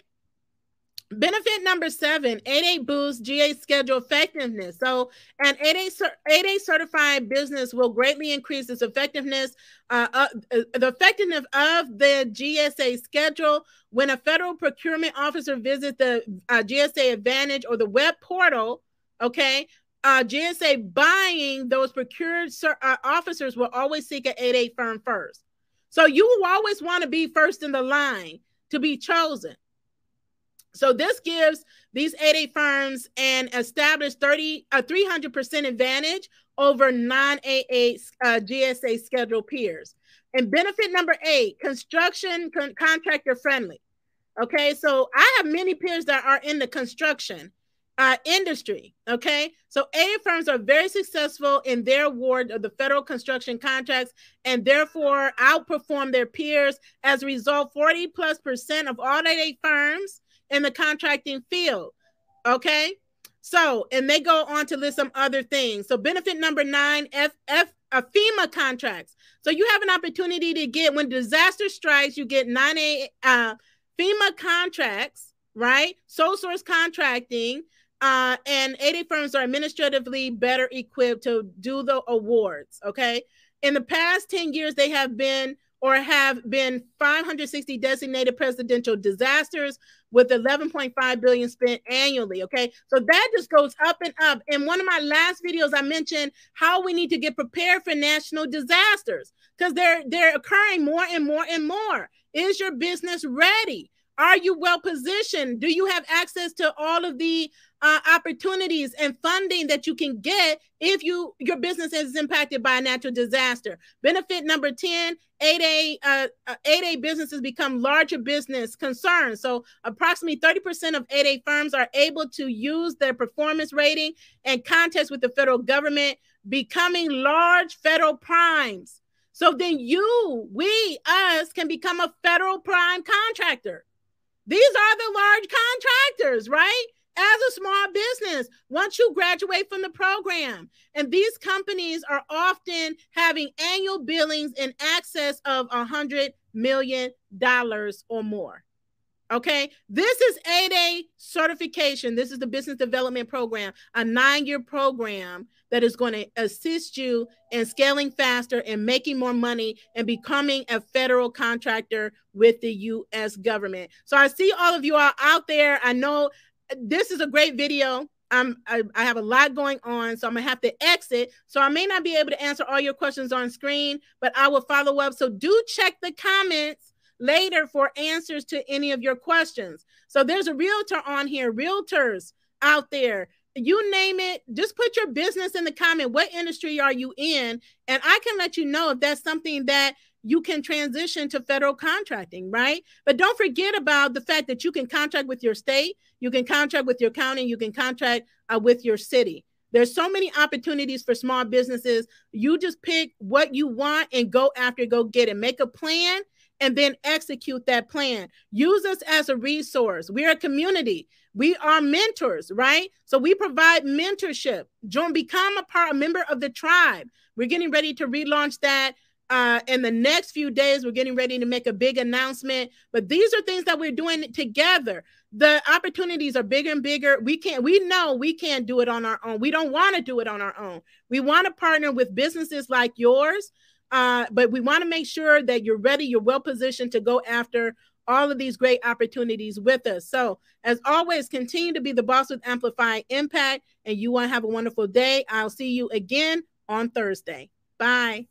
Benefit 1.11 1.63
number 1.63 1.89
seven, 1.89 2.39
8A 2.45 2.85
boosts 2.85 3.21
GSA 3.21 3.61
schedule 3.61 3.97
effectiveness. 3.97 4.77
So, 4.79 5.11
an 5.43 5.55
8A, 5.55 6.01
8A 6.29 6.59
certified 6.61 7.27
business 7.27 7.73
will 7.73 7.89
greatly 7.89 8.31
increase 8.31 8.69
its 8.69 8.81
effectiveness, 8.81 9.53
uh, 9.89 10.07
uh, 10.13 10.27
the 10.49 10.87
effectiveness 10.87 11.45
of 11.53 11.97
the 11.97 12.29
GSA 12.31 13.03
schedule. 13.03 13.65
When 13.89 14.09
a 14.09 14.17
federal 14.17 14.55
procurement 14.55 15.13
officer 15.17 15.57
visits 15.57 15.97
the 15.97 16.23
uh, 16.47 16.63
GSA 16.63 17.11
Advantage 17.11 17.65
or 17.67 17.75
the 17.75 17.89
web 17.89 18.15
portal, 18.21 18.81
okay, 19.19 19.67
uh, 20.05 20.23
GSA 20.23 20.93
buying 20.93 21.67
those 21.67 21.91
procured 21.91 22.51
uh, 22.63 22.95
officers 23.03 23.57
will 23.57 23.69
always 23.73 24.07
seek 24.07 24.25
an 24.25 24.35
8A 24.41 24.75
firm 24.77 25.01
first. 25.03 25.43
So, 25.89 26.05
you 26.05 26.25
will 26.25 26.45
always 26.45 26.81
want 26.81 27.03
to 27.03 27.09
be 27.09 27.27
first 27.27 27.63
in 27.63 27.73
the 27.73 27.81
line 27.81 28.39
to 28.69 28.79
be 28.79 28.95
chosen. 28.95 29.57
So 30.73 30.93
this 30.93 31.19
gives 31.19 31.65
these 31.93 32.15
8A 32.15 32.53
firms 32.53 33.07
an 33.17 33.49
established 33.53 34.19
30 34.19 34.67
a 34.71 34.81
300% 34.81 35.67
advantage 35.67 36.29
over 36.57 36.91
non-8A 36.91 37.99
uh, 38.23 38.27
GSA 38.39 39.03
schedule 39.03 39.41
peers. 39.41 39.95
And 40.33 40.49
benefit 40.49 40.91
number 40.91 41.15
eight, 41.25 41.59
construction 41.59 42.51
con- 42.55 42.73
contractor 42.75 43.35
friendly. 43.35 43.81
Okay, 44.41 44.73
so 44.73 45.09
I 45.13 45.37
have 45.37 45.51
many 45.51 45.75
peers 45.75 46.05
that 46.05 46.23
are 46.25 46.39
in 46.41 46.57
the 46.57 46.67
construction 46.67 47.51
uh, 47.97 48.15
industry. 48.23 48.95
Okay, 49.09 49.51
so 49.67 49.87
A 49.93 50.17
firms 50.23 50.47
are 50.47 50.57
very 50.57 50.87
successful 50.87 51.59
in 51.65 51.83
their 51.83 52.05
award 52.05 52.49
of 52.51 52.61
the 52.61 52.69
federal 52.69 53.03
construction 53.03 53.59
contracts 53.59 54.13
and 54.45 54.63
therefore 54.63 55.33
outperform 55.37 56.13
their 56.13 56.25
peers. 56.25 56.79
As 57.03 57.23
a 57.23 57.25
result, 57.25 57.73
40 57.73 58.07
plus 58.07 58.39
percent 58.39 58.87
of 58.87 58.99
all 58.99 59.21
8A 59.21 59.57
firms 59.61 60.21
in 60.51 60.63
the 60.63 60.71
contracting 60.71 61.41
field. 61.49 61.91
Okay. 62.45 62.93
So, 63.41 63.87
and 63.91 64.09
they 64.09 64.19
go 64.19 64.45
on 64.45 64.67
to 64.67 64.77
list 64.77 64.97
some 64.97 65.11
other 65.15 65.41
things. 65.41 65.87
So, 65.87 65.97
benefit 65.97 66.39
number 66.39 66.63
nine, 66.63 67.07
F, 67.11 67.31
F, 67.47 67.73
uh, 67.91 68.01
FEMA 68.01 68.51
contracts. 68.51 69.15
So, 69.41 69.49
you 69.49 69.67
have 69.71 69.81
an 69.81 69.89
opportunity 69.89 70.53
to 70.53 70.67
get 70.67 70.93
when 70.93 71.09
disaster 71.09 71.67
strikes, 71.67 72.17
you 72.17 72.25
get 72.25 72.47
nine 72.47 72.77
A 72.77 73.09
uh, 73.23 73.55
FEMA 73.99 74.37
contracts, 74.37 75.33
right? 75.55 75.95
Sole 76.05 76.37
source 76.37 76.61
contracting, 76.61 77.63
uh, 78.01 78.37
and 78.45 78.77
8A 78.79 79.07
firms 79.07 79.35
are 79.35 79.43
administratively 79.43 80.29
better 80.29 80.67
equipped 80.71 81.23
to 81.23 81.49
do 81.59 81.83
the 81.83 82.01
awards. 82.07 82.79
Okay. 82.85 83.23
In 83.61 83.73
the 83.73 83.81
past 83.81 84.29
10 84.29 84.53
years, 84.53 84.73
they 84.73 84.89
have 84.89 85.15
been 85.15 85.55
or 85.81 85.95
have 85.95 86.47
been 86.49 86.83
560 86.99 87.77
designated 87.79 88.37
presidential 88.37 88.95
disasters 88.95 89.77
with 90.11 90.29
11.5 90.29 91.21
billion 91.21 91.49
spent 91.49 91.81
annually 91.89 92.43
okay? 92.43 92.71
So 92.87 92.99
that 92.99 93.29
just 93.35 93.49
goes 93.49 93.75
up 93.85 93.97
and 94.03 94.13
up. 94.21 94.41
In 94.47 94.65
one 94.65 94.79
of 94.79 94.85
my 94.85 94.99
last 94.99 95.41
videos 95.45 95.71
i 95.75 95.81
mentioned 95.81 96.31
how 96.53 96.83
we 96.83 96.93
need 96.93 97.09
to 97.09 97.17
get 97.17 97.35
prepared 97.35 97.83
for 97.83 97.95
national 97.95 98.47
disasters 98.47 99.33
because 99.57 99.73
they're 99.73 100.03
they're 100.07 100.35
occurring 100.35 100.85
more 100.85 101.03
and 101.03 101.25
more 101.25 101.45
and 101.49 101.67
more. 101.67 102.09
Is 102.33 102.59
your 102.59 102.71
business 102.71 103.25
ready 103.25 103.91
Are 104.21 104.37
you 104.37 104.55
well 104.55 104.79
positioned? 104.79 105.61
Do 105.61 105.73
you 105.73 105.87
have 105.87 106.05
access 106.07 106.53
to 106.53 106.71
all 106.77 107.05
of 107.05 107.17
the 107.17 107.51
uh, 107.81 107.99
opportunities 108.13 108.93
and 108.93 109.17
funding 109.23 109.65
that 109.65 109.87
you 109.87 109.95
can 109.95 110.21
get 110.21 110.61
if 110.79 111.03
you 111.03 111.33
your 111.39 111.57
business 111.57 111.91
is 111.91 112.15
impacted 112.15 112.61
by 112.61 112.77
a 112.77 112.81
natural 112.81 113.11
disaster? 113.11 113.79
Benefit 114.03 114.45
number 114.45 114.71
10, 114.71 115.15
8A 115.41 115.95
uh, 116.03 116.27
8A 116.47 116.97
uh, 116.97 116.99
businesses 116.99 117.41
become 117.41 117.81
larger 117.81 118.19
business 118.19 118.75
concerns. 118.75 119.41
So 119.41 119.65
approximately 119.83 120.39
30% 120.39 120.95
of 120.95 121.07
8A 121.07 121.41
firms 121.43 121.73
are 121.73 121.89
able 121.95 122.29
to 122.29 122.47
use 122.47 122.97
their 122.99 123.15
performance 123.15 123.73
rating 123.73 124.11
and 124.45 124.63
contest 124.63 125.09
with 125.09 125.21
the 125.21 125.29
federal 125.29 125.57
government, 125.57 126.19
becoming 126.47 127.09
large 127.09 127.73
federal 127.77 128.17
primes. 128.17 129.01
So 129.31 129.53
then 129.57 129.79
you, 129.79 130.47
we, 130.53 130.99
us 131.07 131.51
can 131.53 131.67
become 131.67 131.99
a 131.99 132.13
federal 132.21 132.59
prime 132.59 133.01
contractor. 133.01 133.83
These 134.47 134.69
are 134.69 134.97
the 134.97 135.19
large 135.19 135.47
contractors, 135.49 136.49
right? 136.49 136.85
As 137.17 137.41
a 137.41 137.51
small 137.51 137.87
business, 137.93 138.47
once 138.69 138.97
you 138.97 139.13
graduate 139.13 139.69
from 139.69 139.81
the 139.81 139.89
program, 139.89 140.69
and 140.95 141.11
these 141.11 141.37
companies 141.37 142.03
are 142.09 142.23
often 142.29 142.95
having 143.11 143.49
annual 143.59 143.99
billings 143.99 144.53
in 144.57 144.73
excess 144.97 145.41
of 145.45 145.67
a 145.71 145.83
hundred 145.83 146.31
million 146.53 147.11
dollars 147.37 148.05
or 148.07 148.23
more. 148.23 148.63
Okay, 149.31 149.71
this 149.87 150.19
is 150.19 150.39
8A 150.39 151.03
certification. 151.15 152.15
This 152.15 152.31
is 152.31 152.39
the 152.39 152.47
business 152.47 152.75
development 152.75 153.29
program, 153.29 153.71
a 153.95 154.03
nine 154.03 154.45
year 154.45 154.59
program 154.59 155.47
that 155.71 155.83
is 155.83 155.95
going 155.95 156.13
to 156.13 156.27
assist 156.35 156.97
you 156.97 157.27
in 157.51 157.65
scaling 157.65 158.11
faster 158.11 158.61
and 158.65 158.85
making 158.85 159.17
more 159.17 159.33
money 159.33 159.77
and 159.95 160.05
becoming 160.05 160.63
a 160.69 160.79
federal 160.79 161.31
contractor 161.31 162.13
with 162.33 162.59
the 162.61 162.71
US 162.71 163.35
government. 163.37 163.89
So 164.05 164.17
I 164.17 164.27
see 164.27 164.53
all 164.57 164.75
of 164.75 164.85
you 164.85 164.95
are 164.95 165.13
out 165.19 165.47
there. 165.47 165.79
I 165.83 165.93
know 165.93 166.29
this 166.77 167.11
is 167.11 167.21
a 167.21 167.27
great 167.27 167.55
video. 167.55 168.07
I'm, 168.29 168.57
I, 168.65 168.83
I 168.95 169.03
have 169.03 169.17
a 169.17 169.21
lot 169.21 169.55
going 169.55 169.79
on, 169.83 170.15
so 170.15 170.27
I'm 170.27 170.33
gonna 170.33 170.47
have 170.47 170.61
to 170.61 170.83
exit. 170.83 171.31
So 171.47 171.61
I 171.61 171.69
may 171.69 171.85
not 171.85 172.03
be 172.03 172.15
able 172.15 172.31
to 172.31 172.41
answer 172.41 172.63
all 172.63 172.79
your 172.79 172.93
questions 172.93 173.33
on 173.33 173.49
screen, 173.49 173.99
but 174.21 174.31
I 174.37 174.47
will 174.47 174.61
follow 174.61 174.99
up. 174.99 175.13
So 175.13 175.29
do 175.29 175.63
check 175.67 175.95
the 176.01 176.13
comments 176.13 176.93
later 177.19 177.67
for 177.67 177.91
answers 177.97 178.45
to 178.45 178.63
any 178.69 178.91
of 178.91 179.01
your 179.01 179.15
questions. 179.15 179.85
So 180.07 180.23
there's 180.23 180.47
a 180.47 180.55
realtor 180.55 181.01
on 181.05 181.27
here, 181.27 181.53
realtors 181.53 182.33
out 182.61 182.89
there. 182.91 183.27
You 183.55 183.91
name 183.91 184.19
it, 184.19 184.43
just 184.53 184.77
put 184.77 184.95
your 184.95 185.07
business 185.07 185.55
in 185.55 185.65
the 185.65 185.71
comment. 185.71 186.11
What 186.11 186.31
industry 186.33 186.79
are 186.79 186.93
you 186.93 187.13
in? 187.17 187.61
And 187.87 188.01
I 188.03 188.19
can 188.25 188.37
let 188.37 188.55
you 188.55 188.65
know 188.65 188.91
if 188.91 188.99
that's 188.99 189.23
something 189.23 189.65
that 189.65 189.95
you 190.23 190.41
can 190.41 190.61
transition 190.61 191.27
to 191.29 191.41
federal 191.41 191.73
contracting, 191.73 192.51
right? 192.51 192.83
But 193.05 193.17
don't 193.17 193.37
forget 193.37 193.75
about 193.75 194.13
the 194.13 194.21
fact 194.21 194.47
that 194.47 194.63
you 194.63 194.71
can 194.71 194.87
contract 194.87 195.27
with 195.27 195.43
your 195.43 195.55
state, 195.55 195.95
you 196.19 196.31
can 196.31 196.45
contract 196.45 196.85
with 196.85 197.01
your 197.01 197.09
county, 197.09 197.43
you 197.43 197.57
can 197.57 197.73
contract 197.73 198.29
uh, 198.49 198.59
with 198.59 198.85
your 198.85 198.97
city. 198.97 199.43
There's 199.71 199.95
so 199.95 200.09
many 200.09 200.31
opportunities 200.37 201.03
for 201.03 201.15
small 201.15 201.45
businesses. 201.45 202.07
You 202.31 202.57
just 202.57 202.81
pick 202.81 203.13
what 203.19 203.55
you 203.55 203.67
want 203.67 204.09
and 204.13 204.31
go 204.31 204.51
after, 204.55 204.85
go 204.85 205.05
get 205.05 205.29
it. 205.29 205.37
Make 205.37 205.59
a 205.59 205.67
plan 205.67 206.21
and 206.59 206.77
then 206.77 206.95
execute 207.03 207.65
that 207.65 207.89
plan. 207.89 208.29
Use 208.51 208.85
us 208.85 209.01
as 209.07 209.29
a 209.29 209.37
resource. 209.37 210.09
We're 210.09 210.31
a 210.31 210.35
community. 210.35 211.07
We 211.33 211.55
are 211.55 211.81
mentors, 211.81 212.51
right? 212.53 212.89
So 213.05 213.17
we 213.17 213.35
provide 213.35 213.83
mentorship. 213.83 214.65
Join, 214.87 215.13
become 215.13 215.57
a 215.57 215.63
part, 215.63 215.91
a 215.91 215.93
member 215.93 216.25
of 216.29 216.39
the 216.39 216.49
tribe. 216.49 217.07
We're 217.37 217.47
getting 217.47 217.71
ready 217.71 217.93
to 217.95 218.07
relaunch 218.07 218.59
that 218.59 218.93
uh, 219.29 219.61
in 219.67 219.81
the 219.81 219.91
next 219.91 220.31
few 220.31 220.51
days. 220.51 220.83
We're 220.83 220.91
getting 220.91 221.15
ready 221.15 221.39
to 221.39 221.45
make 221.45 221.67
a 221.67 221.73
big 221.73 221.97
announcement. 221.97 222.71
But 222.91 223.07
these 223.07 223.33
are 223.33 223.41
things 223.41 223.63
that 223.63 223.79
we're 223.79 223.93
doing 223.93 224.33
together. 224.33 225.03
The 225.31 225.61
opportunities 225.73 226.35
are 226.35 226.43
bigger 226.43 226.71
and 226.71 226.83
bigger. 226.83 227.17
We 227.21 227.37
can't. 227.37 227.63
We 227.63 227.79
know 227.79 228.15
we 228.15 228.33
can't 228.33 228.65
do 228.65 228.81
it 228.81 228.89
on 228.89 229.05
our 229.05 229.19
own. 229.23 229.39
We 229.39 229.51
don't 229.51 229.71
want 229.71 229.95
to 229.95 230.01
do 230.01 230.19
it 230.19 230.27
on 230.27 230.41
our 230.41 230.57
own. 230.59 230.81
We 231.09 231.21
want 231.21 231.47
to 231.47 231.53
partner 231.53 231.93
with 231.93 232.13
businesses 232.13 232.69
like 232.69 232.91
yours 232.97 233.51
uh, 233.91 234.25
but 234.31 234.51
we 234.51 234.61
want 234.61 234.81
to 234.83 234.89
make 234.89 235.05
sure 235.05 235.41
that 235.43 235.65
you're 235.65 235.77
ready, 235.77 236.05
you're 236.05 236.21
well 236.21 236.39
positioned 236.39 236.93
to 236.93 237.01
go 237.01 237.21
after 237.27 237.75
all 238.11 238.31
of 238.31 238.37
these 238.37 238.57
great 238.57 238.79
opportunities 238.83 239.59
with 239.59 239.87
us. 239.87 240.07
So, 240.07 240.39
as 240.63 240.79
always, 240.85 241.27
continue 241.27 241.73
to 241.73 241.81
be 241.81 241.91
the 241.91 242.03
boss 242.03 242.29
with 242.29 242.45
amplifying 242.45 243.03
impact, 243.09 243.63
and 243.85 243.97
you 243.97 244.11
want 244.11 244.29
to 244.29 244.33
have 244.33 244.43
a 244.43 244.47
wonderful 244.47 244.87
day. 244.87 245.25
I'll 245.29 245.49
see 245.49 245.71
you 245.71 245.89
again 245.89 246.43
on 246.67 246.89
Thursday. 246.89 247.49
Bye. 247.79 248.27